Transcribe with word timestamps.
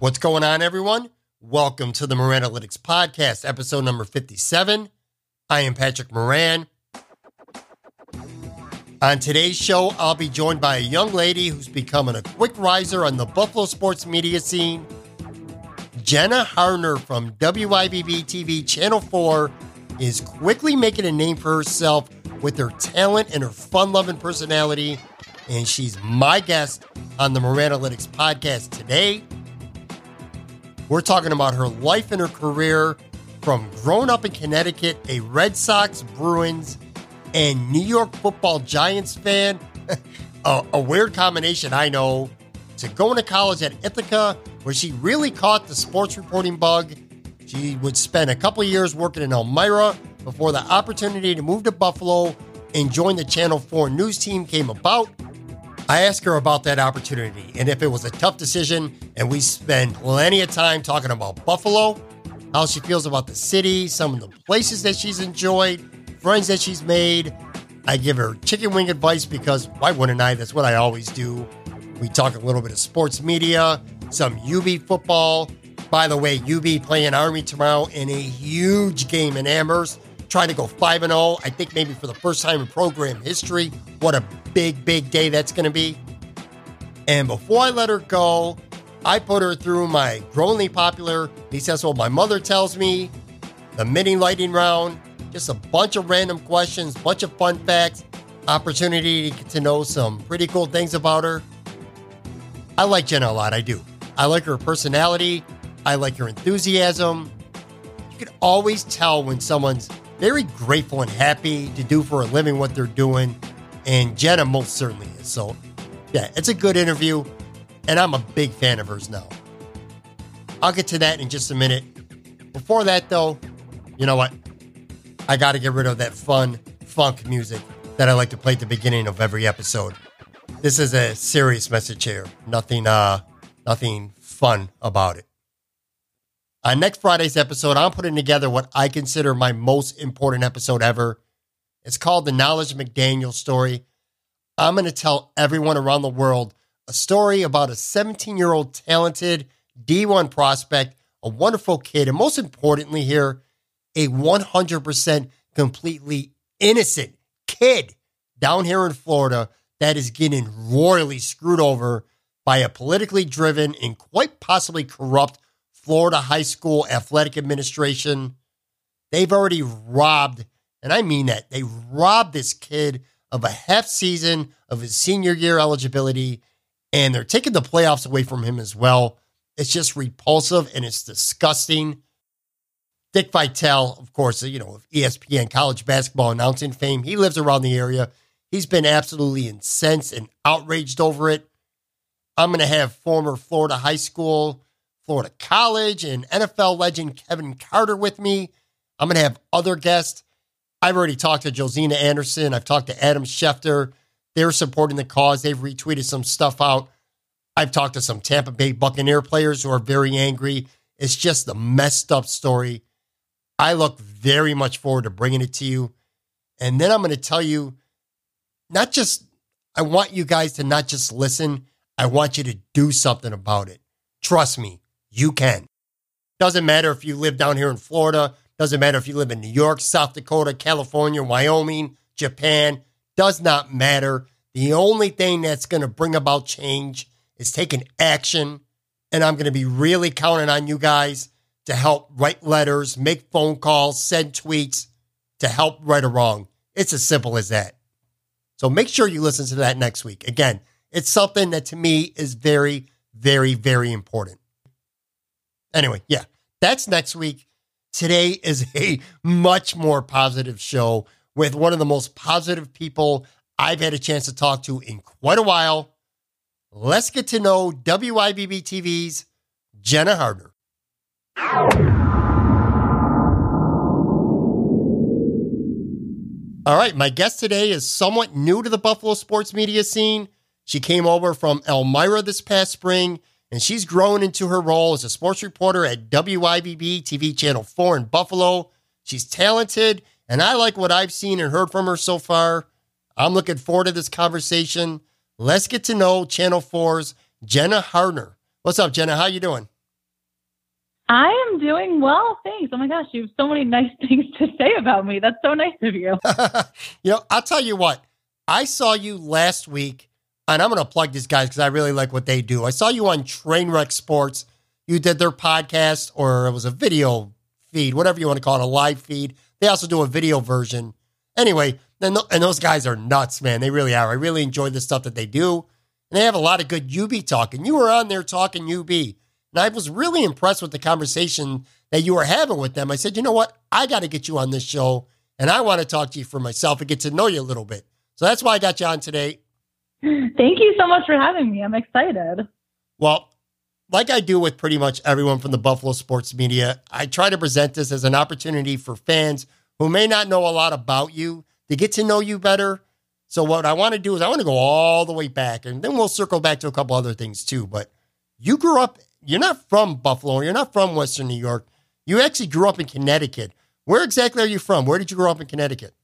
What's 0.00 0.18
going 0.18 0.44
on, 0.44 0.62
everyone? 0.62 1.10
Welcome 1.40 1.90
to 1.94 2.06
the 2.06 2.14
Moran 2.14 2.44
Analytics 2.44 2.78
Podcast, 2.78 3.44
episode 3.44 3.84
number 3.84 4.04
57. 4.04 4.90
I 5.50 5.60
am 5.62 5.74
Patrick 5.74 6.12
Moran. 6.12 6.68
On 9.02 9.18
today's 9.18 9.56
show, 9.56 9.92
I'll 9.98 10.14
be 10.14 10.28
joined 10.28 10.60
by 10.60 10.76
a 10.76 10.80
young 10.82 11.12
lady 11.12 11.48
who's 11.48 11.66
becoming 11.66 12.14
a 12.14 12.22
quick 12.22 12.56
riser 12.56 13.04
on 13.04 13.16
the 13.16 13.26
Buffalo 13.26 13.64
sports 13.64 14.06
media 14.06 14.38
scene. 14.38 14.86
Jenna 16.04 16.44
Harner 16.44 17.00
from 17.00 17.32
WIVB 17.32 18.24
TV 18.24 18.64
Channel 18.64 19.00
4 19.00 19.50
is 19.98 20.20
quickly 20.20 20.76
making 20.76 21.06
a 21.06 21.12
name 21.12 21.36
for 21.36 21.56
herself 21.56 22.08
with 22.40 22.56
her 22.56 22.70
talent 22.78 23.34
and 23.34 23.42
her 23.42 23.50
fun 23.50 23.90
loving 23.90 24.16
personality. 24.16 24.96
And 25.48 25.66
she's 25.66 26.00
my 26.04 26.38
guest 26.38 26.84
on 27.18 27.32
the 27.32 27.40
Moran 27.40 27.72
Analytics 27.72 28.06
podcast 28.06 28.70
today. 28.70 29.24
We're 30.88 31.02
talking 31.02 31.32
about 31.32 31.54
her 31.54 31.68
life 31.68 32.12
and 32.12 32.20
her 32.20 32.28
career 32.28 32.96
from 33.42 33.68
growing 33.82 34.08
up 34.08 34.24
in 34.24 34.32
Connecticut, 34.32 34.96
a 35.08 35.20
Red 35.20 35.56
Sox, 35.56 36.02
Bruins, 36.02 36.78
and 37.34 37.70
New 37.70 37.82
York 37.82 38.14
football 38.16 38.58
Giants 38.60 39.14
fan. 39.14 39.58
a, 40.44 40.64
a, 40.72 40.80
weird 40.80 41.12
combination, 41.12 41.72
I 41.72 41.88
know. 41.90 42.30
To 42.78 42.88
going 42.88 43.16
to 43.16 43.22
college 43.22 43.62
at 43.62 43.72
Ithaca, 43.84 44.38
where 44.62 44.74
she 44.74 44.92
really 44.92 45.30
caught 45.30 45.66
the 45.66 45.74
sports 45.74 46.16
reporting 46.16 46.56
bug. 46.56 46.92
She 47.46 47.76
would 47.76 47.96
spend 47.96 48.30
a 48.30 48.36
couple 48.36 48.62
years 48.64 48.94
working 48.94 49.22
in 49.22 49.32
Elmira 49.32 49.96
before 50.24 50.52
the 50.52 50.60
opportunity 50.60 51.34
to 51.34 51.42
move 51.42 51.64
to 51.64 51.72
Buffalo 51.72 52.36
and 52.74 52.92
join 52.92 53.16
the 53.16 53.24
Channel 53.24 53.58
4 53.58 53.90
news 53.90 54.18
team 54.18 54.44
came 54.44 54.70
about. 54.70 55.08
I 55.90 56.02
asked 56.02 56.22
her 56.24 56.36
about 56.36 56.64
that 56.64 56.78
opportunity 56.78 57.50
and 57.58 57.66
if 57.66 57.82
it 57.82 57.86
was 57.86 58.04
a 58.04 58.10
tough 58.10 58.36
decision, 58.36 58.94
and 59.16 59.30
we 59.30 59.40
spend 59.40 59.94
plenty 59.94 60.42
of 60.42 60.50
time 60.50 60.82
talking 60.82 61.10
about 61.10 61.44
Buffalo, 61.46 61.98
how 62.52 62.66
she 62.66 62.80
feels 62.80 63.06
about 63.06 63.26
the 63.26 63.34
city, 63.34 63.88
some 63.88 64.12
of 64.12 64.20
the 64.20 64.28
places 64.46 64.82
that 64.82 64.96
she's 64.96 65.20
enjoyed, 65.20 65.80
friends 66.20 66.46
that 66.48 66.60
she's 66.60 66.82
made. 66.82 67.34
I 67.86 67.96
give 67.96 68.18
her 68.18 68.34
chicken 68.44 68.70
wing 68.72 68.90
advice 68.90 69.24
because 69.24 69.68
why 69.78 69.92
wouldn't 69.92 70.20
I? 70.20 70.34
That's 70.34 70.52
what 70.52 70.66
I 70.66 70.74
always 70.74 71.06
do. 71.06 71.48
We 72.00 72.08
talk 72.08 72.34
a 72.34 72.38
little 72.38 72.60
bit 72.60 72.70
of 72.70 72.78
sports 72.78 73.22
media, 73.22 73.82
some 74.10 74.38
UB 74.40 74.82
football. 74.82 75.50
By 75.90 76.06
the 76.06 76.18
way, 76.18 76.38
UB 76.40 76.82
playing 76.82 77.14
Army 77.14 77.40
tomorrow 77.40 77.86
in 77.94 78.10
a 78.10 78.20
huge 78.20 79.08
game 79.08 79.38
in 79.38 79.46
Amherst 79.46 80.00
trying 80.28 80.48
to 80.48 80.54
go 80.54 80.66
5 80.66 81.02
and 81.02 81.12
0. 81.12 81.38
I 81.44 81.50
think 81.50 81.74
maybe 81.74 81.94
for 81.94 82.06
the 82.06 82.14
first 82.14 82.42
time 82.42 82.60
in 82.60 82.66
program 82.66 83.20
history. 83.22 83.68
What 84.00 84.14
a 84.14 84.22
big, 84.54 84.84
big 84.84 85.10
day 85.10 85.28
that's 85.28 85.52
going 85.52 85.64
to 85.64 85.70
be. 85.70 85.96
And 87.06 87.26
before 87.26 87.60
I 87.60 87.70
let 87.70 87.88
her 87.88 88.00
go, 88.00 88.58
I 89.04 89.18
put 89.18 89.42
her 89.42 89.54
through 89.54 89.88
my 89.88 90.22
growingly 90.32 90.68
popular, 90.68 91.30
he 91.50 91.60
says, 91.60 91.82
well, 91.84 91.94
my 91.94 92.08
mother 92.08 92.40
tells 92.40 92.76
me, 92.76 93.10
the 93.76 93.84
mini 93.84 94.16
lighting 94.16 94.52
round, 94.52 95.00
just 95.30 95.48
a 95.48 95.54
bunch 95.54 95.96
of 95.96 96.10
random 96.10 96.38
questions, 96.40 96.94
bunch 96.96 97.22
of 97.22 97.32
fun 97.34 97.58
facts, 97.60 98.04
opportunity 98.48 99.30
to 99.30 99.36
get 99.36 99.48
to 99.50 99.60
know 99.60 99.84
some 99.84 100.18
pretty 100.24 100.46
cool 100.46 100.66
things 100.66 100.94
about 100.94 101.24
her. 101.24 101.42
I 102.76 102.84
like 102.84 103.06
Jenna 103.06 103.30
a 103.30 103.32
lot, 103.32 103.54
I 103.54 103.60
do. 103.60 103.80
I 104.16 104.26
like 104.26 104.44
her 104.44 104.58
personality, 104.58 105.44
I 105.86 105.94
like 105.94 106.16
her 106.16 106.28
enthusiasm. 106.28 107.30
You 108.10 108.18
can 108.18 108.34
always 108.40 108.84
tell 108.84 109.22
when 109.22 109.40
someone's 109.40 109.88
very 110.18 110.42
grateful 110.42 111.02
and 111.02 111.10
happy 111.10 111.68
to 111.70 111.84
do 111.84 112.02
for 112.02 112.22
a 112.22 112.26
living 112.26 112.58
what 112.58 112.74
they're 112.74 112.86
doing. 112.86 113.36
And 113.86 114.16
Jenna 114.16 114.44
most 114.44 114.76
certainly 114.76 115.06
is. 115.18 115.26
So, 115.26 115.56
yeah, 116.12 116.30
it's 116.36 116.48
a 116.48 116.54
good 116.54 116.76
interview. 116.76 117.24
And 117.86 117.98
I'm 117.98 118.14
a 118.14 118.18
big 118.18 118.50
fan 118.50 118.80
of 118.80 118.88
hers 118.88 119.08
now. 119.08 119.26
I'll 120.60 120.72
get 120.72 120.88
to 120.88 120.98
that 120.98 121.20
in 121.20 121.28
just 121.28 121.50
a 121.50 121.54
minute. 121.54 121.84
Before 122.52 122.84
that, 122.84 123.08
though, 123.08 123.38
you 123.96 124.06
know 124.06 124.16
what? 124.16 124.32
I 125.28 125.36
got 125.36 125.52
to 125.52 125.58
get 125.58 125.72
rid 125.72 125.86
of 125.86 125.98
that 125.98 126.12
fun 126.12 126.58
funk 126.84 127.26
music 127.26 127.62
that 127.96 128.08
I 128.08 128.12
like 128.12 128.30
to 128.30 128.36
play 128.36 128.54
at 128.54 128.60
the 128.60 128.66
beginning 128.66 129.06
of 129.06 129.20
every 129.20 129.46
episode. 129.46 129.94
This 130.60 130.78
is 130.78 130.94
a 130.94 131.14
serious 131.14 131.70
message 131.70 132.04
here. 132.04 132.26
Nothing, 132.46 132.86
uh, 132.86 133.20
nothing 133.66 134.12
fun 134.18 134.70
about 134.82 135.16
it. 135.16 135.27
On 136.68 136.78
next 136.78 137.00
Friday's 137.00 137.38
episode, 137.38 137.78
I'm 137.78 137.92
putting 137.92 138.14
together 138.14 138.50
what 138.50 138.70
I 138.74 138.90
consider 138.90 139.34
my 139.34 139.52
most 139.52 139.98
important 139.98 140.44
episode 140.44 140.82
ever. 140.82 141.18
It's 141.82 141.96
called 141.96 142.26
The 142.26 142.32
Knowledge 142.32 142.74
McDaniel 142.74 143.32
Story. 143.32 143.86
I'm 144.58 144.74
going 144.74 144.84
to 144.84 144.92
tell 144.92 145.32
everyone 145.34 145.78
around 145.78 146.02
the 146.02 146.10
world 146.10 146.52
a 146.86 146.92
story 146.92 147.40
about 147.40 147.70
a 147.70 147.74
17 147.74 148.36
year 148.36 148.52
old 148.52 148.74
talented 148.74 149.46
D1 149.82 150.30
prospect, 150.30 150.94
a 151.22 151.30
wonderful 151.30 151.78
kid, 151.78 152.06
and 152.06 152.18
most 152.18 152.36
importantly, 152.36 153.02
here, 153.02 153.40
a 153.96 154.08
100% 154.08 155.30
completely 155.54 156.32
innocent 156.60 157.16
kid 157.46 157.94
down 158.38 158.66
here 158.66 158.84
in 158.84 158.92
Florida 158.92 159.48
that 159.80 159.96
is 159.96 160.10
getting 160.10 160.50
royally 160.54 161.18
screwed 161.18 161.60
over 161.60 162.04
by 162.44 162.58
a 162.58 162.68
politically 162.68 163.24
driven 163.24 163.74
and 163.82 163.96
quite 163.96 164.38
possibly 164.38 164.84
corrupt 164.84 165.38
Florida 165.88 166.18
High 166.18 166.42
School 166.42 166.86
Athletic 166.90 167.38
Administration. 167.38 168.36
They've 169.10 169.32
already 169.32 169.62
robbed, 169.62 170.44
and 170.82 170.92
I 170.92 171.00
mean 171.00 171.26
that, 171.26 171.48
they 171.48 171.62
robbed 171.62 172.34
this 172.34 172.52
kid 172.52 173.04
of 173.32 173.42
a 173.42 173.48
half 173.48 173.86
season 173.86 174.52
of 174.68 174.82
his 174.82 174.94
senior 174.94 175.32
year 175.32 175.58
eligibility, 175.58 176.42
and 176.92 177.14
they're 177.14 177.24
taking 177.24 177.54
the 177.54 177.62
playoffs 177.62 178.06
away 178.06 178.22
from 178.22 178.42
him 178.42 178.58
as 178.58 178.76
well. 178.76 179.18
It's 179.56 179.72
just 179.72 179.96
repulsive 179.96 180.70
and 180.74 180.84
it's 180.84 181.02
disgusting. 181.02 182.02
Dick 183.14 183.32
Vitale, 183.32 183.96
of 183.98 184.12
course, 184.12 184.42
you 184.42 184.58
know, 184.58 184.80
ESPN 184.92 185.50
college 185.50 185.86
basketball 185.86 186.32
announcing 186.32 186.72
fame, 186.72 187.02
he 187.02 187.16
lives 187.16 187.38
around 187.38 187.62
the 187.62 187.78
area. 187.78 188.10
He's 188.50 188.66
been 188.66 188.84
absolutely 188.84 189.48
incensed 189.48 190.12
and 190.12 190.28
outraged 190.44 191.00
over 191.00 191.30
it. 191.30 191.48
I'm 192.36 192.50
going 192.50 192.60
to 192.60 192.66
have 192.66 192.92
former 192.92 193.36
Florida 193.36 193.78
high 193.78 193.96
school 193.96 194.66
Florida 195.08 195.30
College 195.38 196.04
and 196.04 196.28
NFL 196.28 196.78
legend 196.78 197.16
Kevin 197.16 197.54
Carter 197.54 197.96
with 197.96 198.18
me. 198.18 198.50
I'm 198.98 199.08
going 199.08 199.16
to 199.16 199.22
have 199.22 199.40
other 199.54 199.74
guests. 199.74 200.22
I've 200.82 200.98
already 200.98 201.16
talked 201.16 201.44
to 201.44 201.50
Josina 201.50 201.94
Anderson. 201.94 202.52
I've 202.52 202.66
talked 202.66 202.88
to 202.88 203.04
Adam 203.04 203.24
Schefter. 203.24 203.92
They're 204.36 204.52
supporting 204.52 204.98
the 204.98 205.06
cause. 205.06 205.40
They've 205.40 205.56
retweeted 205.56 206.04
some 206.04 206.24
stuff 206.24 206.60
out. 206.60 206.90
I've 207.56 207.72
talked 207.72 207.94
to 207.94 208.02
some 208.02 208.20
Tampa 208.20 208.52
Bay 208.52 208.72
Buccaneer 208.72 209.22
players 209.22 209.62
who 209.62 209.70
are 209.70 209.78
very 209.78 210.14
angry. 210.14 210.66
It's 210.98 211.16
just 211.16 211.48
a 211.48 211.54
messed 211.54 212.12
up 212.12 212.26
story. 212.26 212.82
I 213.58 213.72
look 213.72 213.98
very 213.98 214.52
much 214.52 214.76
forward 214.76 215.04
to 215.04 215.10
bringing 215.10 215.40
it 215.40 215.54
to 215.54 215.64
you. 215.64 215.94
And 216.60 216.78
then 216.78 216.92
I'm 216.92 217.00
going 217.00 217.12
to 217.12 217.16
tell 217.16 217.40
you 217.40 217.78
not 218.68 218.92
just, 218.92 219.24
I 219.74 219.80
want 219.80 220.12
you 220.12 220.26
guys 220.26 220.52
to 220.54 220.64
not 220.64 220.86
just 220.86 221.12
listen, 221.14 221.64
I 221.96 222.04
want 222.04 222.36
you 222.36 222.44
to 222.44 222.58
do 222.74 222.92
something 222.92 223.32
about 223.32 223.70
it. 223.70 223.80
Trust 224.22 224.58
me, 224.58 224.80
you 225.18 225.32
can. 225.32 225.66
Doesn't 226.38 226.64
matter 226.64 226.90
if 226.90 227.04
you 227.04 227.16
live 227.16 227.36
down 227.36 227.56
here 227.56 227.70
in 227.70 227.76
Florida, 227.76 228.34
doesn't 228.58 228.80
matter 228.80 228.98
if 228.98 229.08
you 229.08 229.16
live 229.16 229.30
in 229.30 229.40
New 229.40 229.48
York, 229.48 229.80
South 229.80 230.14
Dakota, 230.14 230.54
California, 230.54 231.22
Wyoming, 231.22 231.96
Japan, 232.16 232.82
does 233.16 233.40
not 233.40 233.72
matter. 233.74 234.26
The 234.54 234.72
only 234.72 235.10
thing 235.10 235.42
that's 235.42 235.66
going 235.66 235.80
to 235.80 235.88
bring 235.88 236.14
about 236.14 236.46
change 236.46 237.08
is 237.36 237.52
taking 237.52 237.84
action. 237.98 238.60
And 239.12 239.24
I'm 239.24 239.34
going 239.34 239.46
to 239.46 239.52
be 239.52 239.64
really 239.64 240.10
counting 240.10 240.48
on 240.48 240.66
you 240.66 240.78
guys 240.78 241.28
to 241.66 241.74
help 241.74 242.10
write 242.16 242.42
letters, 242.42 242.96
make 242.96 243.30
phone 243.30 243.56
calls, 243.56 244.02
send 244.02 244.32
tweets 244.32 244.86
to 245.40 245.48
help 245.48 245.78
right 245.82 246.04
or 246.04 246.08
wrong. 246.08 246.48
It's 246.74 246.92
as 246.92 247.04
simple 247.04 247.36
as 247.36 247.48
that. 247.50 247.76
So 248.56 248.68
make 248.68 248.88
sure 248.88 249.06
you 249.06 249.20
listen 249.20 249.46
to 249.46 249.54
that 249.56 249.78
next 249.78 250.04
week. 250.04 250.26
Again, 250.26 250.60
it's 250.90 251.10
something 251.10 251.50
that 251.50 251.66
to 251.66 251.76
me 251.76 252.12
is 252.16 252.34
very, 252.34 252.86
very, 253.14 253.54
very 253.54 253.92
important. 253.92 254.40
Anyway, 255.74 256.02
yeah, 256.08 256.24
that's 256.60 256.88
next 256.88 257.14
week. 257.14 257.46
Today 257.92 258.30
is 258.30 258.66
a 258.74 259.00
much 259.22 259.76
more 259.76 260.02
positive 260.02 260.60
show 260.60 261.06
with 261.34 261.54
one 261.54 261.72
of 261.72 261.78
the 261.78 261.84
most 261.84 262.14
positive 262.14 262.72
people 262.72 263.26
I've 263.58 263.80
had 263.80 263.94
a 263.94 263.98
chance 263.98 264.26
to 264.26 264.34
talk 264.34 264.62
to 264.64 264.80
in 264.80 265.00
quite 265.00 265.38
a 265.38 265.42
while. 265.42 265.94
Let's 266.70 267.10
get 267.10 267.28
to 267.28 267.40
know 267.40 267.70
WIVB 267.70 268.62
TV's 268.62 269.26
Jenna 269.80 270.14
Harner. 270.14 270.50
All 276.66 276.76
right, 276.76 276.94
my 276.94 277.08
guest 277.08 277.40
today 277.40 277.70
is 277.70 277.90
somewhat 277.90 278.36
new 278.36 278.62
to 278.62 278.68
the 278.68 278.76
Buffalo 278.76 279.14
sports 279.14 279.54
media 279.54 279.82
scene. 279.82 280.28
She 280.64 280.80
came 280.80 281.06
over 281.06 281.32
from 281.32 281.62
Elmira 281.66 282.20
this 282.20 282.42
past 282.42 282.72
spring, 282.72 283.20
and 283.50 283.62
she's 283.62 283.84
grown 283.84 284.22
into 284.22 284.48
her 284.48 284.60
role 284.60 284.92
as 284.92 285.04
a 285.04 285.10
sports 285.10 285.42
reporter 285.42 285.86
at 285.86 286.10
WIVB 286.10 287.02
TV 287.02 287.36
Channel 287.36 287.62
4 287.62 287.96
in 287.96 288.04
Buffalo. 288.04 288.70
She's 289.04 289.24
talented, 289.24 290.02
and 290.28 290.42
I 290.42 290.54
like 290.54 290.76
what 290.76 290.92
I've 290.92 291.12
seen 291.12 291.40
and 291.40 291.50
heard 291.50 291.70
from 291.70 291.86
her 291.86 291.96
so 291.96 292.18
far. 292.18 292.66
I'm 293.16 293.34
looking 293.34 293.56
forward 293.56 293.86
to 293.86 293.92
this 293.92 294.08
conversation. 294.08 295.00
Let's 295.38 295.66
get 295.66 295.84
to 295.84 295.94
know 295.94 296.24
Channel 296.24 296.60
4's 296.60 297.14
Jenna 297.44 297.80
Harner. 297.80 298.34
What's 298.62 298.78
up, 298.78 298.92
Jenna? 298.92 299.16
How 299.16 299.26
you 299.26 299.40
doing? 299.40 299.68
I 301.08 301.28
am 301.48 301.58
doing 301.58 302.00
well, 302.00 302.38
thanks. 302.44 302.70
Oh 302.72 302.76
my 302.76 302.86
gosh, 302.86 303.06
you 303.12 303.22
have 303.22 303.30
so 303.38 303.48
many 303.48 303.64
nice 303.64 303.90
things 304.00 304.26
to 304.38 304.46
say 304.58 304.74
about 304.78 305.06
me. 305.06 305.20
That's 305.20 305.38
so 305.42 305.54
nice 305.54 305.72
of 305.82 305.94
you. 305.94 306.18
you 307.02 307.12
know, 307.12 307.22
I'll 307.30 307.42
tell 307.42 307.62
you 307.62 307.76
what. 307.76 308.04
I 308.46 308.64
saw 308.64 308.94
you 308.94 309.16
last 309.16 309.68
week, 309.68 310.07
and 310.48 310.62
I'm 310.62 310.70
going 310.70 310.82
to 310.82 310.88
plug 310.88 311.12
these 311.12 311.26
guys 311.26 311.48
because 311.48 311.60
I 311.60 311.66
really 311.66 311.92
like 311.92 312.12
what 312.12 312.26
they 312.26 312.40
do. 312.42 312.64
I 312.64 312.70
saw 312.70 312.88
you 312.88 313.06
on 313.08 313.22
Trainwreck 313.22 313.92
Sports. 313.92 314.46
You 314.86 314.98
did 314.98 315.18
their 315.18 315.30
podcast, 315.30 316.10
or 316.14 316.46
it 316.46 316.52
was 316.52 316.64
a 316.64 316.70
video 316.70 317.34
feed, 317.70 317.92
whatever 317.92 318.18
you 318.18 318.26
want 318.26 318.38
to 318.38 318.42
call 318.42 318.58
it, 318.58 318.62
a 318.62 318.66
live 318.66 319.00
feed. 319.00 319.34
They 319.60 319.68
also 319.68 319.86
do 319.86 320.00
a 320.00 320.06
video 320.06 320.40
version. 320.40 320.94
Anyway, 321.36 321.78
and, 322.00 322.16
and 322.30 322.42
those 322.42 322.58
guys 322.58 322.86
are 322.86 322.96
nuts, 322.96 323.42
man. 323.42 323.60
They 323.60 323.70
really 323.70 323.94
are. 323.94 324.08
I 324.08 324.14
really 324.14 324.42
enjoy 324.42 324.70
the 324.70 324.80
stuff 324.80 325.02
that 325.02 325.14
they 325.14 325.26
do. 325.26 325.66
And 326.10 326.18
they 326.18 326.24
have 326.24 326.34
a 326.34 326.38
lot 326.38 326.62
of 326.62 326.68
good 326.68 326.96
UB 326.96 327.24
talking. 327.26 327.66
You 327.66 327.76
were 327.76 327.90
on 327.90 328.08
there 328.08 328.22
talking 328.22 328.72
UB. 328.72 328.90
And 328.90 329.58
I 329.58 329.68
was 329.68 329.90
really 329.90 330.24
impressed 330.24 330.62
with 330.62 330.70
the 330.70 330.78
conversation 330.78 331.66
that 331.90 332.02
you 332.02 332.14
were 332.14 332.24
having 332.24 332.56
with 332.56 332.74
them. 332.74 332.90
I 332.90 332.96
said, 332.96 333.16
you 333.16 333.22
know 333.22 333.32
what? 333.32 333.56
I 333.70 333.86
got 333.86 334.00
to 334.00 334.08
get 334.08 334.28
you 334.28 334.38
on 334.38 334.50
this 334.50 334.62
show 334.62 335.06
and 335.38 335.50
I 335.50 335.60
want 335.60 335.80
to 335.80 335.86
talk 335.86 336.10
to 336.10 336.18
you 336.18 336.24
for 336.24 336.40
myself 336.40 336.80
and 336.80 336.88
get 336.88 337.00
to 337.00 337.10
know 337.10 337.26
you 337.26 337.40
a 337.40 337.42
little 337.42 337.64
bit. 337.64 337.86
So 338.16 338.24
that's 338.24 338.42
why 338.42 338.54
I 338.54 338.58
got 338.58 338.80
you 338.80 338.86
on 338.86 339.00
today. 339.00 339.40
Thank 340.02 340.58
you 340.60 340.74
so 340.78 340.86
much 340.86 341.06
for 341.06 341.14
having 341.14 341.50
me. 341.50 341.62
I'm 341.62 341.74
excited. 341.74 342.48
Well, 342.98 343.30
like 343.90 344.10
I 344.10 344.20
do 344.20 344.38
with 344.38 344.56
pretty 344.56 344.78
much 344.78 345.00
everyone 345.04 345.38
from 345.38 345.50
the 345.50 345.58
Buffalo 345.58 345.92
sports 345.92 346.34
media, 346.34 346.82
I 346.90 347.06
try 347.06 347.30
to 347.30 347.38
present 347.38 347.74
this 347.74 347.90
as 347.90 348.04
an 348.04 348.14
opportunity 348.14 348.76
for 348.76 348.96
fans 348.96 349.46
who 349.78 349.88
may 349.88 350.06
not 350.06 350.28
know 350.28 350.46
a 350.46 350.50
lot 350.50 350.72
about 350.72 351.14
you 351.14 351.44
to 351.68 351.76
get 351.76 351.92
to 351.92 352.04
know 352.04 352.20
you 352.20 352.38
better. 352.38 352.82
So 353.28 353.44
what 353.44 353.66
I 353.66 353.72
want 353.74 353.94
to 353.94 353.98
do 353.98 354.14
is 354.14 354.22
I 354.22 354.28
want 354.28 354.40
to 354.40 354.44
go 354.44 354.56
all 354.56 355.04
the 355.04 355.12
way 355.12 355.28
back 355.28 355.66
and 355.66 355.82
then 355.82 355.96
we'll 355.96 356.08
circle 356.08 356.40
back 356.40 356.60
to 356.60 356.66
a 356.66 356.72
couple 356.72 356.96
other 356.96 357.14
things 357.14 357.44
too. 357.44 357.66
But 357.66 357.90
you 358.38 358.56
grew 358.56 358.80
up 358.80 358.98
you're 359.24 359.40
not 359.40 359.68
from 359.68 359.96
Buffalo. 359.96 360.40
You're 360.40 360.52
not 360.52 360.72
from 360.72 360.94
Western 360.94 361.28
New 361.28 361.38
York. 361.38 361.66
You 362.06 362.20
actually 362.20 362.46
grew 362.46 362.68
up 362.68 362.80
in 362.80 362.86
Connecticut. 362.86 363.52
Where 363.84 364.04
exactly 364.04 364.42
are 364.42 364.46
you 364.46 364.58
from? 364.58 364.86
Where 364.86 364.98
did 364.98 365.10
you 365.10 365.16
grow 365.16 365.30
up 365.30 365.40
in 365.40 365.46
Connecticut? 365.46 365.94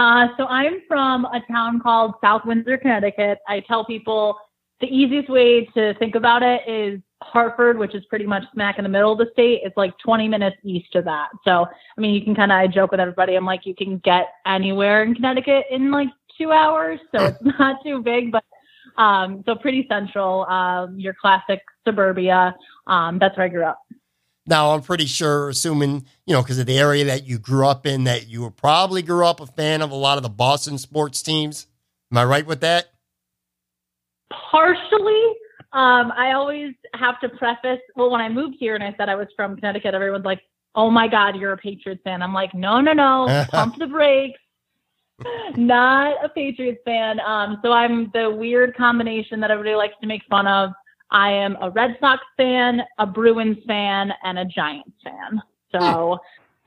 Uh, 0.00 0.28
so 0.38 0.46
I'm 0.46 0.80
from 0.88 1.26
a 1.26 1.42
town 1.46 1.78
called 1.78 2.14
South 2.22 2.46
Windsor, 2.46 2.78
Connecticut. 2.78 3.38
I 3.46 3.60
tell 3.60 3.84
people 3.84 4.34
the 4.80 4.86
easiest 4.86 5.28
way 5.28 5.66
to 5.74 5.92
think 5.98 6.14
about 6.14 6.42
it 6.42 6.62
is 6.66 7.00
Hartford, 7.22 7.76
which 7.78 7.94
is 7.94 8.02
pretty 8.06 8.24
much 8.24 8.42
smack 8.54 8.78
in 8.78 8.84
the 8.84 8.88
middle 8.88 9.12
of 9.12 9.18
the 9.18 9.28
state. 9.34 9.60
It's 9.62 9.76
like 9.76 9.92
20 9.98 10.26
minutes 10.26 10.56
east 10.64 10.94
of 10.94 11.04
that. 11.04 11.28
So, 11.44 11.66
I 11.66 12.00
mean, 12.00 12.14
you 12.14 12.22
can 12.22 12.34
kind 12.34 12.50
of, 12.50 12.56
I 12.56 12.66
joke 12.66 12.92
with 12.92 12.98
everybody. 12.98 13.34
I'm 13.34 13.44
like, 13.44 13.66
you 13.66 13.74
can 13.74 13.98
get 13.98 14.28
anywhere 14.46 15.02
in 15.02 15.14
Connecticut 15.14 15.66
in 15.70 15.90
like 15.90 16.08
two 16.38 16.50
hours. 16.50 16.98
So 17.14 17.26
it's 17.26 17.38
not 17.58 17.84
too 17.84 18.02
big, 18.02 18.32
but 18.32 18.42
um, 18.96 19.42
so 19.44 19.54
pretty 19.54 19.86
central, 19.86 20.46
um, 20.46 20.98
your 20.98 21.12
classic 21.12 21.60
suburbia. 21.86 22.56
Um, 22.86 23.18
that's 23.18 23.36
where 23.36 23.44
I 23.44 23.50
grew 23.50 23.64
up. 23.64 23.80
Now, 24.50 24.72
I'm 24.72 24.82
pretty 24.82 25.06
sure, 25.06 25.48
assuming, 25.48 26.04
you 26.26 26.34
know, 26.34 26.42
because 26.42 26.58
of 26.58 26.66
the 26.66 26.76
area 26.76 27.04
that 27.04 27.24
you 27.24 27.38
grew 27.38 27.68
up 27.68 27.86
in, 27.86 28.02
that 28.04 28.26
you 28.26 28.42
were 28.42 28.50
probably 28.50 29.00
grew 29.00 29.24
up 29.24 29.38
a 29.38 29.46
fan 29.46 29.80
of 29.80 29.92
a 29.92 29.94
lot 29.94 30.16
of 30.16 30.24
the 30.24 30.28
Boston 30.28 30.76
sports 30.76 31.22
teams. 31.22 31.68
Am 32.10 32.18
I 32.18 32.24
right 32.24 32.44
with 32.44 32.60
that? 32.62 32.86
Partially. 34.50 35.22
Um, 35.72 36.12
I 36.16 36.32
always 36.32 36.74
have 36.94 37.20
to 37.20 37.28
preface, 37.28 37.78
well, 37.94 38.10
when 38.10 38.20
I 38.20 38.28
moved 38.28 38.56
here 38.58 38.74
and 38.74 38.82
I 38.82 38.92
said 38.98 39.08
I 39.08 39.14
was 39.14 39.28
from 39.36 39.54
Connecticut, 39.54 39.94
everyone's 39.94 40.24
like, 40.24 40.40
oh 40.74 40.90
my 40.90 41.06
God, 41.06 41.36
you're 41.36 41.52
a 41.52 41.56
Patriots 41.56 42.02
fan. 42.02 42.20
I'm 42.20 42.34
like, 42.34 42.52
no, 42.52 42.80
no, 42.80 42.92
no, 42.92 43.46
pump 43.50 43.76
the 43.78 43.86
brakes. 43.86 44.40
Not 45.54 46.24
a 46.24 46.28
Patriots 46.28 46.80
fan. 46.84 47.20
Um, 47.20 47.60
so 47.62 47.70
I'm 47.70 48.10
the 48.12 48.28
weird 48.28 48.76
combination 48.76 49.38
that 49.40 49.52
everybody 49.52 49.76
likes 49.76 49.94
to 50.00 50.08
make 50.08 50.22
fun 50.28 50.48
of. 50.48 50.70
I 51.10 51.32
am 51.32 51.56
a 51.60 51.70
Red 51.70 51.96
Sox 52.00 52.22
fan, 52.36 52.80
a 52.98 53.06
Bruins 53.06 53.58
fan, 53.66 54.12
and 54.22 54.38
a 54.38 54.44
Giants 54.44 54.96
fan. 55.04 55.42
So 55.72 56.18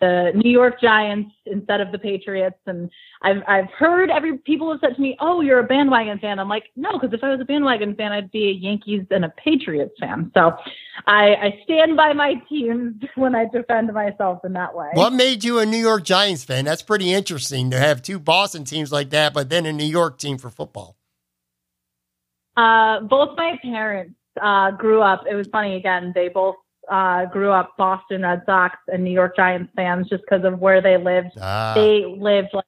the 0.04 0.32
New 0.36 0.52
York 0.52 0.82
Giants 0.82 1.32
instead 1.46 1.80
of 1.80 1.94
the 1.94 1.98
Patriots. 1.98 2.58
And 2.66 2.90
I've 3.22 3.42
I've 3.48 3.70
heard 3.70 4.10
every 4.10 4.38
people 4.40 4.70
have 4.70 4.82
said 4.82 4.96
to 4.96 5.02
me, 5.02 5.16
"Oh, 5.22 5.40
you're 5.40 5.60
a 5.60 5.64
bandwagon 5.64 6.20
fan." 6.20 6.40
I'm 6.40 6.50
like, 6.50 6.66
no, 6.76 6.92
because 6.92 7.14
if 7.14 7.24
I 7.24 7.30
was 7.30 7.40
a 7.40 7.46
bandwagon 7.46 7.96
fan, 7.96 8.12
I'd 8.12 8.30
be 8.32 8.50
a 8.50 8.52
Yankees 8.52 9.06
and 9.12 9.24
a 9.24 9.30
Patriots 9.42 9.94
fan. 10.02 10.30
So 10.34 10.58
I, 11.08 11.36
I 11.36 11.60
stand 11.64 11.96
by 11.96 12.12
my 12.12 12.34
teams 12.50 13.02
when 13.16 13.34
I 13.34 13.46
defend 13.46 13.94
myself 13.94 14.44
in 14.44 14.52
that 14.54 14.76
way. 14.76 14.90
What 14.94 15.14
made 15.14 15.46
you 15.46 15.60
a 15.60 15.66
New 15.66 15.78
York 15.78 16.04
Giants 16.04 16.44
fan? 16.44 16.66
That's 16.66 16.82
pretty 16.82 17.14
interesting 17.14 17.72
to 17.72 17.80
have 17.80 18.02
two 18.02 18.20
Boston 18.20 18.66
teams 18.66 18.92
like 18.92 19.10
that, 19.12 19.34
but 19.34 19.50
then 19.50 19.66
a 19.66 19.72
New 19.72 19.86
York 19.86 20.20
team 20.20 20.38
for 20.38 20.50
football. 20.50 20.98
Uh, 22.58 23.00
both 23.00 23.38
my 23.38 23.58
parents 23.64 24.16
uh, 24.42 24.72
grew 24.72 25.02
up. 25.02 25.26
It 25.30 25.36
was 25.36 25.48
funny 25.48 25.76
again. 25.76 26.12
They 26.16 26.30
both 26.30 26.56
uh, 26.90 27.26
grew 27.26 27.52
up 27.52 27.76
Boston 27.78 28.24
Red 28.24 28.44
Sox 28.46 28.78
and 28.88 29.04
New 29.04 29.12
York 29.12 29.36
Giants 29.36 29.72
fans 29.76 30.10
just 30.10 30.24
because 30.24 30.46
of 30.46 30.60
where 30.60 30.82
they 30.82 30.98
lived. 30.98 31.32
Ah. 31.40 31.74
They 31.76 32.06
lived 32.06 32.50
like 32.54 32.66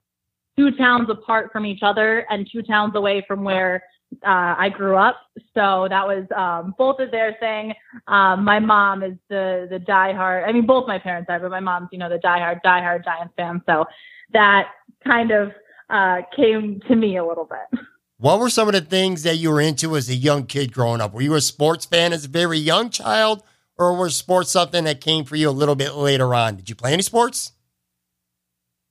two 0.57 0.71
towns 0.71 1.09
apart 1.09 1.51
from 1.51 1.65
each 1.65 1.83
other 1.83 2.25
and 2.29 2.47
two 2.51 2.61
towns 2.61 2.95
away 2.95 3.23
from 3.27 3.43
where 3.43 3.83
uh, 4.23 4.55
I 4.57 4.69
grew 4.69 4.95
up. 4.95 5.17
So 5.53 5.87
that 5.89 6.07
was 6.07 6.25
um, 6.35 6.75
both 6.77 6.99
of 6.99 7.11
their 7.11 7.35
thing. 7.39 7.73
Um, 8.07 8.43
my 8.43 8.59
mom 8.59 9.03
is 9.03 9.17
the 9.29 9.67
the 9.69 9.79
diehard. 9.79 10.47
I 10.47 10.51
mean, 10.51 10.65
both 10.65 10.87
my 10.87 10.99
parents 10.99 11.29
are, 11.29 11.39
but 11.39 11.51
my 11.51 11.59
mom's 11.59 11.89
you 11.91 11.97
know 11.97 12.09
the 12.09 12.19
diehard 12.19 12.61
diehard 12.65 13.03
Giants 13.03 13.33
fan. 13.35 13.61
So 13.65 13.85
that 14.33 14.69
kind 15.05 15.31
of 15.31 15.51
uh, 15.89 16.21
came 16.35 16.81
to 16.87 16.95
me 16.95 17.17
a 17.17 17.25
little 17.25 17.45
bit. 17.45 17.79
What 18.17 18.39
were 18.39 18.49
some 18.49 18.69
of 18.69 18.73
the 18.73 18.79
things 18.79 19.23
that 19.23 19.35
you 19.35 19.51
were 19.51 19.59
into 19.59 19.97
as 19.97 20.07
a 20.07 20.15
young 20.15 20.45
kid 20.45 20.71
growing 20.71 21.01
up? 21.01 21.13
Were 21.13 21.21
you 21.21 21.33
a 21.35 21.41
sports 21.41 21.85
fan 21.85 22.13
as 22.13 22.23
a 22.23 22.29
very 22.29 22.57
young 22.57 22.89
child, 22.89 23.43
or 23.77 23.97
was 23.97 24.15
sports 24.15 24.51
something 24.51 24.85
that 24.85 25.01
came 25.01 25.25
for 25.25 25.35
you 25.35 25.49
a 25.49 25.51
little 25.51 25.75
bit 25.75 25.95
later 25.95 26.33
on? 26.33 26.55
Did 26.55 26.69
you 26.69 26.75
play 26.75 26.93
any 26.93 27.01
sports? 27.01 27.51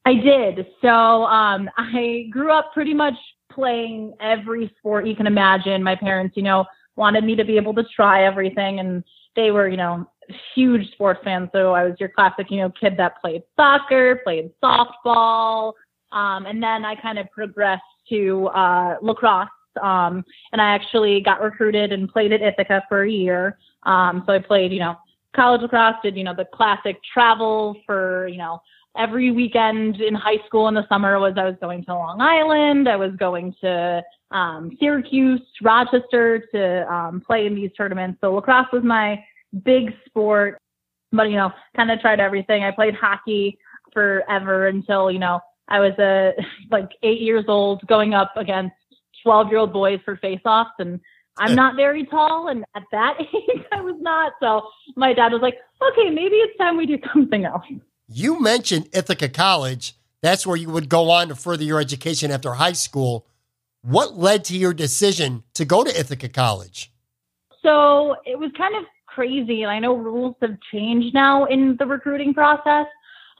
I 0.05 0.13
did. 0.13 0.67
So 0.83 0.89
um, 0.89 1.71
I 1.79 2.27
grew 2.31 2.53
up 2.53 2.75
pretty 2.75 2.93
much 2.93 3.15
playing 3.51 4.13
every 4.21 4.71
sport 4.79 5.07
you 5.07 5.17
can 5.17 5.27
imagine. 5.27 5.83
My 5.83 5.97
parents, 5.97 6.37
you 6.37 6.43
know, 6.43 6.67
wanted 6.97 7.25
me 7.25 7.35
to 7.35 7.47
be 7.47 7.57
able 7.57 7.73
to 7.77 7.85
try 7.97 8.27
everything, 8.27 8.79
and 8.79 9.03
they 9.37 9.51
were, 9.51 9.71
you 9.71 9.79
know, 9.79 10.07
huge 10.55 10.91
sports 10.93 11.21
fans. 11.25 11.49
So 11.53 11.73
I 11.73 11.85
was 11.85 11.95
your 11.99 12.11
classic, 12.11 12.51
you 12.51 12.59
know, 12.59 12.71
kid 12.79 12.99
that 12.99 13.23
played 13.23 13.43
soccer, 13.57 14.21
played 14.23 14.51
softball, 14.63 15.73
um, 16.13 16.45
and 16.45 16.63
then 16.63 16.85
I 16.85 16.95
kind 16.97 17.19
of 17.19 17.31
progressed 17.31 17.83
to 18.09 18.47
uh, 18.49 18.97
lacrosse. 19.03 19.49
Um, 19.83 20.25
and 20.53 20.61
I 20.63 20.75
actually 20.75 21.21
got 21.21 21.43
recruited 21.43 21.93
and 21.93 22.09
played 22.09 22.33
at 22.33 22.43
Ithaca 22.43 22.85
for 22.89 23.03
a 23.03 23.11
year. 23.11 23.59
Um, 23.83 24.23
so 24.27 24.33
I 24.33 24.39
played, 24.39 24.73
you 24.73 24.79
know, 24.79 24.97
college 25.35 25.63
lacrosse, 25.63 25.97
did, 26.03 26.17
you 26.17 26.25
know, 26.25 26.35
the 26.35 26.45
classic 26.45 26.97
travel 27.13 27.77
for, 27.85 28.29
you 28.29 28.39
know, 28.39 28.61
every 28.97 29.33
weekend 29.33 30.01
in 30.01 30.15
high 30.15 30.39
school 30.47 30.69
in 30.69 30.75
the 30.75 30.87
summer 30.89 31.19
was 31.19 31.35
I 31.37 31.45
was 31.45 31.57
going 31.61 31.85
to 31.87 31.95
Long 31.95 32.21
Island. 32.21 32.89
I 32.89 32.95
was 32.95 33.11
going 33.19 33.53
to 33.61 34.03
um, 34.31 34.77
Syracuse, 34.79 35.43
Rochester 35.63 36.45
to 36.53 36.93
um, 36.93 37.21
play 37.21 37.47
in 37.47 37.57
these 37.57 37.71
tournaments. 37.77 38.19
So 38.21 38.33
lacrosse 38.33 38.69
was 38.73 38.85
my 38.85 39.23
big 39.65 39.93
sport, 40.07 40.61
but, 41.11 41.25
you 41.25 41.37
know, 41.37 41.51
kind 41.75 41.91
of 41.91 42.01
tried 42.01 42.21
everything. 42.21 42.63
I 42.63 42.71
played 42.71 42.95
hockey 42.95 43.59
forever 43.93 44.69
until, 44.69 45.11
you 45.11 45.19
know, 45.19 45.41
I 45.69 45.81
was 45.81 45.93
a 45.99 46.33
like 46.71 46.91
eight 47.03 47.21
years 47.21 47.45
old 47.49 47.87
going 47.87 48.15
up 48.15 48.33
against 48.37 48.75
12 49.23 49.49
year 49.49 49.59
old 49.59 49.73
boys 49.73 50.01
for 50.05 50.17
face 50.17 50.41
offs 50.45 50.73
and 50.79 51.01
I'm 51.37 51.55
not 51.55 51.77
very 51.77 52.07
tall. 52.07 52.49
And 52.49 52.65
at 52.75 52.85
that 52.93 53.17
age, 53.21 53.65
I 53.73 53.81
was 53.81 53.97
not. 54.01 54.35
So 54.41 54.63
my 54.97 55.13
dad 55.13 55.33
was 55.33 55.43
like, 55.43 55.57
okay, 55.83 56.11
maybe 56.11 56.37
it's 56.37 56.57
time 56.59 56.77
we 56.77 56.87
do 56.87 56.99
something 57.13 57.45
else. 57.45 57.65
You 58.09 58.41
mentioned 58.41 58.89
Ithaca 58.93 59.29
College. 59.29 59.97
That's 60.23 60.47
where 60.47 60.57
you 60.57 60.71
would 60.71 60.89
go 60.89 61.11
on 61.11 61.29
to 61.29 61.35
further 61.35 61.65
your 61.65 61.81
education 61.81 62.31
after 62.31 62.55
high 62.55 62.73
school. 62.73 63.27
What 63.83 64.17
led 64.17 64.45
to 64.45 64.57
your 64.57 64.73
decision 64.73 65.43
to 65.55 65.65
go 65.65 65.85
to 65.85 65.91
Ithaca 65.91 66.29
College? 66.29 66.93
So 67.63 68.17
it 68.25 68.39
was 68.39 68.51
kind 68.57 68.77
of 68.77 68.85
crazy. 69.07 69.63
And 69.63 69.71
I 69.71 69.79
know 69.79 69.97
rules 69.97 70.37
have 70.41 70.57
changed 70.73 71.15
now 71.15 71.45
in 71.47 71.77
the 71.79 71.87
recruiting 71.87 72.33
process. 72.33 72.87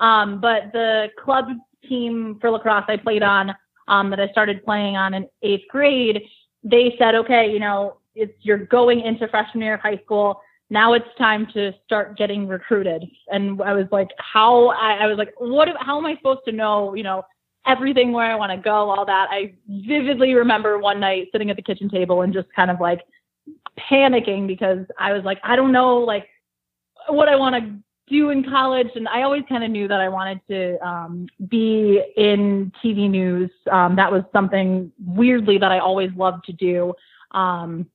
Um, 0.01 0.41
but 0.41 0.73
the 0.73 1.09
club 1.23 1.47
team 1.89 2.39
for 2.41 2.51
lacrosse 2.51 2.85
I 2.89 2.97
played 2.97 3.23
on, 3.23 3.55
um, 3.89 4.11
that 4.11 4.21
I 4.21 4.29
started 4.29 4.65
playing 4.65 4.97
on 4.97 5.15
in 5.15 5.29
eighth 5.43 5.69
grade, 5.69 6.23
they 6.63 6.95
said, 6.99 7.15
okay, 7.15 7.51
you 7.51 7.59
know, 7.59 7.99
it's 8.15 8.33
you're 8.43 8.59
going 8.59 9.01
into 9.01 9.29
freshman 9.29 9.63
year 9.63 9.75
of 9.75 9.81
high 9.81 10.01
school. 10.05 10.41
Now 10.71 10.95
it's 10.95 11.07
time 11.19 11.47
to 11.53 11.73
start 11.85 12.17
getting 12.17 12.49
recruited. 12.49 13.05
And 13.29 13.61
I 13.63 13.75
was 13.75 13.87
like, 13.93 14.09
how? 14.19 14.69
I, 14.69 14.95
I 15.03 15.07
was 15.07 15.19
like, 15.19 15.35
what? 15.39 15.69
How 15.79 15.99
am 15.99 16.07
I 16.07 16.17
supposed 16.17 16.41
to 16.47 16.53
know? 16.53 16.95
You 16.95 17.03
know, 17.03 17.25
everything 17.67 18.13
where 18.13 18.31
I 18.31 18.35
want 18.35 18.53
to 18.53 18.59
go, 18.59 18.91
all 18.91 19.05
that. 19.05 19.29
I 19.31 19.55
vividly 19.69 20.35
remember 20.35 20.79
one 20.79 21.01
night 21.01 21.29
sitting 21.33 21.51
at 21.51 21.57
the 21.57 21.63
kitchen 21.63 21.89
table 21.89 22.23
and 22.23 22.33
just 22.33 22.49
kind 22.55 22.71
of 22.71 22.81
like 22.81 23.01
panicking 23.79 24.47
because 24.47 24.87
I 24.99 25.13
was 25.13 25.25
like, 25.25 25.39
I 25.43 25.57
don't 25.57 25.73
know, 25.73 25.99
like 25.99 26.29
what 27.09 27.29
I 27.29 27.37
want 27.37 27.57
to 27.57 27.79
do 28.09 28.31
in 28.31 28.45
college. 28.45 28.89
And 28.95 29.09
I 29.09 29.23
always 29.23 29.43
kind 29.49 29.65
of 29.65 29.71
knew 29.71 29.89
that 29.89 30.01
I 30.01 30.09
wanted 30.09 30.41
to 30.49 30.87
um, 30.87 31.27
be 31.49 32.03
in 32.17 32.73
TV 32.83 33.09
news. 33.09 33.51
Um, 33.71 33.97
that 33.97 34.11
was 34.11 34.23
something 34.33 34.93
weirdly 35.07 35.59
that 35.59 35.73
I 35.73 35.79
always 35.79 36.11
loved 36.17 36.45
to 36.47 36.53
do. 36.53 36.95
Um, 37.31 37.87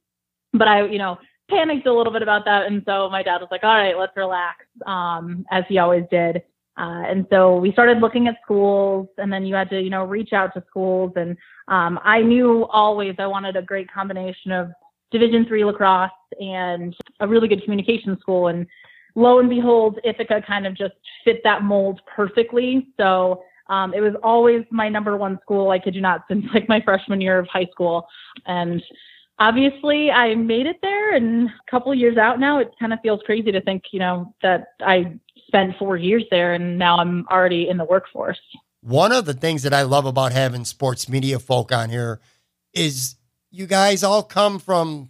but 0.53 0.67
I, 0.67 0.85
you 0.85 0.97
know, 0.97 1.17
panicked 1.49 1.87
a 1.87 1.93
little 1.93 2.13
bit 2.13 2.21
about 2.21 2.45
that. 2.45 2.65
And 2.65 2.83
so 2.85 3.09
my 3.09 3.23
dad 3.23 3.41
was 3.41 3.49
like, 3.51 3.63
all 3.63 3.75
right, 3.75 3.97
let's 3.97 4.15
relax, 4.15 4.65
um, 4.85 5.45
as 5.51 5.63
he 5.67 5.77
always 5.77 6.03
did. 6.09 6.43
Uh, 6.77 7.03
and 7.07 7.27
so 7.29 7.57
we 7.57 7.73
started 7.73 7.99
looking 7.99 8.27
at 8.27 8.37
schools 8.41 9.09
and 9.17 9.31
then 9.33 9.45
you 9.45 9.53
had 9.53 9.69
to, 9.69 9.81
you 9.81 9.89
know, 9.89 10.05
reach 10.05 10.31
out 10.31 10.53
to 10.53 10.63
schools. 10.69 11.11
And 11.17 11.35
um, 11.67 11.99
I 12.03 12.21
knew 12.21 12.65
always 12.67 13.15
I 13.19 13.27
wanted 13.27 13.57
a 13.57 13.61
great 13.61 13.91
combination 13.91 14.51
of 14.51 14.71
Division 15.11 15.45
three 15.45 15.65
lacrosse 15.65 16.11
and 16.39 16.95
a 17.19 17.27
really 17.27 17.47
good 17.47 17.63
communication 17.63 18.17
school. 18.21 18.47
And 18.47 18.65
lo 19.15 19.39
and 19.39 19.49
behold, 19.49 19.99
Ithaca 20.03 20.41
kind 20.45 20.65
of 20.65 20.75
just 20.75 20.93
fit 21.23 21.41
that 21.43 21.63
mold 21.63 22.01
perfectly. 22.15 22.87
So 22.97 23.43
um, 23.67 23.93
it 23.93 24.01
was 24.01 24.13
always 24.23 24.65
my 24.71 24.89
number 24.89 25.15
one 25.15 25.39
school. 25.41 25.69
I 25.71 25.79
kid 25.79 25.95
you 25.95 26.01
not, 26.01 26.25
since 26.27 26.45
like 26.53 26.67
my 26.67 26.81
freshman 26.81 27.21
year 27.21 27.39
of 27.39 27.47
high 27.47 27.67
school. 27.71 28.07
And 28.45 28.81
obviously, 29.37 30.11
I 30.11 30.35
made 30.35 30.65
it 30.65 30.77
there. 30.81 31.15
And 31.15 31.49
a 31.49 31.71
couple 31.71 31.93
years 31.93 32.17
out 32.17 32.39
now, 32.39 32.59
it 32.59 32.71
kind 32.79 32.93
of 32.93 32.99
feels 33.01 33.21
crazy 33.25 33.51
to 33.51 33.61
think, 33.61 33.83
you 33.91 33.99
know, 33.99 34.33
that 34.41 34.69
I 34.81 35.19
spent 35.47 35.77
four 35.77 35.97
years 35.97 36.23
there 36.29 36.53
and 36.53 36.77
now 36.77 36.97
I'm 36.97 37.25
already 37.31 37.69
in 37.69 37.77
the 37.77 37.85
workforce. 37.85 38.39
One 38.81 39.11
of 39.11 39.25
the 39.25 39.33
things 39.33 39.63
that 39.63 39.73
I 39.73 39.81
love 39.81 40.05
about 40.05 40.31
having 40.31 40.63
sports 40.63 41.09
media 41.09 41.39
folk 41.39 41.71
on 41.71 41.89
here 41.89 42.21
is 42.73 43.15
you 43.51 43.65
guys 43.65 44.03
all 44.03 44.23
come 44.23 44.59
from 44.59 45.09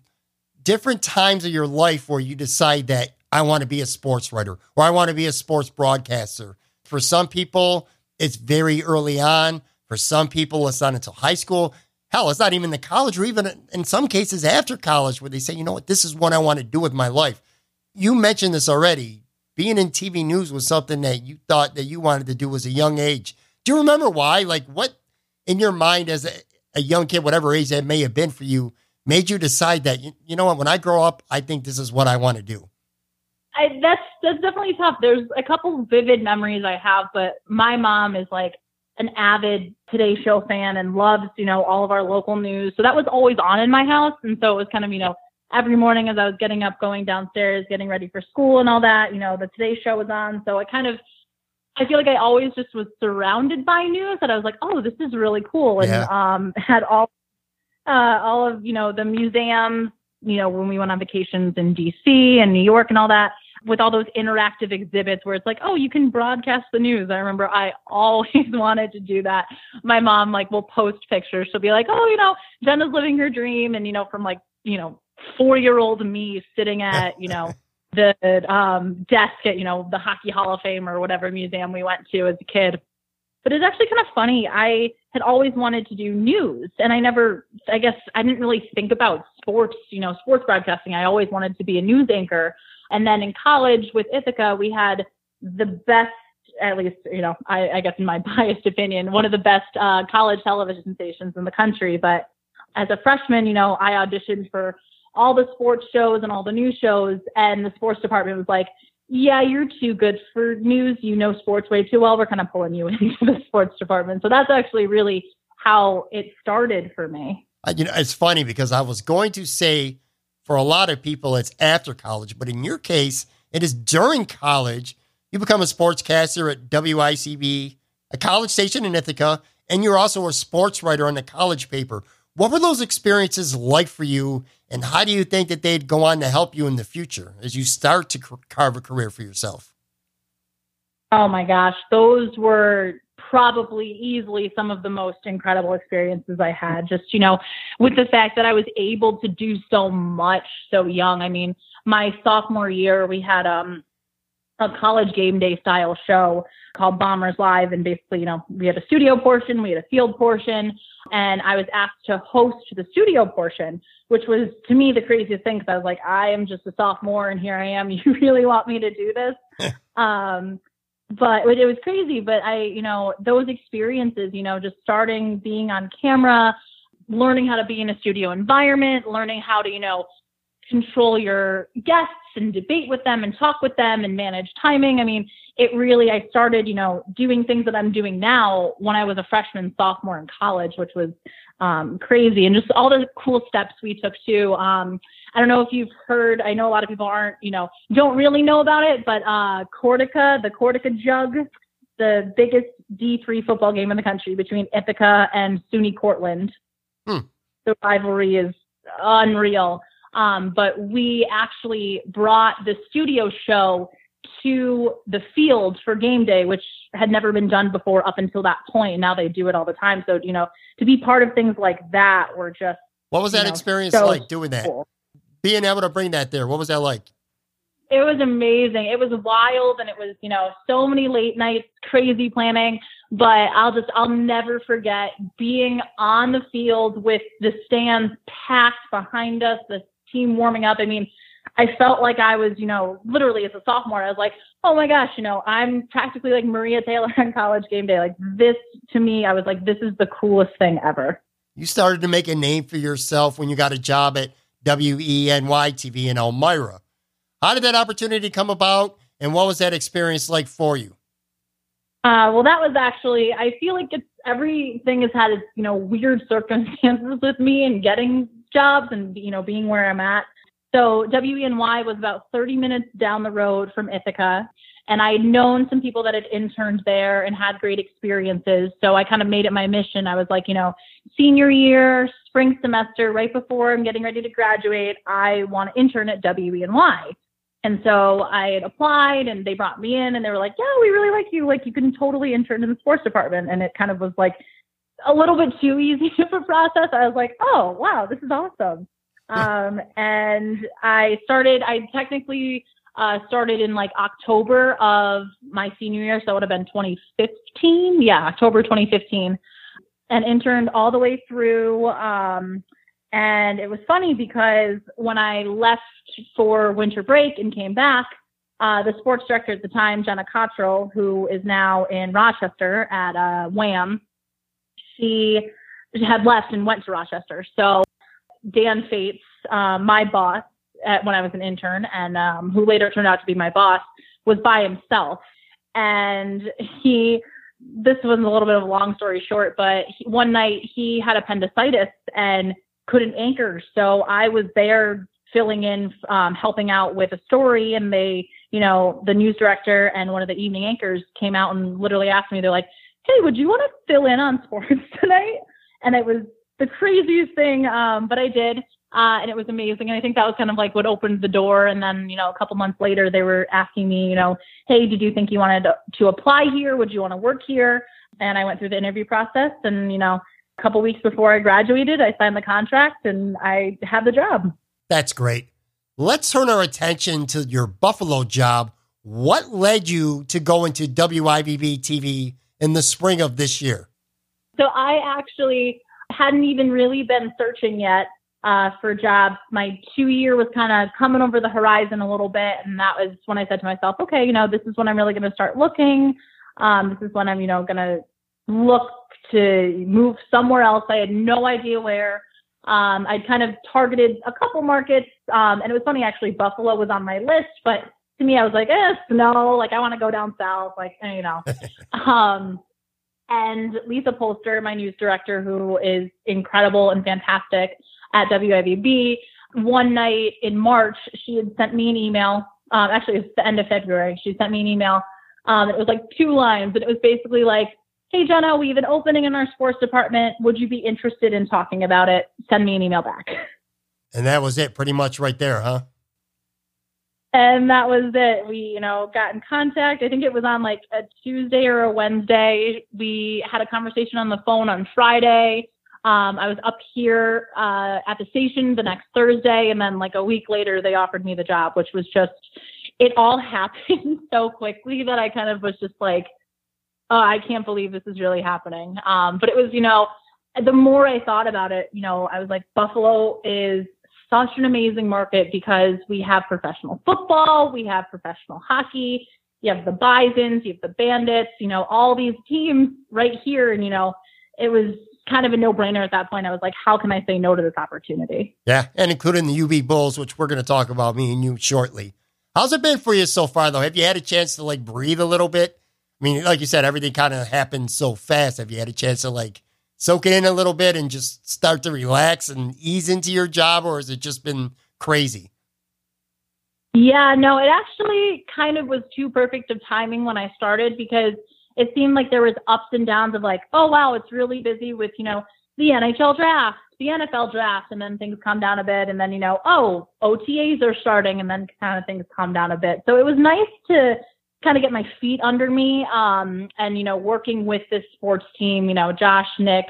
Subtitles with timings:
[0.64, 4.34] different times of your life where you decide that I want to be a sports
[4.34, 6.58] writer or I want to be a sports broadcaster.
[6.86, 9.62] For some people, it's very early on.
[9.88, 11.74] For some people, it's not until high school.
[12.10, 15.40] Hell, it's not even the college or even in some cases after college where they
[15.40, 17.42] say, you know what, this is what I want to do with my life.
[17.94, 19.24] You mentioned this already.
[19.56, 22.66] Being in TV news was something that you thought that you wanted to do as
[22.66, 23.36] a young age.
[23.66, 24.42] Do you remember why?
[24.42, 24.98] Like what
[25.46, 26.32] in your mind as a,
[26.76, 28.74] a young kid, whatever age that may have been for you,
[29.06, 31.80] made you decide that, you, you know what, when I grow up, I think this
[31.80, 32.69] is what I want to do?
[33.60, 34.96] I, that's that's definitely tough.
[35.02, 38.56] There's a couple vivid memories I have, but my mom is like
[39.00, 42.74] an avid Today Show fan and loves you know all of our local news.
[42.78, 45.00] So that was always on in my house, and so it was kind of you
[45.00, 45.14] know
[45.52, 48.80] every morning as I was getting up, going downstairs, getting ready for school and all
[48.80, 49.14] that.
[49.14, 50.98] You know the Today Show was on, so I kind of
[51.76, 54.82] I feel like I always just was surrounded by news that I was like, oh,
[54.82, 56.08] this is really cool, and yeah.
[56.10, 57.12] um, had all
[57.88, 59.90] uh, all of you know the museums.
[60.22, 62.40] You know when we went on vacations in D.C.
[62.40, 63.34] and New York and all that
[63.66, 67.10] with all those interactive exhibits where it's like, oh, you can broadcast the news.
[67.10, 69.46] I remember I always wanted to do that.
[69.84, 71.48] My mom like will post pictures.
[71.52, 74.40] She'll be like, oh, you know, Jenna's living her dream, and you know, from like
[74.64, 75.00] you know,
[75.38, 77.54] four year old me sitting at you know
[77.94, 78.16] the
[78.52, 82.08] um, desk at you know the Hockey Hall of Fame or whatever museum we went
[82.12, 82.82] to as a kid.
[83.44, 84.50] But it's actually kind of funny.
[84.52, 88.70] I had always wanted to do news, and I never, I guess, I didn't really
[88.76, 90.94] think about sports, you know, sports broadcasting.
[90.94, 92.56] I always wanted to be a news anchor.
[92.92, 95.06] And then in college with Ithaca, we had
[95.42, 96.12] the best,
[96.62, 99.76] at least, you know, I, I guess in my biased opinion, one of the best
[99.80, 101.98] uh, college television stations in the country.
[101.98, 102.30] But
[102.76, 104.76] as a freshman, you know, I auditioned for
[105.16, 108.68] all the sports shows and all the news shows, and the sports department was like,
[109.10, 110.98] yeah, you're too good for news.
[111.02, 112.18] You know sports way too well.
[112.18, 114.22] We're kind of pulling you into the sports department.
[114.22, 115.26] So that's actually really
[115.58, 117.48] how it started for me.
[117.64, 119.98] Uh, you know, it's funny because I was going to say
[120.50, 124.26] for a lot of people, it's after college, but in your case, it is during
[124.26, 124.98] college.
[125.32, 127.78] You become a sportscaster at WICB,
[128.10, 132.02] a college station in Ithaca, and you're also a sports writer on the college paper.
[132.34, 136.04] What were those experiences like for you, and how do you think that they'd go
[136.04, 139.22] on to help you in the future as you start to carve a career for
[139.22, 139.72] yourself?
[141.12, 142.96] Oh my gosh, those were
[143.30, 146.88] probably easily some of the most incredible experiences I had.
[146.88, 147.38] Just, you know,
[147.80, 151.22] with the fact that I was able to do so much so young.
[151.22, 151.56] I mean,
[151.86, 153.84] my sophomore year, we had um,
[154.60, 156.46] a college game day style show
[156.76, 157.72] called Bombers Live.
[157.72, 160.78] And basically, you know, we had a studio portion, we had a field portion,
[161.12, 165.44] and I was asked to host the studio portion, which was to me the craziest
[165.44, 167.90] thing because I was like, I am just a sophomore and here I am.
[168.06, 169.72] You really want me to do this?
[169.98, 170.60] um,
[171.12, 172.20] but it was crazy.
[172.20, 176.56] But I, you know, those experiences, you know, just starting being on camera,
[177.08, 180.06] learning how to be in a studio environment, learning how to, you know,
[180.70, 185.00] control your guests and debate with them and talk with them and manage timing.
[185.00, 188.96] I mean, it really, I started, you know, doing things that I'm doing now when
[188.96, 191.10] I was a freshman, sophomore in college, which was
[191.60, 192.46] um, crazy.
[192.46, 194.54] And just all the cool steps we took too.
[194.54, 195.02] Um,
[195.34, 197.70] I don't know if you've heard, I know a lot of people aren't, you know,
[197.94, 201.36] don't really know about it, but uh, Cortaca, the Cortaca Jug,
[201.98, 206.52] the biggest D3 football game in the country between Ithaca and SUNY Cortland.
[207.06, 207.20] Hmm.
[207.66, 208.56] The rivalry is
[209.02, 209.82] unreal.
[210.14, 213.92] Um, but we actually brought the studio show
[214.44, 218.58] to the field for game day, which had never been done before up until that
[218.70, 219.00] point.
[219.00, 220.04] Now they do it all the time.
[220.08, 220.48] So, you know,
[220.80, 222.80] to be part of things like that were just.
[223.10, 224.66] What was that know, experience so like doing that?
[224.66, 224.88] cool.
[225.42, 226.48] Being able to bring that there.
[226.48, 227.04] What was that like?
[227.92, 228.86] It was amazing.
[228.86, 232.80] It was wild and it was, you know, so many late nights, crazy planning.
[233.12, 238.14] But I'll just, I'll never forget being on the field with the stands
[238.48, 239.82] packed behind us, the
[240.12, 240.78] team warming up.
[240.80, 241.10] I mean,
[241.58, 244.76] I felt like I was, you know, literally as a sophomore, I was like, oh
[244.76, 248.00] my gosh, you know, I'm practically like Maria Taylor on college game day.
[248.00, 248.56] Like this
[248.92, 251.22] to me, I was like, this is the coolest thing ever.
[251.56, 254.30] You started to make a name for yourself when you got a job at
[254.66, 256.82] WENY TV in Elmira.
[257.42, 260.96] How did that opportunity come about, and what was that experience like for you?
[262.04, 265.76] Uh, well, that was actually, I feel like it's everything has had its, you know,
[265.76, 270.26] weird circumstances with me and getting jobs and, you know, being where I'm at.
[270.74, 274.50] So WENY was about 30 minutes down the road from Ithaca.
[274.88, 278.72] And I had known some people that had interned there and had great experiences.
[278.82, 280.08] So I kind of made it my mission.
[280.08, 280.74] I was like, you know,
[281.16, 286.10] senior year, spring semester, right before I'm getting ready to graduate, I want to intern
[286.10, 287.16] at WENY.
[287.64, 290.74] And so I had applied and they brought me in and they were like, yeah,
[290.80, 291.46] we really like you.
[291.46, 293.50] Like you can totally intern in the sports department.
[293.52, 294.36] And it kind of was like
[295.06, 296.90] a little bit too easy of a process.
[296.94, 298.88] I was like, oh, wow, this is awesome.
[299.28, 302.64] Um, and I started, I technically
[302.96, 306.22] uh, started in like October of my senior year.
[306.26, 308.02] So it would have been 2015.
[308.02, 309.38] Yeah, October 2015.
[310.10, 311.88] And interned all the way through.
[311.90, 312.64] Um,
[313.12, 315.82] and it was funny because when I left
[316.36, 318.06] for winter break and came back,
[318.60, 323.16] uh, the sports director at the time, Jenna Cottrell, who is now in Rochester at
[323.16, 324.02] uh, Wham,
[324.96, 325.50] she
[325.96, 327.46] had left and went to Rochester.
[327.56, 327.84] So
[328.52, 330.44] Dan Fates, uh, my boss
[330.86, 333.50] at, when I was an intern, and um, who later turned out to be my
[333.50, 333.82] boss,
[334.26, 335.20] was by himself.
[335.76, 336.44] And
[336.82, 337.24] he,
[337.60, 341.02] this was a little bit of a long story short, but he, one night he
[341.04, 342.54] had appendicitis and
[342.88, 343.62] couldn't anchor.
[343.76, 347.76] So I was there filling in, um, helping out with a story.
[347.76, 351.56] And they, you know, the news director and one of the evening anchors came out
[351.56, 352.68] and literally asked me, they're like,
[353.06, 355.40] hey, would you want to fill in on sports tonight?
[355.84, 356.24] And it was
[356.58, 358.60] the craziest thing, um, but I did.
[358.92, 359.90] Uh, and it was amazing.
[359.90, 361.68] And I think that was kind of like what opened the door.
[361.68, 364.36] And then, you know, a couple months later, they were asking me, you know,
[364.68, 366.76] hey, did you think you wanted to, to apply here?
[366.76, 367.86] Would you want to work here?
[368.20, 369.52] And I went through the interview process.
[369.64, 370.20] And, you know,
[370.58, 374.52] a couple weeks before I graduated, I signed the contract and I had the job.
[374.90, 375.50] That's great.
[375.98, 378.72] Let's turn our attention to your Buffalo job.
[379.04, 383.90] What led you to go into WIVB TV in the spring of this year?
[384.58, 388.08] So I actually hadn't even really been searching yet
[388.44, 389.36] uh, for jobs.
[389.52, 392.56] My two year was kind of coming over the horizon a little bit.
[392.66, 394.98] And that was when I said to myself, okay, you know, this is when I'm
[394.98, 396.16] really going to start looking.
[396.58, 398.00] Um, this is when I'm, you know, going to
[398.48, 398.92] look
[399.32, 400.84] to move somewhere else.
[400.90, 402.24] I had no idea where.
[402.66, 405.08] Um, I'd kind of targeted a couple markets.
[405.32, 407.86] Um, and it was funny, actually, Buffalo was on my list, but
[408.18, 410.96] to me, I was like, eh, no, like I want to go down south, like,
[411.02, 411.42] eh, you know.
[412.06, 412.60] um,
[413.30, 417.78] and Lisa Polster, my news director, who is incredible and fantastic
[418.14, 419.18] at WIVB,
[419.54, 422.46] one night in March, she had sent me an email.
[422.72, 424.20] Um, actually, it was the end of February.
[424.24, 425.02] She sent me an email.
[425.46, 427.70] Um, it was like two lines, and it was basically like,
[428.12, 430.36] "Hey Jenna, we have an opening in our sports department.
[430.42, 432.30] Would you be interested in talking about it?
[432.50, 433.26] Send me an email back."
[434.14, 435.82] And that was it, pretty much right there, huh?
[437.34, 438.48] And that was it.
[438.48, 440.02] We, you know, got in contact.
[440.02, 442.86] I think it was on like a Tuesday or a Wednesday.
[442.98, 445.70] We had a conversation on the phone on Friday.
[446.06, 450.16] Um, I was up here uh, at the station the next Thursday, and then like
[450.16, 452.32] a week later, they offered me the job, which was just
[453.00, 456.26] it all happened so quickly that I kind of was just like,
[457.10, 458.96] oh, I can't believe this is really happening.
[459.06, 460.08] Um, but it was, you know,
[460.64, 463.86] the more I thought about it, you know, I was like, Buffalo is
[464.30, 469.28] such an amazing market because we have professional football, we have professional hockey,
[469.62, 473.74] you have the Bisons, you have the Bandits, you know, all these teams right here.
[473.74, 474.14] And, you know,
[474.58, 474.96] it was
[475.30, 476.48] kind of a no brainer at that point.
[476.48, 478.58] I was like, how can I say no to this opportunity?
[478.66, 478.88] Yeah.
[478.96, 482.14] And including the UB Bulls, which we're going to talk about, me and you shortly.
[482.56, 483.82] How's it been for you so far, though?
[483.82, 485.80] Have you had a chance to like breathe a little bit?
[486.20, 488.58] I mean, like you said, everything kind of happened so fast.
[488.58, 489.62] Have you had a chance to like
[490.00, 493.48] soak it in a little bit and just start to relax and ease into your
[493.48, 495.52] job, or has it just been crazy?
[496.96, 501.34] Yeah, no, it actually kind of was too perfect of timing when I started because
[501.78, 504.94] it seemed like there was ups and downs of like, oh wow, it's really busy
[504.94, 505.44] with, you know,
[505.78, 509.32] the NHL draft, the NFL draft, and then things calm down a bit, and then,
[509.32, 513.02] you know, oh, OTAs are starting, and then kind of things calm down a bit.
[513.06, 514.16] So it was nice to
[514.64, 518.46] kind of get my feet under me, um, and, you know, working with this sports
[518.58, 519.86] team, you know, Josh, Nick,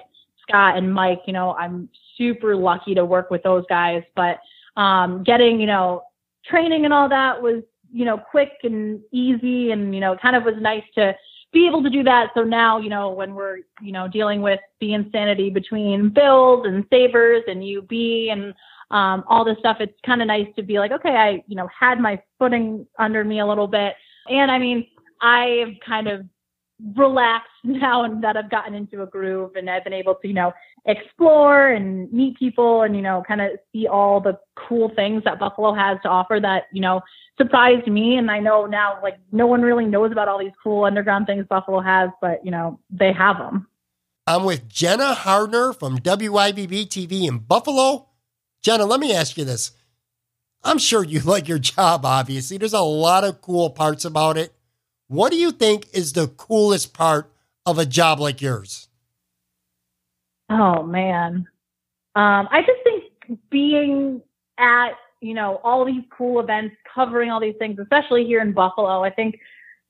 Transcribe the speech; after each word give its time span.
Scott, 0.48 0.78
and 0.78 0.94
Mike, 0.94 1.22
you 1.26 1.34
know, 1.34 1.54
I'm 1.54 1.90
super 2.18 2.56
lucky 2.56 2.94
to 2.96 3.06
work 3.06 3.32
with 3.32 3.42
those 3.44 3.66
guys, 3.68 4.04
but 4.16 4.40
um, 4.80 5.24
getting, 5.24 5.60
you 5.60 5.68
know, 5.68 6.04
training 6.46 6.86
and 6.86 6.94
all 6.94 7.10
that 7.10 7.42
was, 7.42 7.64
you 7.92 8.06
know, 8.06 8.18
quick 8.18 8.52
and 8.64 9.02
easy 9.12 9.72
and, 9.72 9.94
you 9.94 10.02
know, 10.02 10.16
kind 10.22 10.36
of 10.36 10.44
was 10.44 10.56
nice 10.60 10.84
to 10.96 11.16
be 11.52 11.66
able 11.68 11.82
to 11.84 11.90
do 11.90 12.04
that. 12.04 12.28
So 12.36 12.44
now, 12.44 12.80
you 12.80 12.90
know, 12.90 13.10
when 13.10 13.34
we're, 13.34 13.58
you 13.82 13.92
know, 13.92 14.08
dealing 14.08 14.42
with 14.42 14.60
the 14.80 14.94
insanity 14.94 15.50
between 15.50 16.10
Bills 16.10 16.66
and 16.68 16.86
Sabres 16.92 17.44
and 17.48 17.64
UB 17.64 17.92
and 17.92 18.54
um, 18.92 19.24
all 19.28 19.44
this 19.44 19.58
stuff, 19.60 19.78
it's 19.80 19.98
kind 20.06 20.22
of 20.22 20.28
nice 20.28 20.48
to 20.56 20.64
be 20.64 20.78
like, 20.80 20.92
okay, 20.92 21.16
I, 21.16 21.44
you 21.48 21.56
know, 21.56 21.68
had 21.78 22.00
my 22.00 22.22
footing 22.38 22.86
under 22.98 23.24
me 23.24 23.40
a 23.40 23.46
little 23.46 23.68
bit. 23.68 23.94
And 24.30 24.52
I 24.52 24.60
mean, 24.60 24.88
I've 25.22 25.76
kind 25.86 26.08
of 26.08 26.26
relaxed 26.96 27.50
now 27.64 28.04
and 28.04 28.24
that 28.24 28.38
I've 28.38 28.50
gotten 28.50 28.74
into 28.74 29.02
a 29.02 29.06
groove 29.08 29.56
and 29.56 29.70
I've 29.70 29.84
been 29.84 29.94
able 29.94 30.16
to, 30.16 30.28
you 30.28 30.34
know, 30.34 30.54
explore 30.86 31.68
and 31.68 32.12
meet 32.12 32.38
people 32.38 32.84
and, 32.84 32.96
you 32.96 33.02
know, 33.02 33.24
kind 33.28 33.42
of 33.42 33.52
see 33.74 33.88
all 33.88 34.22
the 34.22 34.40
cool 34.56 34.92
things 34.96 35.24
that 35.26 35.40
Buffalo 35.40 35.74
has 35.74 35.98
to 36.04 36.10
offer 36.10 36.40
that, 36.42 36.64
you 36.72 36.82
know, 36.82 37.02
surprised 37.38 37.88
me. 37.88 38.16
And 38.16 38.32
I 38.32 38.40
know 38.40 38.66
now, 38.66 39.00
like, 39.04 39.18
no 39.32 39.46
one 39.46 39.62
really 39.62 39.86
knows 39.86 40.12
about 40.12 40.28
all 40.28 40.40
these 40.40 40.54
cool 40.64 40.86
underground 40.86 41.26
things 41.26 41.46
Buffalo 41.50 41.82
has, 41.82 42.10
but, 42.22 42.44
you 42.46 42.52
know, 42.52 42.80
they 42.90 43.12
have 43.12 43.38
them. 43.38 43.68
I'm 44.26 44.44
with 44.44 44.70
Jenna 44.70 45.16
Harner 45.16 45.78
from 45.78 45.98
WIVB 45.98 46.88
TV 46.88 47.28
in 47.28 47.40
Buffalo. 47.40 48.10
Jenna, 48.62 48.86
let 48.86 49.00
me 49.00 49.14
ask 49.14 49.38
you 49.38 49.46
this. 49.46 49.72
I'm 50.64 50.78
sure 50.78 51.04
you 51.04 51.20
like 51.26 51.48
your 51.48 51.60
job, 51.60 52.06
obviously. 52.06 52.58
There's 52.58 52.74
a 52.74 52.82
lot 52.82 53.24
of 53.24 53.42
cool 53.42 53.70
parts 53.70 54.06
about 54.06 54.38
it. 54.38 54.54
What 55.08 55.32
do 55.32 55.38
you 55.38 55.52
think 55.52 55.88
is 55.94 56.14
the 56.14 56.28
coolest 56.28 56.94
part 56.94 57.32
of 57.66 57.78
a 57.78 57.86
job 57.86 58.20
like 58.20 58.42
yours? 58.42 58.88
Oh 60.50 60.84
man. 60.84 61.48
Um, 62.16 62.48
I 62.52 62.62
just 62.62 62.84
think 62.84 63.40
being 63.50 64.22
at, 64.58 64.92
you 65.22 65.34
know, 65.34 65.60
all 65.64 65.86
these 65.86 66.04
cool 66.16 66.40
events, 66.40 66.76
covering 66.94 67.30
all 67.30 67.40
these 67.40 67.56
things, 67.60 67.80
especially 67.80 68.26
here 68.26 68.42
in 68.42 68.52
Buffalo, 68.52 69.04
I 69.04 69.10
think 69.10 69.40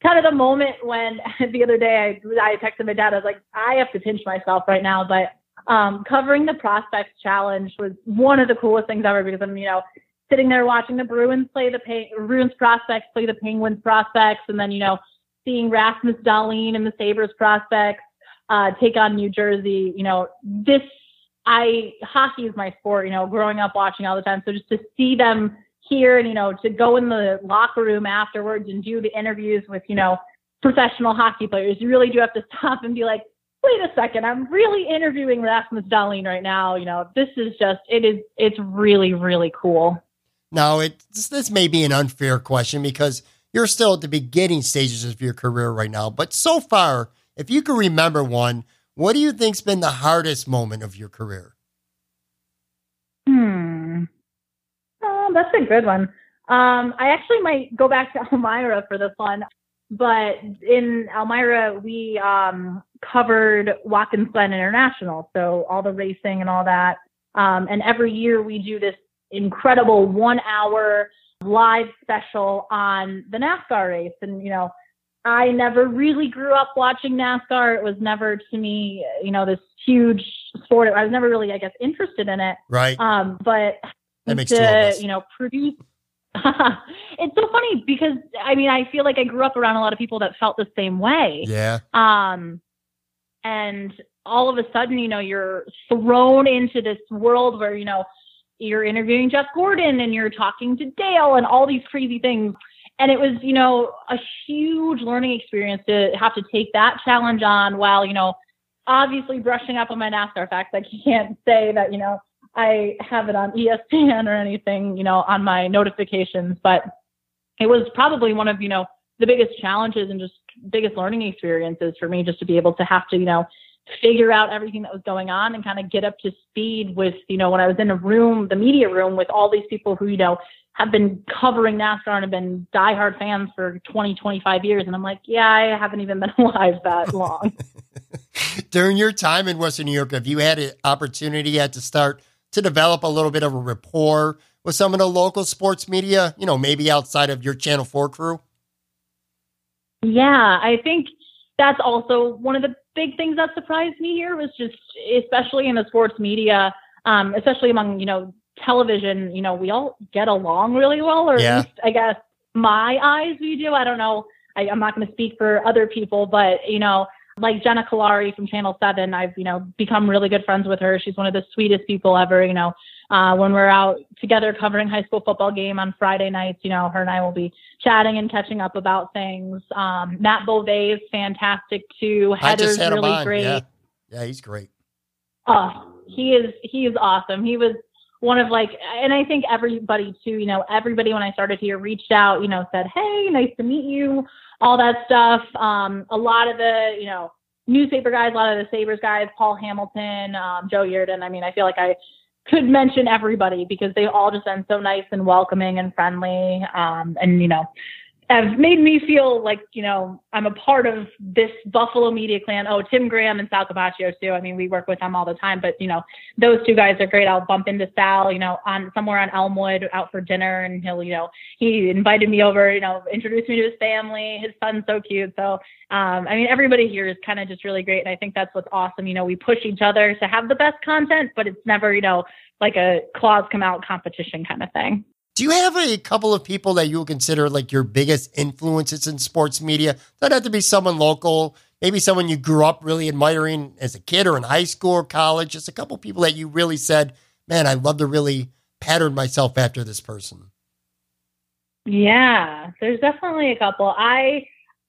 kind 0.01 0.17
of 0.17 0.29
the 0.29 0.35
moment 0.35 0.75
when 0.83 1.19
the 1.51 1.63
other 1.63 1.77
day 1.77 2.19
I, 2.41 2.51
I 2.53 2.55
texted 2.57 2.85
my 2.85 2.93
dad, 2.93 3.13
I 3.13 3.17
was 3.17 3.25
like, 3.25 3.41
I 3.53 3.75
have 3.75 3.91
to 3.93 3.99
pinch 3.99 4.21
myself 4.25 4.63
right 4.67 4.83
now, 4.83 5.05
but 5.07 5.33
um, 5.71 6.03
covering 6.07 6.45
the 6.45 6.53
prospects 6.55 7.11
challenge 7.21 7.73
was 7.77 7.91
one 8.05 8.39
of 8.39 8.47
the 8.47 8.55
coolest 8.55 8.87
things 8.87 9.05
ever 9.05 9.23
because 9.23 9.41
I'm, 9.41 9.55
you 9.57 9.65
know, 9.65 9.81
sitting 10.29 10.49
there 10.49 10.65
watching 10.65 10.95
the 10.95 11.03
Bruins 11.03 11.47
play 11.53 11.69
the 11.69 11.79
Bruins 12.17 12.53
prospects 12.57 13.07
play 13.13 13.25
the 13.25 13.33
Penguins 13.35 13.81
prospects, 13.81 14.41
and 14.47 14.59
then 14.59 14.71
you 14.71 14.79
know 14.79 14.97
seeing 15.45 15.69
Rasmus 15.69 16.15
Dahlin 16.23 16.75
and 16.75 16.85
the 16.85 16.93
Sabres 16.97 17.31
prospects 17.37 18.03
uh, 18.49 18.71
take 18.79 18.97
on 18.97 19.15
New 19.15 19.29
Jersey. 19.29 19.93
You 19.95 20.03
know, 20.03 20.27
this 20.43 20.81
I 21.45 21.93
hockey 22.03 22.43
is 22.43 22.55
my 22.55 22.73
sport. 22.79 23.05
You 23.05 23.11
know, 23.11 23.25
growing 23.27 23.59
up 23.59 23.73
watching 23.75 24.05
all 24.05 24.15
the 24.15 24.21
time, 24.21 24.41
so 24.45 24.51
just 24.51 24.69
to 24.69 24.79
see 24.97 25.15
them 25.15 25.57
here 25.81 26.19
and 26.19 26.27
you 26.27 26.33
know 26.33 26.53
to 26.61 26.69
go 26.69 26.97
in 26.97 27.09
the 27.09 27.39
locker 27.43 27.83
room 27.83 28.05
afterwards 28.05 28.69
and 28.69 28.83
do 28.83 29.01
the 29.01 29.17
interviews 29.17 29.63
with 29.67 29.83
you 29.87 29.95
know 29.95 30.17
professional 30.61 31.13
hockey 31.13 31.47
players, 31.47 31.77
you 31.79 31.87
really 31.87 32.09
do 32.09 32.19
have 32.19 32.33
to 32.33 32.43
stop 32.57 32.83
and 32.83 32.93
be 32.93 33.05
like, 33.05 33.23
wait 33.63 33.81
a 33.81 33.91
second, 33.95 34.25
I'm 34.25 34.51
really 34.51 34.87
interviewing 34.87 35.41
Rasmus 35.41 35.85
Dahlin 35.85 36.25
right 36.25 36.43
now. 36.43 36.75
You 36.75 36.85
know, 36.85 37.09
this 37.15 37.29
is 37.37 37.53
just 37.59 37.79
it 37.89 38.05
is 38.05 38.17
it's 38.37 38.57
really 38.59 39.13
really 39.13 39.51
cool. 39.59 40.01
Now, 40.51 40.79
it 40.79 41.03
this 41.11 41.51
may 41.51 41.67
be 41.67 41.83
an 41.83 41.91
unfair 41.91 42.39
question 42.39 42.81
because 42.81 43.21
you're 43.53 43.67
still 43.67 43.93
at 43.93 44.01
the 44.01 44.07
beginning 44.07 44.61
stages 44.61 45.05
of 45.05 45.21
your 45.21 45.33
career 45.33 45.71
right 45.71 45.91
now. 45.91 46.09
But 46.09 46.33
so 46.33 46.59
far, 46.59 47.09
if 47.35 47.49
you 47.49 47.61
can 47.61 47.75
remember 47.75 48.23
one, 48.23 48.65
what 48.95 49.13
do 49.13 49.19
you 49.19 49.31
think's 49.31 49.61
been 49.61 49.79
the 49.79 49.89
hardest 49.89 50.47
moment 50.47 50.83
of 50.83 50.95
your 50.95 51.09
career? 51.09 51.55
Hmm. 53.27 54.03
Oh, 55.03 55.31
that's 55.33 55.53
a 55.55 55.65
good 55.65 55.85
one. 55.85 56.09
Um, 56.49 56.95
I 56.97 57.09
actually 57.09 57.41
might 57.41 57.75
go 57.75 57.87
back 57.87 58.13
to 58.13 58.19
Elmira 58.31 58.83
for 58.87 58.97
this 58.97 59.11
one, 59.17 59.45
but 59.91 60.35
in 60.67 61.07
Elmira 61.15 61.79
we 61.79 62.19
um, 62.23 62.81
covered 63.01 63.75
Watkins 63.85 64.29
Glen 64.31 64.51
International, 64.51 65.29
so 65.35 65.65
all 65.69 65.83
the 65.83 65.93
racing 65.93 66.41
and 66.41 66.49
all 66.49 66.65
that. 66.65 66.97
Um, 67.35 67.67
and 67.69 67.83
every 67.83 68.11
year 68.11 68.41
we 68.41 68.57
do 68.57 68.79
this 68.79 68.95
incredible 69.31 70.05
one 70.05 70.39
hour 70.41 71.09
live 71.43 71.87
special 72.01 72.67
on 72.69 73.25
the 73.29 73.37
NASCAR 73.37 73.89
race. 73.89 74.13
And, 74.21 74.43
you 74.43 74.49
know, 74.49 74.69
I 75.25 75.51
never 75.51 75.87
really 75.87 76.27
grew 76.27 76.53
up 76.53 76.71
watching 76.75 77.13
NASCAR. 77.13 77.77
It 77.77 77.83
was 77.83 77.95
never 77.99 78.37
to 78.37 78.57
me, 78.57 79.05
you 79.23 79.31
know, 79.31 79.45
this 79.45 79.59
huge 79.85 80.23
sport. 80.63 80.89
I 80.95 81.03
was 81.03 81.11
never 81.11 81.29
really, 81.29 81.51
I 81.51 81.57
guess, 81.57 81.71
interested 81.79 82.27
in 82.27 82.39
it. 82.39 82.57
Right. 82.69 82.99
Um, 82.99 83.37
but 83.43 83.75
that 84.25 84.35
makes 84.35 84.51
to, 84.51 84.95
you 84.99 85.07
know, 85.07 85.23
produce. 85.35 85.75
it's 86.35 87.35
so 87.35 87.49
funny 87.51 87.83
because 87.87 88.17
I 88.43 88.53
mean 88.53 88.69
I 88.69 88.89
feel 88.91 89.03
like 89.03 89.17
I 89.17 89.23
grew 89.23 89.43
up 89.43 89.57
around 89.57 89.77
a 89.77 89.81
lot 89.81 89.93
of 89.93 89.99
people 89.99 90.19
that 90.19 90.33
felt 90.39 90.57
the 90.57 90.67
same 90.75 90.99
way. 90.99 91.43
Yeah. 91.47 91.79
Um, 91.93 92.61
and 93.43 93.93
all 94.25 94.47
of 94.49 94.63
a 94.63 94.71
sudden, 94.71 94.99
you 94.99 95.07
know, 95.07 95.19
you're 95.19 95.65
thrown 95.87 96.47
into 96.47 96.81
this 96.81 96.99
world 97.09 97.59
where 97.59 97.75
you 97.75 97.85
know 97.85 98.03
you're 98.59 98.83
interviewing 98.83 99.29
Jeff 99.29 99.47
Gordon 99.55 100.01
and 100.01 100.13
you're 100.13 100.29
talking 100.29 100.77
to 100.77 100.85
Dale 100.91 101.35
and 101.35 101.45
all 101.45 101.65
these 101.65 101.81
crazy 101.89 102.19
things. 102.19 102.53
And 102.99 103.09
it 103.09 103.19
was, 103.19 103.37
you 103.41 103.53
know, 103.53 103.93
a 104.09 104.17
huge 104.45 105.01
learning 105.01 105.39
experience 105.39 105.81
to 105.87 106.11
have 106.19 106.35
to 106.35 106.43
take 106.51 106.71
that 106.73 106.97
challenge 107.05 107.41
on 107.41 107.77
while, 107.77 108.05
you 108.05 108.13
know, 108.13 108.33
obviously 108.87 109.39
brushing 109.39 109.77
up 109.77 109.89
on 109.89 109.99
my 109.99 110.09
NASCAR 110.09 110.49
facts. 110.49 110.71
I 110.73 110.83
can't 111.05 111.37
say 111.45 111.71
that, 111.73 111.93
you 111.93 111.97
know, 111.97 112.19
I 112.55 112.97
have 112.99 113.29
it 113.29 113.35
on 113.35 113.51
ESPN 113.51 114.27
or 114.27 114.35
anything, 114.35 114.97
you 114.97 115.03
know, 115.03 115.23
on 115.27 115.43
my 115.43 115.67
notifications, 115.67 116.57
but 116.61 116.83
it 117.59 117.67
was 117.67 117.87
probably 117.93 118.33
one 118.33 118.49
of, 118.49 118.61
you 118.61 118.67
know, 118.67 118.85
the 119.19 119.27
biggest 119.27 119.57
challenges 119.59 120.09
and 120.09 120.19
just 120.19 120.33
biggest 120.69 120.95
learning 120.95 121.21
experiences 121.21 121.93
for 121.99 122.09
me 122.09 122.23
just 122.23 122.39
to 122.39 122.45
be 122.45 122.57
able 122.57 122.73
to 122.73 122.83
have 122.83 123.07
to, 123.09 123.17
you 123.17 123.25
know, 123.25 123.45
figure 124.01 124.31
out 124.31 124.51
everything 124.51 124.81
that 124.83 124.93
was 124.93 125.01
going 125.05 125.29
on 125.29 125.55
and 125.55 125.63
kind 125.63 125.79
of 125.79 125.89
get 125.89 126.03
up 126.03 126.17
to 126.19 126.31
speed 126.49 126.95
with, 126.95 127.15
you 127.27 127.37
know, 127.37 127.49
when 127.49 127.61
I 127.61 127.67
was 127.67 127.77
in 127.79 127.91
a 127.91 127.95
room, 127.95 128.47
the 128.47 128.55
media 128.55 128.89
room 128.89 129.15
with 129.15 129.29
all 129.29 129.49
these 129.49 129.65
people 129.69 129.95
who, 129.95 130.07
you 130.07 130.17
know, 130.17 130.37
have 130.73 130.91
been 130.91 131.23
covering 131.39 131.75
NASCAR 131.75 132.07
and 132.07 132.23
have 132.23 132.31
been 132.31 132.65
diehard 132.73 133.19
fans 133.19 133.49
for 133.55 133.79
20, 133.91 134.15
25 134.15 134.65
years. 134.65 134.83
And 134.85 134.95
I'm 134.95 135.03
like, 135.03 135.19
yeah, 135.25 135.49
I 135.49 135.77
haven't 135.77 136.01
even 136.01 136.19
been 136.19 136.31
alive 136.37 136.75
that 136.83 137.13
long. 137.13 137.53
During 138.71 138.95
your 138.95 139.11
time 139.11 139.47
in 139.47 139.57
Western 139.57 139.87
New 139.87 139.91
York, 139.91 140.11
have 140.11 140.25
you 140.25 140.37
had 140.37 140.59
an 140.59 140.71
opportunity 140.83 141.51
yet 141.51 141.73
to 141.73 141.81
start 141.81 142.21
to 142.51 142.61
develop 142.61 143.03
a 143.03 143.07
little 143.07 143.31
bit 143.31 143.43
of 143.43 143.53
a 143.53 143.57
rapport 143.57 144.39
with 144.63 144.75
some 144.75 144.93
of 144.93 144.99
the 144.99 145.07
local 145.07 145.43
sports 145.43 145.89
media, 145.89 146.33
you 146.37 146.45
know, 146.45 146.57
maybe 146.57 146.89
outside 146.89 147.29
of 147.29 147.43
your 147.43 147.53
Channel 147.53 147.85
4 147.85 148.09
crew? 148.09 148.39
Yeah, 150.01 150.59
I 150.61 150.77
think 150.83 151.07
that's 151.57 151.79
also 151.83 152.35
one 152.35 152.55
of 152.55 152.61
the 152.61 152.75
big 152.95 153.17
things 153.17 153.35
that 153.37 153.49
surprised 153.53 153.99
me 153.99 154.15
here 154.15 154.35
was 154.35 154.49
just, 154.57 154.77
especially 155.15 155.67
in 155.67 155.75
the 155.75 155.85
sports 155.87 156.19
media, 156.19 156.73
um, 157.05 157.33
especially 157.35 157.69
among, 157.69 157.99
you 157.99 158.05
know, 158.05 158.33
television, 158.65 159.35
you 159.35 159.41
know, 159.41 159.53
we 159.53 159.69
all 159.71 159.97
get 160.11 160.27
along 160.27 160.73
really 160.73 161.01
well, 161.01 161.29
or 161.29 161.39
yeah. 161.39 161.59
at 161.59 161.65
least 161.65 161.79
I 161.83 161.91
guess 161.91 162.15
my 162.53 162.97
eyes 163.01 163.37
we 163.39 163.55
do. 163.55 163.73
I 163.73 163.83
don't 163.83 163.97
know. 163.97 164.25
I, 164.55 164.69
I'm 164.69 164.79
not 164.79 164.95
going 164.95 165.07
to 165.07 165.13
speak 165.13 165.35
for 165.37 165.65
other 165.65 165.87
people, 165.87 166.25
but, 166.25 166.59
you 166.67 166.79
know, 166.79 167.07
like 167.37 167.63
Jenna 167.63 167.87
Kalari 167.89 168.35
from 168.35 168.47
Channel 168.47 168.77
7, 168.81 169.13
I've, 169.13 169.37
you 169.37 169.43
know, 169.43 169.65
become 169.77 170.09
really 170.09 170.29
good 170.29 170.43
friends 170.43 170.67
with 170.67 170.79
her. 170.79 170.99
She's 170.99 171.15
one 171.15 171.27
of 171.27 171.33
the 171.33 171.43
sweetest 171.53 171.87
people 171.87 172.17
ever, 172.17 172.43
you 172.45 172.53
know. 172.53 172.73
Uh, 173.09 173.35
when 173.35 173.53
we're 173.53 173.67
out 173.67 173.97
together 174.21 174.55
covering 174.57 174.87
high 174.87 175.01
school 175.03 175.21
football 175.25 175.51
game 175.51 175.79
on 175.79 175.95
Friday 175.97 176.29
nights, 176.29 176.59
you 176.61 176.69
know, 176.69 176.89
her 176.89 177.01
and 177.01 177.09
I 177.09 177.21
will 177.21 177.31
be 177.31 177.51
chatting 177.79 178.19
and 178.19 178.29
catching 178.29 178.61
up 178.61 178.75
about 178.75 179.11
things. 179.13 179.61
Um, 179.75 180.17
Matt 180.19 180.45
Bove 180.45 180.69
is 180.69 180.99
fantastic 181.11 181.81
too. 181.99 182.35
Heather's 182.39 182.77
really 182.77 183.23
great. 183.23 183.43
Yeah. 183.43 183.61
yeah, 184.11 184.25
he's 184.25 184.41
great. 184.41 184.69
Oh, 185.47 185.95
he 186.05 186.33
is 186.33 186.53
he 186.61 186.85
is 186.85 186.95
awesome. 186.99 187.43
He 187.43 187.57
was 187.57 187.75
one 188.19 188.37
of 188.37 188.49
like, 188.49 188.69
and 189.01 189.13
I 189.13 189.23
think 189.23 189.45
everybody 189.49 190.13
too, 190.23 190.31
you 190.31 190.45
know, 190.45 190.63
everybody 190.69 191.13
when 191.13 191.23
I 191.23 191.31
started 191.31 191.59
here 191.59 191.77
reached 191.77 192.11
out, 192.11 192.41
you 192.41 192.47
know, 192.47 192.65
said, 192.71 192.87
Hey, 192.93 193.27
nice 193.31 193.51
to 193.57 193.63
meet 193.63 193.85
you, 193.85 194.25
all 194.61 194.77
that 194.77 194.97
stuff. 195.05 195.41
Um, 195.55 196.05
a 196.09 196.17
lot 196.17 196.49
of 196.49 196.57
the, 196.57 196.97
you 196.99 197.05
know, 197.05 197.31
newspaper 197.67 198.11
guys, 198.11 198.33
a 198.33 198.35
lot 198.35 198.57
of 198.57 198.63
the 198.63 198.77
Sabres 198.77 198.99
guys, 199.01 199.27
Paul 199.37 199.55
Hamilton, 199.55 200.35
um, 200.35 200.67
Joe 200.69 200.83
Yerdon. 200.83 201.23
I 201.23 201.29
mean, 201.29 201.43
I 201.43 201.51
feel 201.51 201.65
like 201.65 201.77
I 201.77 201.95
could 202.49 202.65
mention 202.65 203.07
everybody 203.07 203.65
because 203.67 203.93
they 203.95 204.05
all 204.05 204.31
just 204.31 204.45
been 204.45 204.65
so 204.67 204.79
nice 204.79 205.05
and 205.11 205.25
welcoming 205.25 205.79
and 205.79 205.93
friendly. 205.93 206.61
Um, 206.73 207.17
and, 207.21 207.41
you 207.41 207.47
know, 207.47 207.65
have 208.29 208.59
made 208.59 208.79
me 208.79 208.99
feel 208.99 209.43
like, 209.43 209.59
you 209.73 209.81
know, 209.81 210.21
I'm 210.33 210.45
a 210.45 210.51
part 210.51 210.85
of 210.85 211.07
this 211.19 211.49
Buffalo 211.65 212.11
media 212.11 212.39
clan. 212.39 212.67
Oh, 212.67 212.83
Tim 212.83 213.07
Graham 213.07 213.39
and 213.39 213.49
Sal 213.49 213.65
Capaccio 213.65 214.13
too. 214.21 214.31
I 214.31 214.39
mean, 214.41 214.55
we 214.55 214.67
work 214.67 214.87
with 214.87 214.99
them 214.99 215.15
all 215.15 215.25
the 215.25 215.33
time, 215.33 215.59
but 215.59 215.73
you 215.79 215.87
know, 215.87 216.03
those 216.37 216.59
two 216.67 216.75
guys 216.75 216.95
are 216.99 217.07
great. 217.07 217.27
I'll 217.27 217.45
bump 217.45 217.67
into 217.67 217.89
Sal, 217.95 218.31
you 218.31 218.37
know, 218.37 218.59
on 218.67 218.91
somewhere 218.93 219.19
on 219.19 219.31
Elmwood 219.31 219.89
out 219.93 220.11
for 220.11 220.21
dinner 220.21 220.61
and 220.61 220.83
he'll, 220.83 221.01
you 221.01 221.13
know, 221.13 221.29
he 221.57 221.89
invited 221.89 222.29
me 222.29 222.43
over, 222.43 222.71
you 222.71 222.81
know, 222.81 223.01
introduced 223.11 223.49
me 223.49 223.55
to 223.55 223.69
his 223.71 223.79
family. 223.79 224.39
His 224.43 224.51
son's 224.63 224.83
so 224.87 225.01
cute. 225.01 225.33
So, 225.35 225.53
um, 225.89 226.27
I 226.27 226.35
mean, 226.35 226.47
everybody 226.47 226.87
here 226.87 227.07
is 227.07 227.17
kind 227.25 227.39
of 227.39 227.47
just 227.47 227.63
really 227.63 227.81
great. 227.81 228.01
And 228.01 228.09
I 228.09 228.15
think 228.15 228.35
that's 228.35 228.53
what's 228.53 228.67
awesome. 228.71 229.07
You 229.07 229.15
know, 229.15 229.25
we 229.25 229.35
push 229.35 229.59
each 229.63 229.81
other 229.81 230.13
to 230.13 230.27
have 230.27 230.47
the 230.47 230.55
best 230.55 230.77
content, 230.85 231.31
but 231.35 231.47
it's 231.47 231.65
never, 231.65 231.95
you 231.95 232.01
know, 232.01 232.23
like 232.61 232.75
a 232.75 233.01
claws 233.15 233.45
come 233.51 233.63
out 233.63 233.83
competition 233.83 234.45
kind 234.45 234.61
of 234.61 234.71
thing. 234.71 235.03
Do 235.39 235.45
you 235.45 235.51
have 235.51 235.77
a 235.77 235.97
couple 235.97 236.33
of 236.33 236.43
people 236.43 236.73
that 236.73 236.87
you 236.87 236.99
would 236.99 237.07
consider 237.07 237.49
like 237.49 237.71
your 237.71 237.83
biggest 237.83 238.37
influences 238.37 239.07
in 239.07 239.19
sports 239.19 239.61
media? 239.61 239.95
That 240.19 240.33
have 240.33 240.43
to 240.43 240.49
be 240.49 240.59
someone 240.59 240.97
local, 240.97 241.55
maybe 241.81 242.01
someone 242.01 242.27
you 242.27 242.35
grew 242.35 242.65
up 242.65 242.81
really 242.83 243.07
admiring 243.07 243.73
as 243.79 243.95
a 243.95 244.01
kid 244.01 244.27
or 244.27 244.35
in 244.35 244.43
high 244.43 244.65
school 244.65 244.91
or 244.91 245.05
college. 245.05 245.51
Just 245.51 245.69
a 245.69 245.71
couple 245.71 245.95
of 245.95 246.01
people 246.01 246.23
that 246.23 246.35
you 246.35 246.49
really 246.49 246.75
said, 246.75 247.13
man, 247.47 247.67
I 247.67 247.75
love 247.75 247.99
to 247.99 248.05
really 248.05 248.49
pattern 248.81 249.15
myself 249.15 249.57
after 249.57 249.85
this 249.85 250.01
person. 250.01 250.51
Yeah, 251.85 252.71
there's 252.81 252.99
definitely 252.99 253.53
a 253.53 253.59
couple. 253.59 253.95
I 253.97 254.45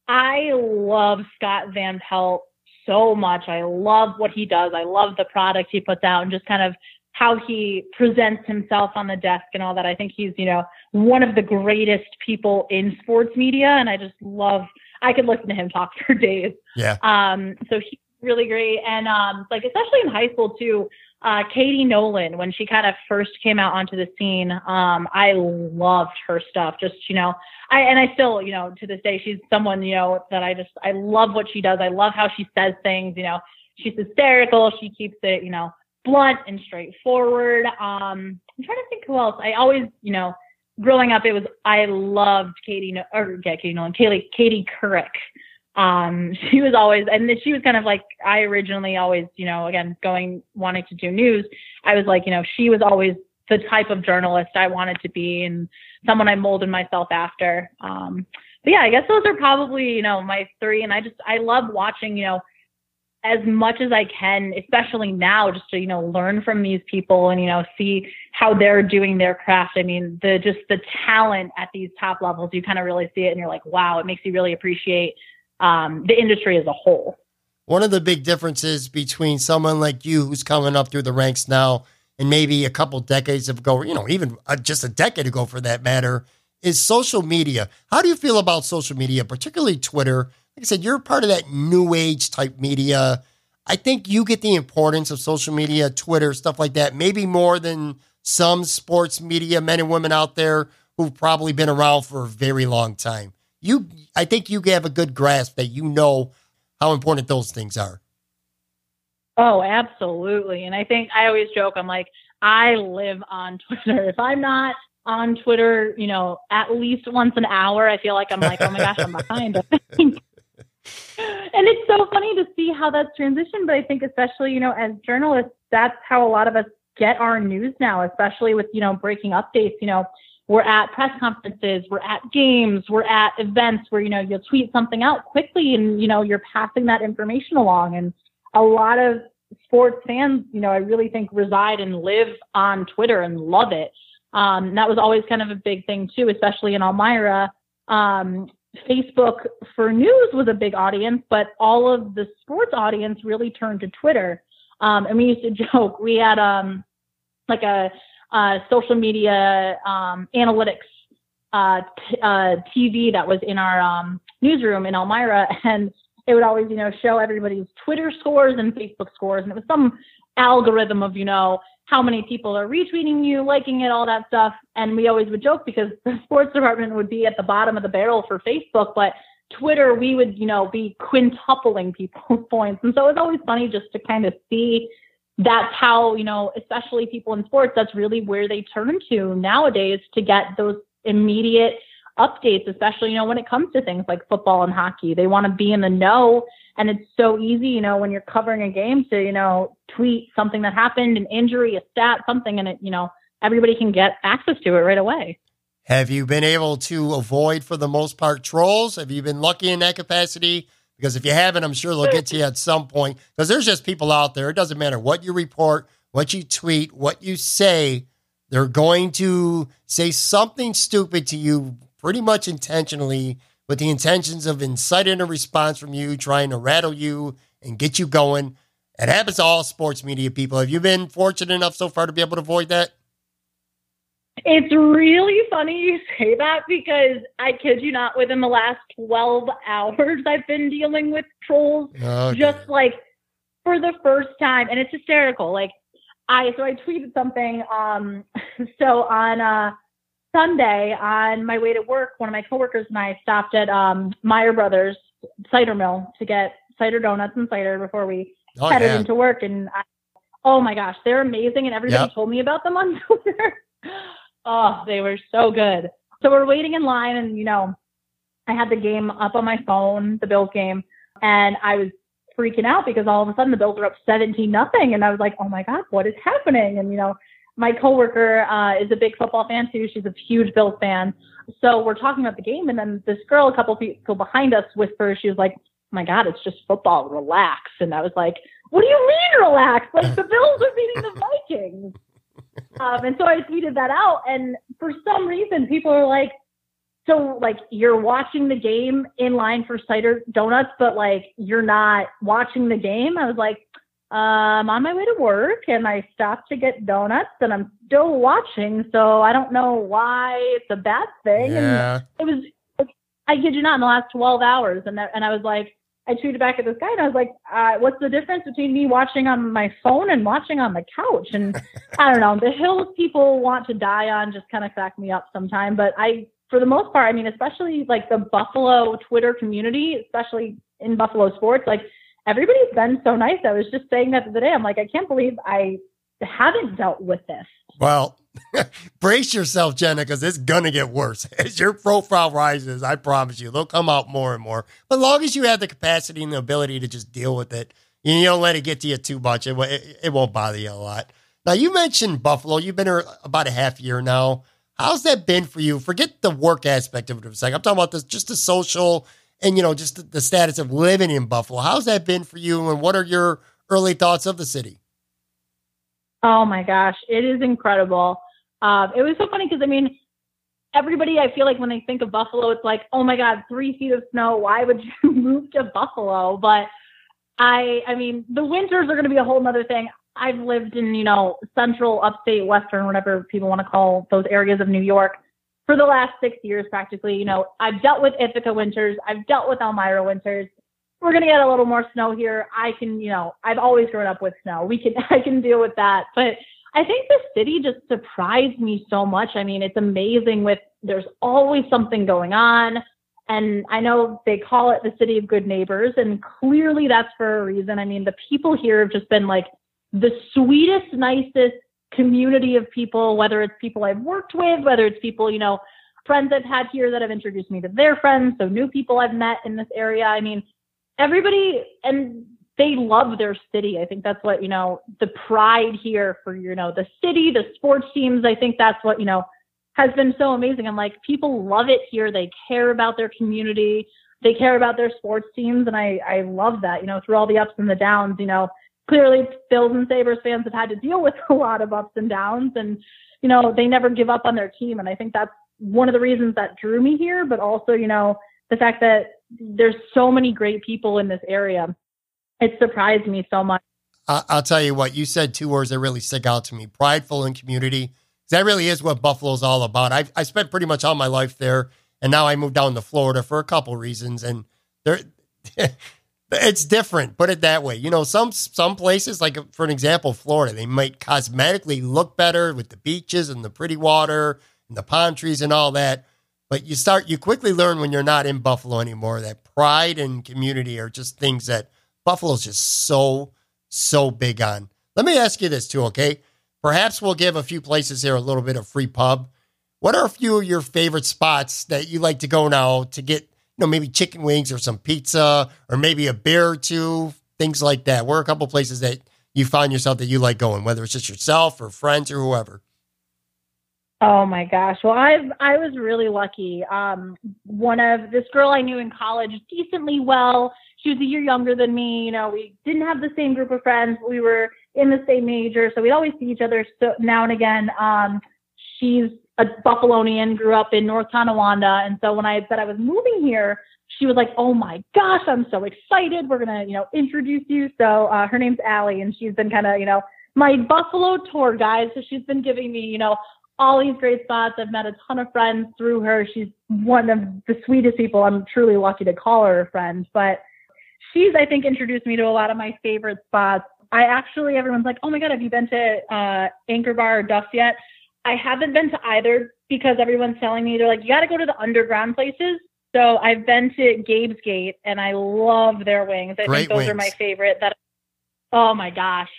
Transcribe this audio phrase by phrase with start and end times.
[0.09, 2.43] I love Scott Van Pelt
[2.87, 3.45] so much.
[3.47, 4.73] I love what he does.
[4.75, 6.75] I love the product he puts out and just kind of
[7.13, 9.87] how he presents himself on the desk and all that.
[9.87, 13.67] I think he's, you know, one of the greatest people in sports media.
[13.67, 14.63] And I just love,
[15.03, 16.53] I could listen to him talk for days.
[16.77, 16.97] Yeah.
[17.03, 18.81] Um, so he's really great.
[18.87, 20.89] And, um, like, especially in high school too,
[21.23, 25.33] uh, Katie Nolan, when she kind of first came out onto the scene, um, I
[25.35, 26.77] loved her stuff.
[26.81, 27.35] Just, you know,
[27.71, 30.55] I, and I still, you know, to this day, she's someone, you know, that I
[30.55, 31.79] just, I love what she does.
[31.81, 33.39] I love how she says things, you know,
[33.77, 34.73] she's hysterical.
[34.81, 35.71] She keeps it, you know,
[36.05, 37.67] blunt and straightforward.
[37.67, 39.41] Um, I'm trying to think who else.
[39.43, 40.35] I always, you know,
[40.81, 45.09] growing up, it was I loved Katie or yeah, Katie Nolan, Katie Katie Couric.
[45.77, 49.67] Um, she was always, and she was kind of like I originally always, you know,
[49.67, 51.47] again going wanting to do news.
[51.85, 53.15] I was like, you know, she was always
[53.49, 55.69] the type of journalist I wanted to be, and
[56.07, 57.71] someone I molded myself after.
[57.81, 58.27] Um,
[58.63, 60.83] but yeah, I guess those are probably, you know, my three.
[60.83, 62.41] And I just I love watching, you know
[63.23, 67.31] as much as I can, especially now, just to, you know, learn from these people
[67.31, 69.73] and, you know, see how they're doing their craft.
[69.77, 73.27] I mean, the just the talent at these top levels, you kind of really see
[73.27, 75.15] it and you're like, wow, it makes you really appreciate
[75.61, 77.19] um, the industry as a whole.
[77.67, 81.47] One of the big differences between someone like you who's coming up through the ranks
[81.47, 81.85] now
[82.19, 85.61] and maybe a couple decades ago, you know, even uh, just a decade ago for
[85.61, 86.25] that matter,
[86.63, 87.69] is social media.
[87.91, 90.31] How do you feel about social media, particularly Twitter?
[90.61, 93.23] Like I said, you're part of that new age type media.
[93.67, 97.59] I think you get the importance of social media, Twitter, stuff like that, maybe more
[97.59, 100.69] than some sports media men and women out there
[100.99, 103.33] who've probably been around for a very long time.
[103.63, 106.33] You, I think you have a good grasp that you know
[106.79, 108.03] how important those things are.
[109.39, 110.65] Oh, absolutely.
[110.65, 112.09] And I think I always joke, I'm like,
[112.43, 114.11] I live on Twitter.
[114.11, 114.75] If I'm not
[115.07, 118.71] on Twitter, you know, at least once an hour, I feel like I'm like, oh
[118.71, 119.63] my gosh, I'm behind.
[120.87, 123.67] and it's so funny to see how that's transitioned.
[123.67, 126.67] But I think, especially, you know, as journalists, that's how a lot of us
[126.97, 129.75] get our news now, especially with, you know, breaking updates.
[129.81, 130.05] You know,
[130.49, 134.73] we're at press conferences, we're at games, we're at events where, you know, you'll tweet
[134.73, 137.97] something out quickly and, you know, you're passing that information along.
[137.97, 138.13] And
[138.55, 139.23] a lot of
[139.65, 143.93] sports fans, you know, I really think reside and live on Twitter and love it.
[144.33, 147.53] Um, that was always kind of a big thing too, especially in Elmira.
[147.89, 148.51] Um,
[148.89, 153.81] Facebook for news was a big audience, but all of the sports audience really turned
[153.81, 154.43] to Twitter.
[154.81, 156.85] Um, and we used to joke we had um,
[157.49, 157.91] like a,
[158.71, 160.87] social media um, analytics
[161.53, 165.93] uh, t- uh, TV that was in our um, newsroom in Elmira, and
[166.29, 169.65] it would always, you know, show everybody's Twitter scores and Facebook scores, and it was
[169.67, 169.99] some
[170.37, 171.59] algorithm of, you know,
[171.91, 174.55] how many people are retweeting you, liking it, all that stuff.
[174.77, 177.83] And we always would joke because the sports department would be at the bottom of
[177.83, 179.13] the barrel for Facebook, but
[179.59, 182.81] Twitter, we would, you know, be quintupling people's points.
[182.85, 184.89] And so it's always funny just to kind of see
[185.39, 189.99] that's how, you know, especially people in sports, that's really where they turn to nowadays
[190.15, 191.75] to get those immediate
[192.21, 195.15] updates, especially, you know, when it comes to things like football and hockey.
[195.15, 196.45] They want to be in the know
[196.77, 200.29] and it's so easy, you know, when you're covering a game to, you know, tweet
[200.35, 203.09] something that happened, an injury, a stat, something, and it, you know,
[203.43, 205.39] everybody can get access to it right away.
[205.85, 208.97] Have you been able to avoid, for the most part, trolls?
[208.97, 210.69] Have you been lucky in that capacity?
[210.97, 213.19] Because if you haven't, I'm sure they'll get to you at some point.
[213.35, 214.51] Because there's just people out there.
[214.51, 218.07] It doesn't matter what you report, what you tweet, what you say.
[218.51, 223.39] They're going to say something stupid to you pretty much intentionally
[223.71, 228.01] with the intentions of inciting a response from you, trying to rattle you and get
[228.01, 228.57] you going.
[228.99, 230.59] It happens to all sports media people.
[230.59, 232.91] Have you been fortunate enough so far to be able to avoid that?
[234.45, 239.49] It's really funny you say that because I kid you not, within the last 12
[239.69, 241.91] hours, I've been dealing with trolls.
[241.95, 242.37] Okay.
[242.37, 242.95] Just like
[243.63, 245.53] for the first time, and it's hysterical.
[245.53, 245.71] Like,
[246.29, 247.63] I, so I tweeted something.
[247.73, 248.25] Um,
[248.81, 249.71] so on, uh,
[250.33, 254.13] Sunday on my way to work, one of my coworkers and I stopped at um,
[254.23, 254.97] Mayer Brothers
[255.51, 258.99] cider mill to get cider donuts and cider before we oh, headed yeah.
[259.01, 259.43] into work.
[259.43, 259.83] And I,
[260.45, 261.67] oh my gosh, they're amazing.
[261.67, 262.15] And everybody Yep.
[262.15, 263.55] told me about them on Twitter.
[264.45, 265.91] oh, they were so good.
[266.23, 267.75] So we're waiting in line, and you know,
[268.47, 270.85] I had the game up on my phone, the Bills game,
[271.23, 271.89] and I was
[272.39, 275.11] freaking out because all of a sudden the Bills were up 17 nothing, and I
[275.11, 276.79] was like, oh my god, what is happening?
[276.79, 277.15] And you know,
[277.61, 279.87] my coworker uh, is a big football fan too.
[279.93, 281.13] She's a huge Bills fan.
[281.61, 284.65] So we're talking about the game, and then this girl, a couple people behind us,
[284.75, 287.61] whispers, she was like, oh my god, it's just football, relax.
[287.81, 288.37] And I was like,
[288.71, 289.87] what do you mean relax?
[289.93, 291.95] Like the Bills are beating the Vikings.
[292.79, 296.33] Um, and so I tweeted that out, and for some reason, people are like,
[297.07, 302.09] "So, like, you're watching the game in line for cider donuts, but like, you're not
[302.23, 303.67] watching the game." I was like,
[304.11, 308.19] "I'm on my way to work, and I stopped to get donuts, and I'm still
[308.19, 312.01] watching, so I don't know why it's a bad thing." And Yeah.
[312.19, 312.45] it was,
[313.29, 315.77] I kid you not, in the last 12 hours, and that, and I was like,
[316.09, 318.73] I tweeted back at this guy, and I was like, uh, "What's the difference between
[318.73, 321.55] me watching on my phone and watching on the couch?" And
[321.99, 322.37] I don't know.
[322.41, 325.77] The hills people want to die on just kind of crack me up sometime.
[325.77, 330.57] But I, for the most part, I mean, especially like the Buffalo Twitter community, especially
[330.81, 331.83] in Buffalo sports, like
[332.31, 333.39] everybody's been so nice.
[333.45, 334.53] I was just saying that the other day.
[334.55, 335.79] I'm like, I can't believe I
[336.23, 337.47] haven't dealt with this.
[337.79, 338.19] Well,
[339.01, 342.83] brace yourself, Jenna, because it's gonna get worse as your profile rises.
[342.83, 344.67] I promise you, they'll come out more and more.
[344.89, 347.75] But long as you have the capacity and the ability to just deal with it,
[348.03, 350.71] you don't let it get to you too much, it, it, it won't bother you
[350.71, 351.13] a lot.
[351.47, 352.59] Now, you mentioned Buffalo.
[352.59, 354.45] You've been here about a half year now.
[354.75, 355.79] How's that been for you?
[355.79, 357.57] Forget the work aspect of it for a second.
[357.57, 359.07] I'm talking about this, just the social
[359.43, 361.61] and you know, just the, the status of living in Buffalo.
[361.61, 362.71] How's that been for you?
[362.71, 364.81] And what are your early thoughts of the city?
[366.23, 368.21] Oh my gosh, it is incredible.
[368.63, 369.99] Um, it was so funny because I mean,
[370.75, 373.79] everybody I feel like when they think of Buffalo, it's like, oh my God, three
[373.79, 374.37] feet of snow.
[374.37, 376.37] Why would you move to Buffalo?
[376.37, 376.67] But
[377.39, 379.89] I, I mean, the winters are going to be a whole nother thing.
[380.17, 384.61] I've lived in, you know, central, upstate, western, whatever people want to call those areas
[384.61, 385.17] of New York
[385.71, 387.15] for the last six years practically.
[387.15, 388.97] You know, I've dealt with Ithaca winters.
[389.07, 390.49] I've dealt with Elmira winters.
[391.01, 392.49] We're to get a little more snow here.
[392.53, 394.65] I can, you know, I've always grown up with snow.
[394.65, 396.07] We can, I can deal with that.
[396.17, 396.35] But
[396.75, 399.29] I think the city just surprised me so much.
[399.37, 402.79] I mean, it's amazing with, there's always something going on.
[403.29, 407.39] And I know they call it the city of good neighbors, and clearly that's for
[407.39, 407.79] a reason.
[407.79, 409.47] I mean, the people here have just been like
[409.93, 411.55] the sweetest, nicest
[411.93, 415.59] community of people, whether it's people I've worked with, whether it's people, you know,
[416.07, 419.15] friends I've had here that have introduced me to their friends, so new people I've
[419.15, 420.05] met in this area.
[420.05, 420.43] I mean,
[420.99, 422.25] everybody, and
[422.59, 423.79] they love their city.
[423.81, 427.45] I think that's what, you know, the pride here for, you know, the city, the
[427.55, 428.25] sports teams.
[428.25, 429.25] I think that's what, you know,
[429.75, 430.67] has been so amazing.
[430.67, 432.13] I'm like, people love it here.
[432.13, 433.87] They care about their community.
[434.23, 435.67] They care about their sports teams.
[435.67, 438.27] And I, I love that, you know, through all the ups and the downs, you
[438.27, 438.49] know,
[438.89, 442.09] clearly Bills and Sabres fans have had to deal with a lot of ups and
[442.09, 442.79] downs and,
[443.23, 444.79] you know, they never give up on their team.
[444.79, 447.87] And I think that's one of the reasons that drew me here, but also, you
[447.87, 451.75] know, the fact that there's so many great people in this area.
[452.41, 453.63] It surprised me so much.
[454.09, 457.25] I'll tell you what, you said two words that really stick out to me prideful
[457.25, 457.93] and community.
[458.31, 459.93] That really is what Buffalo's all about.
[459.93, 461.71] I I spent pretty much all my life there,
[462.03, 464.47] and now I moved down to Florida for a couple reasons, and
[464.85, 465.01] there,
[466.33, 467.17] it's different.
[467.17, 467.77] Put it that way.
[467.77, 472.55] You know, some some places, like for an example, Florida, they might cosmetically look better
[472.55, 474.39] with the beaches and the pretty water
[474.69, 476.07] and the palm trees and all that.
[476.49, 480.25] But you start, you quickly learn when you're not in Buffalo anymore that pride and
[480.25, 481.71] community are just things that
[482.05, 483.33] Buffalo's just so
[483.69, 484.69] so big on.
[484.97, 486.21] Let me ask you this too, okay?
[486.63, 489.31] Perhaps we'll give a few places here a little bit of free pub.
[489.79, 493.01] What are a few of your favorite spots that you like to go now to
[493.01, 493.30] get,
[493.61, 497.85] know, maybe chicken wings or some pizza or maybe a beer or two, things like
[497.85, 498.07] that?
[498.07, 498.99] Where a couple places that
[499.35, 502.63] you find yourself that you like going, whether it's just yourself or friends or whoever?
[504.03, 504.79] Oh my gosh.
[504.83, 506.65] Well, I've I was really lucky.
[506.71, 510.55] Um, one of this girl I knew in college decently well.
[510.79, 512.05] She was a year younger than me.
[512.05, 513.99] You know, we didn't have the same group of friends.
[514.09, 517.33] We were in the same major, so we'd always see each other so now and
[517.33, 517.71] again.
[517.79, 518.23] Um,
[518.79, 519.11] she's
[519.41, 523.23] a Buffalonian, grew up in North Tonawanda, and so when I said I was moving
[523.23, 523.61] here,
[523.99, 526.29] she was like, "Oh my gosh, I'm so excited!
[526.29, 529.67] We're gonna, you know, introduce you." So uh, her name's Allie, and she's been kind
[529.67, 530.03] of, you know,
[530.35, 531.89] my Buffalo tour guide.
[531.95, 533.17] So she's been giving me, you know,
[533.59, 534.55] all these great spots.
[534.59, 536.27] I've met a ton of friends through her.
[536.33, 538.23] She's one of the sweetest people.
[538.23, 540.07] I'm truly lucky to call her a friend.
[540.15, 540.43] But
[541.13, 543.65] she's, I think, introduced me to a lot of my favorite spots.
[543.93, 547.23] I actually, everyone's like, oh my God, have you been to uh, Anchor Bar or
[547.23, 547.75] Duff's yet?
[548.25, 551.37] I haven't been to either because everyone's telling me they're like, you got to go
[551.37, 552.61] to the underground places.
[552.95, 556.37] So I've been to Gabe's Gate and I love their wings.
[556.39, 556.91] I Great think those wings.
[556.91, 557.59] are my favorite.
[557.61, 557.77] That
[558.53, 559.31] oh my gosh,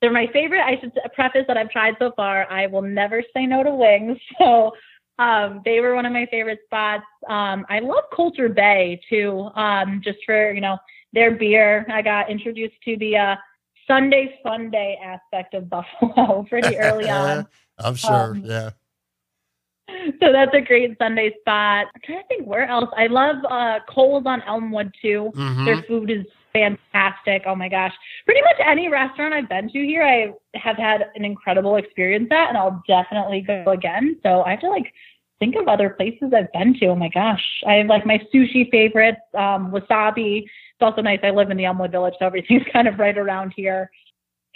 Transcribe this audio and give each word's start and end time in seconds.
they're 0.00 0.12
my 0.12 0.28
favorite. 0.32 0.60
I 0.60 0.78
should 0.80 0.92
preface 1.14 1.44
that 1.48 1.56
I've 1.56 1.70
tried 1.70 1.94
so 1.98 2.12
far. 2.16 2.50
I 2.50 2.66
will 2.66 2.82
never 2.82 3.22
say 3.34 3.46
no 3.46 3.62
to 3.62 3.74
wings. 3.74 4.18
So 4.38 4.72
um, 5.18 5.60
they 5.64 5.80
were 5.80 5.94
one 5.94 6.06
of 6.06 6.12
my 6.12 6.26
favorite 6.30 6.60
spots. 6.64 7.04
Um, 7.28 7.66
I 7.68 7.80
love 7.80 8.04
Colter 8.12 8.48
Bay 8.48 9.00
too, 9.08 9.50
um, 9.54 10.00
just 10.02 10.18
for 10.24 10.52
you 10.52 10.60
know 10.60 10.78
their 11.12 11.32
beer. 11.32 11.86
I 11.92 12.02
got 12.02 12.30
introduced 12.30 12.74
to 12.84 12.96
the 12.96 13.16
uh, 13.16 13.36
Sunday 13.92 14.38
Fun 14.42 14.70
Day 14.70 14.98
aspect 15.04 15.52
of 15.52 15.68
Buffalo 15.68 16.46
pretty 16.48 16.78
early 16.78 17.10
on. 17.10 17.46
I'm 17.78 17.94
sure. 17.94 18.32
Um, 18.32 18.42
yeah. 18.44 18.70
so 20.20 20.32
that's 20.32 20.54
a 20.54 20.62
great 20.62 20.96
Sunday 20.98 21.32
spot. 21.40 21.88
I'm 21.94 22.00
trying 22.02 22.22
to 22.22 22.28
think 22.28 22.46
where 22.46 22.66
else. 22.66 22.88
I 22.96 23.08
love 23.08 23.36
uh 23.50 23.80
Cole's 23.88 24.24
on 24.24 24.40
Elmwood 24.42 24.94
too. 25.02 25.30
Mhm. 25.34 25.64
Their 25.66 25.82
food 25.82 26.10
is 26.10 26.24
fantastic. 26.54 27.42
Oh 27.46 27.54
my 27.54 27.68
gosh. 27.68 27.92
Pretty 28.24 28.40
much 28.40 28.66
any 28.66 28.88
restaurant 28.88 29.34
I've 29.34 29.48
been 29.48 29.68
to 29.68 29.78
here 29.78 30.02
I 30.02 30.32
have 30.58 30.76
had 30.76 31.10
an 31.14 31.24
incredible 31.24 31.76
experience 31.76 32.28
at 32.30 32.48
and 32.48 32.56
I'll 32.56 32.82
definitely 32.88 33.42
go 33.42 33.64
again. 33.66 34.18
So 34.22 34.42
I 34.42 34.52
have 34.52 34.60
to 34.60 34.70
like 34.70 34.92
think 35.38 35.56
of 35.56 35.66
other 35.66 35.90
places 35.90 36.32
I've 36.34 36.52
been 36.52 36.78
to. 36.78 36.86
Oh 36.86 36.94
my 36.94 37.08
gosh. 37.08 37.44
I 37.66 37.74
have 37.74 37.88
like 37.88 38.06
my 38.06 38.20
sushi 38.32 38.70
favorites, 38.70 39.20
um, 39.34 39.72
wasabi. 39.72 40.44
Also 40.82 41.00
nice. 41.02 41.20
I 41.22 41.30
live 41.30 41.50
in 41.50 41.56
the 41.56 41.64
Elmwood 41.64 41.92
Village, 41.92 42.14
so 42.18 42.26
everything's 42.26 42.64
kind 42.72 42.88
of 42.88 42.98
right 42.98 43.16
around 43.16 43.52
here 43.56 43.90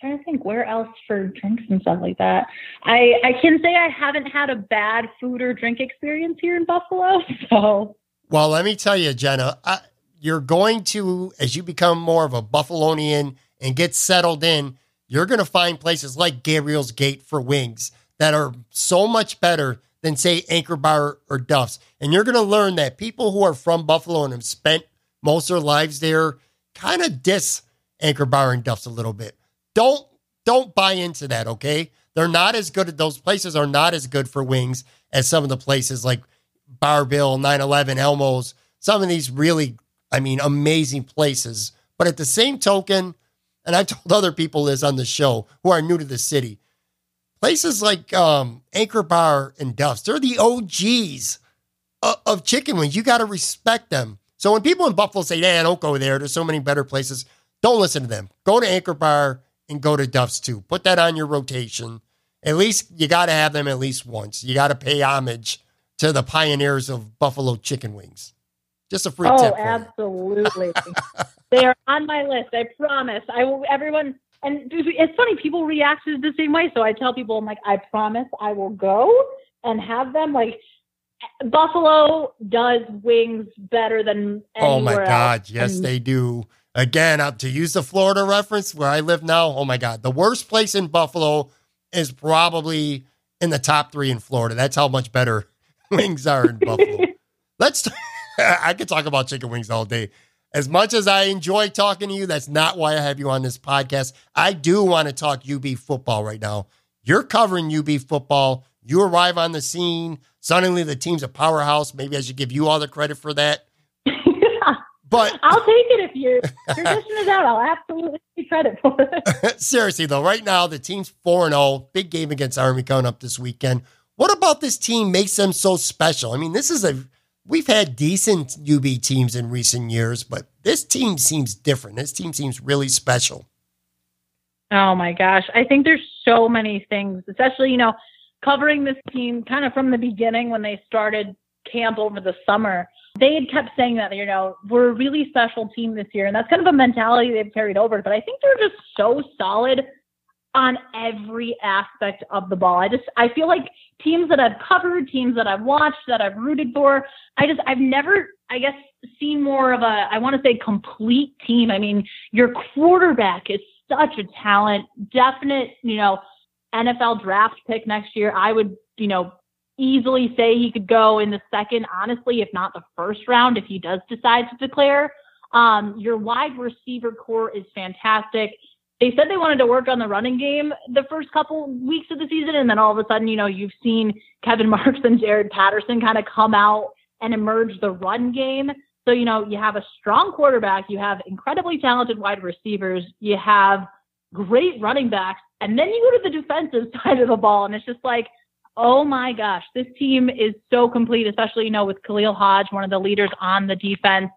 trying 0.01 0.19
to 0.19 0.25
think 0.25 0.45
where 0.45 0.65
else 0.67 0.89
for 1.07 1.29
drinks 1.29 1.63
and 1.71 1.81
stuff 1.81 1.99
like 2.03 2.19
that. 2.19 2.47
I 2.85 3.15
I 3.25 3.33
can 3.41 3.59
say 3.63 3.75
I 3.75 3.89
haven't 3.89 4.27
had 4.27 4.51
a 4.51 4.57
bad 4.57 5.07
food 5.21 5.41
or 5.41 5.55
drink 5.55 5.81
experience 5.81 6.39
here 6.41 6.57
in 6.57 6.65
Buffalo. 6.65 7.21
So 7.49 7.97
Well, 8.29 8.49
let 8.49 8.65
me 8.65 8.77
tell 8.77 8.97
you, 8.97 9.15
Jenna, 9.15 9.59
I, 9.65 9.79
you're 10.21 10.41
going 10.41 10.83
to, 10.85 11.33
as 11.39 11.55
you 11.55 11.63
become 11.63 11.99
more 11.99 12.25
of 12.25 12.35
a 12.35 12.43
Buffalonian 12.43 13.37
and 13.61 13.77
get 13.77 13.95
settled 13.95 14.43
in, 14.43 14.77
you're 15.07 15.27
going 15.27 15.39
to 15.39 15.45
find 15.45 15.79
places 15.79 16.17
like 16.17 16.43
Gabriel's 16.43 16.91
Gate 16.91 17.23
for 17.23 17.41
wings 17.41 17.93
that 18.19 18.35
are 18.35 18.53
so 18.71 19.07
much 19.07 19.41
better 19.41 19.81
than, 20.03 20.17
say, 20.17 20.45
Anchor 20.49 20.77
Bar 20.77 21.19
or 21.31 21.39
Duff's. 21.39 21.79
And 22.01 22.13
you're 22.13 22.25
going 22.25 22.35
to 22.35 22.43
learn 22.43 22.75
that 22.77 22.99
people 22.99 23.33
who 23.33 23.43
are 23.45 23.55
from 23.55 23.87
Buffalo 23.87 24.25
and 24.25 24.33
have 24.33 24.45
spent 24.45 24.85
most 25.27 25.51
of 25.51 25.57
their 25.57 25.61
lives 25.61 26.01
there 26.01 26.39
kind 26.75 27.03
of 27.03 27.23
diss 27.23 27.63
Anchor 28.01 28.25
Bar 28.25 28.53
and 28.53 28.63
Duff's 28.63 28.87
a 28.87 28.91
little 28.91 29.13
bit. 29.13 29.37
Don't 29.75 30.07
don't 30.45 30.75
buy 30.75 30.93
into 30.93 31.27
that, 31.29 31.49
okay? 31.49 31.91
They're 32.15 32.29
not 32.29 32.55
as 32.55 32.71
good 32.71 32.89
at 32.89 32.97
those 32.97 33.19
places 33.19 33.57
are 33.57 33.67
not 33.67 33.93
as 33.93 34.07
good 34.07 34.31
for 34.31 34.43
wings 34.43 34.85
as 35.13 35.29
some 35.29 35.43
of 35.43 35.51
the 35.51 35.57
places 35.57 36.05
like 36.05 36.23
Bar-Bill, 36.69 37.39
911, 37.39 37.99
Elmo's, 37.99 38.55
some 38.79 39.03
of 39.03 39.09
these 39.09 39.31
really, 39.31 39.77
I 40.13 40.21
mean, 40.21 40.41
amazing 40.41 41.05
places. 41.05 41.73
But 41.99 42.07
at 42.07 42.17
the 42.17 42.25
same 42.25 42.59
token, 42.59 43.15
and 43.65 43.75
I've 43.75 43.89
told 43.89 44.13
other 44.13 44.33
people 44.33 44.65
this 44.65 44.85
on 44.85 44.97
the 44.97 45.05
show 45.05 45.47
who 45.63 45.71
are 45.71 45.83
new 45.83 45.99
to 45.99 46.05
the 46.05 46.17
city, 46.17 46.59
places 47.41 47.83
like 47.83 48.15
um, 48.15 48.63
Anchor 48.73 49.03
Bar 49.03 49.53
and 49.59 49.75
Duff's, 49.75 50.03
they're 50.03 50.21
the 50.21 50.39
OGs 50.39 51.41
of 52.03 52.45
chicken 52.45 52.77
wings. 52.77 52.95
You 52.95 53.03
got 53.03 53.19
to 53.19 53.25
respect 53.25 53.91
them. 53.91 54.19
So 54.39 54.53
when 54.53 54.63
people 54.63 54.87
in 54.87 54.95
Buffalo 54.95 55.23
say, 55.23 55.37
"Yeah, 55.39 55.63
don't 55.63 55.81
go 55.81 55.97
there," 55.99 56.19
there's 56.19 56.33
so 56.33 56.45
many 56.45 56.59
better 56.59 56.85
places. 56.85 57.25
Don't 57.63 57.81
listen 57.81 58.03
to 58.03 58.09
them. 58.09 58.29
Go 58.45 58.61
to 58.61 58.69
Anchor 58.69 58.95
Bar 58.95 59.41
and 59.69 59.81
go 59.81 59.97
to 59.97 60.07
Duff's 60.07 60.41
too. 60.41 60.61
Put 60.63 60.85
that 60.85 60.99
on 60.99 61.17
your 61.17 61.27
rotation. 61.27 62.01
At 62.43 62.57
least 62.57 62.91
you 62.97 63.09
got 63.09 63.27
to 63.27 63.33
have 63.33 63.53
them 63.53 63.67
at 63.67 63.79
least 63.79 64.07
once. 64.07 64.45
You 64.45 64.55
got 64.55 64.69
to 64.69 64.75
pay 64.75 65.03
homage 65.03 65.61
to 65.99 66.13
the 66.13 66.23
pioneers 66.23 66.89
of 66.91 67.19
Buffalo 67.19 67.57
chicken 67.57 67.95
wings. 67.95 68.35
Just 68.91 69.07
a 69.07 69.11
free 69.11 69.29
Oh, 69.31 69.37
tip. 69.37 69.55
you. 69.57 69.65
absolutely. 69.65 70.73
they 71.51 71.65
are 71.65 71.75
on 71.89 72.07
my 72.07 72.23
list. 72.23 72.51
I 72.53 72.67
promise. 72.79 73.23
I 73.35 73.45
will 73.45 73.65
everyone 73.69 74.17
and 74.43 74.71
it's 74.71 75.17
funny, 75.17 75.35
people 75.37 75.65
react 75.65 76.03
to 76.07 76.19
the 76.19 76.33
same 76.37 76.53
way. 76.53 76.71
So 76.75 76.83
I 76.83 76.93
tell 76.93 77.13
people, 77.13 77.39
I'm 77.39 77.45
like, 77.45 77.59
I 77.65 77.79
promise 77.79 78.29
I 78.41 78.53
will 78.53 78.69
go 78.71 79.13
and 79.65 79.81
have 79.81 80.13
them. 80.13 80.33
Like 80.33 80.61
Buffalo 81.51 82.35
does 82.49 82.83
wings 83.03 83.47
better 83.59 84.03
than 84.03 84.43
Oh 84.59 84.81
my 84.81 84.95
God. 84.95 85.41
else. 85.41 85.51
Yes, 85.51 85.77
And 85.77 85.85
they 85.85 85.99
do. 85.99 86.45
Again, 86.75 87.21
uh, 87.21 87.31
to 87.33 87.49
use 87.49 87.73
the 87.73 87.83
Florida 87.83 88.23
reference 88.25 88.75
where 88.75 88.89
I 88.89 89.01
live 89.01 89.23
now, 89.23 89.47
oh 89.49 89.65
my 89.65 89.79
God. 89.79 90.03
The 90.03 90.11
worst 90.11 90.49
place 90.49 90.75
in 90.75 90.89
Buffalo 90.89 91.51
is 91.93 92.13
probably 92.13 93.07
in 93.41 93.51
the 93.51 93.59
top 93.59 93.93
three 93.93 94.11
in 94.11 94.19
Florida. 94.19 94.55
That's 94.55 94.77
how 94.77 94.89
much 94.89 95.11
better 95.13 95.49
wings 95.91 96.27
are 96.27 96.49
in 96.49 96.59
Buffalo. 96.59 97.07
Let's, 97.59 97.89
I 98.39 98.75
could 98.75 98.89
talk 98.89 99.07
about 99.07 99.29
chicken 99.29 99.49
wings 99.49 99.71
all 99.71 99.87
day. 99.87 100.11
As 100.53 100.69
much 100.69 100.95
as 100.95 101.07
I 101.07 101.25
enjoy 101.25 101.69
talking 101.69 102.09
to 102.09 102.15
you, 102.15 102.27
that's 102.27 102.49
not 102.49 102.77
why 102.79 102.95
I 102.95 103.01
have 103.01 103.19
you 103.19 103.31
on 103.31 103.43
this 103.43 103.59
podcast. 103.59 104.13
I 104.35 104.53
do 104.53 104.83
want 104.83 105.09
to 105.09 105.15
talk 105.15 105.43
UB 105.51 105.67
football 105.79 106.25
right 106.25 106.41
now. 106.41 106.67
You're 107.03 107.23
covering 107.23 107.75
UB 107.75 108.01
football. 108.01 108.65
You 108.87 109.03
arrive 109.03 109.37
on 109.37 109.53
the 109.53 109.61
scene. 109.61 110.19
Suddenly 110.41 110.85
the 110.85 110.97
team's 110.97 111.23
a 111.23 111.29
powerhouse. 111.29 111.93
Maybe 111.93 112.17
I 112.17 112.21
should 112.21 112.37
give 112.37 112.53
you 112.53 112.69
all 112.69 112.79
the 112.79 112.89
credit 112.89 113.19
for 113.19 113.35
that. 113.35 113.67
But 115.09 115.39
I'll 115.43 115.61
take 115.61 115.87
it 115.89 116.11
if 116.11 116.17
you 116.17 116.31
your 116.31 116.41
tradition 116.75 117.17
is 117.19 117.29
out. 117.29 117.47
I'll 117.47 117.61
absolutely 117.61 118.21
take 118.37 118.49
credit 118.49 118.79
for 118.83 118.97
it. 118.99 119.61
seriously 119.61 120.07
though, 120.07 120.23
right 120.23 120.45
now 120.45 120.67
the 120.67 120.79
team's 120.79 121.13
4 121.23 121.47
and 121.47 121.55
0. 121.55 121.89
Big 121.93 122.11
game 122.11 122.31
against 122.31 122.59
Army 122.59 122.83
coming 122.83 123.07
up 123.07 123.21
this 123.21 123.39
weekend. 123.39 123.83
What 124.17 124.37
about 124.37 124.61
this 124.61 124.79
team 124.79 125.13
makes 125.13 125.37
them 125.37 125.53
so 125.53 125.77
special? 125.77 126.33
I 126.33 126.39
mean, 126.39 126.53
this 126.53 126.71
is 126.71 126.85
a 126.85 127.05
we've 127.47 127.67
had 127.67 127.95
decent 127.97 128.57
UB 128.69 129.01
teams 129.01 129.37
in 129.37 129.51
recent 129.51 129.91
years, 129.91 130.25
but 130.25 130.49
this 130.63 130.85
team 130.85 131.19
seems 131.19 131.55
different. 131.55 131.97
This 131.97 132.13
team 132.13 132.33
seems 132.33 132.61
really 132.61 132.89
special. 132.89 133.47
Oh 134.73 134.97
my 134.97 135.13
gosh. 135.13 135.45
I 135.55 135.63
think 135.63 135.85
there's 135.85 136.05
so 136.25 136.49
many 136.49 136.85
things, 136.89 137.23
especially, 137.29 137.71
you 137.71 137.77
know, 137.77 137.93
covering 138.45 138.85
this 138.85 138.97
team 139.13 139.43
kind 139.43 139.65
of 139.65 139.73
from 139.73 139.91
the 139.91 139.99
beginning 139.99 140.51
when 140.51 140.63
they 140.63 140.81
started 140.87 141.35
camp 141.71 141.99
over 141.99 142.21
the 142.21 142.35
summer. 142.45 142.89
They 143.19 143.35
had 143.35 143.51
kept 143.51 143.71
saying 143.77 143.97
that, 143.97 144.15
you 144.15 144.27
know, 144.27 144.57
we're 144.69 144.91
a 144.91 144.93
really 144.93 145.27
special 145.31 145.69
team 145.69 145.95
this 145.95 146.07
year. 146.13 146.27
And 146.27 146.37
that's 146.37 146.49
kind 146.49 146.61
of 146.61 146.69
a 146.69 146.77
mentality 146.77 147.33
they've 147.33 147.53
carried 147.53 147.77
over. 147.77 148.03
But 148.03 148.13
I 148.13 148.21
think 148.21 148.41
they're 148.43 148.69
just 148.69 148.81
so 148.97 149.23
solid 149.39 149.87
on 150.55 150.79
every 150.95 151.57
aspect 151.63 152.25
of 152.31 152.49
the 152.49 152.57
ball. 152.57 152.79
I 152.79 152.89
just, 152.89 153.05
I 153.17 153.29
feel 153.35 153.47
like 153.47 153.69
teams 154.03 154.29
that 154.31 154.41
I've 154.41 154.59
covered, 154.67 155.09
teams 155.09 155.35
that 155.37 155.47
I've 155.47 155.63
watched, 155.63 155.99
that 156.09 156.21
I've 156.21 156.37
rooted 156.37 156.69
for, 156.73 157.07
I 157.37 157.47
just, 157.47 157.61
I've 157.67 157.79
never, 157.79 158.29
I 158.49 158.59
guess, 158.59 158.75
seen 159.21 159.43
more 159.43 159.73
of 159.73 159.83
a, 159.83 160.09
I 160.11 160.19
want 160.19 160.35
to 160.35 160.43
say 160.43 160.59
complete 160.63 161.35
team. 161.47 161.71
I 161.71 161.79
mean, 161.79 162.07
your 162.33 162.53
quarterback 162.75 163.51
is 163.51 163.61
such 163.89 164.19
a 164.19 164.25
talent, 164.43 164.87
definite, 165.13 165.73
you 165.83 165.97
know, 165.97 166.19
NFL 166.85 167.23
draft 167.23 167.57
pick 167.67 167.87
next 167.87 168.17
year. 168.17 168.33
I 168.35 168.53
would, 168.53 168.77
you 168.97 169.09
know, 169.09 169.33
easily 169.79 170.33
say 170.37 170.57
he 170.57 170.73
could 170.73 170.87
go 170.87 171.19
in 171.19 171.31
the 171.31 171.41
second, 171.51 171.87
honestly, 171.95 172.41
if 172.41 172.49
not 172.53 172.73
the 172.73 172.83
first 172.97 173.21
round, 173.29 173.59
if 173.59 173.65
he 173.65 173.79
does 173.79 174.01
decide 174.09 174.47
to 174.51 174.67
declare. 174.67 175.13
Um, 175.53 175.95
your 175.99 176.17
wide 176.17 176.59
receiver 176.59 177.13
corps 177.13 177.51
is 177.51 177.65
fantastic. 177.75 178.53
They 179.01 179.13
said 179.15 179.27
they 179.29 179.37
wanted 179.37 179.59
to 179.59 179.67
work 179.67 179.89
on 179.89 179.99
the 179.99 180.09
running 180.09 180.39
game 180.39 180.73
the 180.95 181.05
first 181.11 181.31
couple 181.31 181.71
weeks 181.71 182.07
of 182.11 182.19
the 182.19 182.27
season, 182.29 182.55
and 182.55 182.69
then 182.69 182.79
all 182.79 182.93
of 182.93 182.99
a 182.99 183.05
sudden, 183.09 183.29
you 183.29 183.37
know, 183.37 183.47
you've 183.47 183.73
seen 183.83 184.19
Kevin 184.43 184.69
Marks 184.71 185.01
and 185.05 185.21
Jaret 185.21 185.51
Patterson 185.51 186.01
kind 186.01 186.19
of 186.19 186.25
come 186.25 186.55
out 186.55 186.93
and 187.21 187.35
emerge 187.35 187.79
the 187.81 187.91
run 187.91 188.33
game. 188.33 188.71
So, 189.07 189.13
you 189.13 189.25
know, 189.25 189.47
you 189.47 189.59
have 189.59 189.77
a 189.77 189.85
strong 189.99 190.33
quarterback, 190.33 190.87
you 190.89 190.99
have 190.99 191.21
incredibly 191.27 191.79
talented 191.79 192.19
wide 192.19 192.43
receivers, 192.43 193.05
you 193.21 193.37
have 193.37 193.87
great 194.35 194.81
running 194.81 195.09
backs, 195.09 195.41
and 195.61 195.79
then 195.79 195.89
you 195.89 196.11
go 196.11 196.19
to 196.19 196.31
the 196.31 196.43
defensive 196.43 196.93
side 197.03 197.21
of 197.21 197.29
the 197.29 197.37
ball, 197.37 197.65
and 197.65 197.75
it's 197.75 197.87
just 197.87 198.05
like, 198.05 198.29
oh 198.77 199.05
my 199.05 199.33
gosh, 199.33 199.65
this 199.75 199.87
team 199.99 200.29
is 200.29 200.55
so 200.71 200.89
complete, 200.89 201.27
especially, 201.27 201.65
you 201.65 201.71
know, 201.71 201.85
with 201.85 202.03
Khalil 202.03 202.35
Hodge, 202.35 202.67
one 202.71 202.85
of 202.85 202.91
the 202.91 202.99
leaders 202.99 203.31
on 203.41 203.67
the 203.67 203.77
defense. 203.77 204.31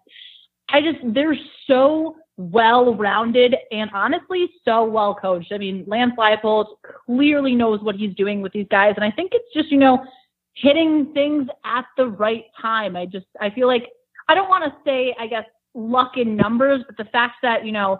I 0.70 0.80
just, 0.80 0.98
they're 1.14 1.36
so 1.66 2.16
well 2.36 2.94
rounded 2.94 3.54
and 3.70 3.90
honestly 3.92 4.48
so 4.64 4.84
well 4.84 5.14
coached. 5.14 5.52
I 5.52 5.58
mean, 5.58 5.84
Lance 5.86 6.14
Leipold 6.16 6.66
clearly 7.06 7.54
knows 7.54 7.82
what 7.82 7.96
he's 7.96 8.14
doing 8.14 8.40
with 8.40 8.52
these 8.52 8.66
guys. 8.70 8.94
And 8.96 9.04
I 9.04 9.10
think 9.10 9.32
it's 9.34 9.52
just, 9.52 9.70
you 9.70 9.76
know, 9.76 10.02
hitting 10.54 11.12
things 11.12 11.48
at 11.64 11.84
the 11.98 12.06
right 12.06 12.44
time. 12.60 12.96
I 12.96 13.04
just, 13.04 13.26
I 13.40 13.50
feel 13.50 13.66
like, 13.66 13.88
I 14.28 14.34
don't 14.34 14.48
want 14.48 14.64
to 14.64 14.72
say, 14.86 15.14
I 15.18 15.26
guess, 15.26 15.44
luck 15.74 16.16
in 16.16 16.34
numbers, 16.34 16.82
but 16.86 16.96
the 16.96 17.10
fact 17.10 17.36
that, 17.42 17.66
you 17.66 17.72
know, 17.72 17.98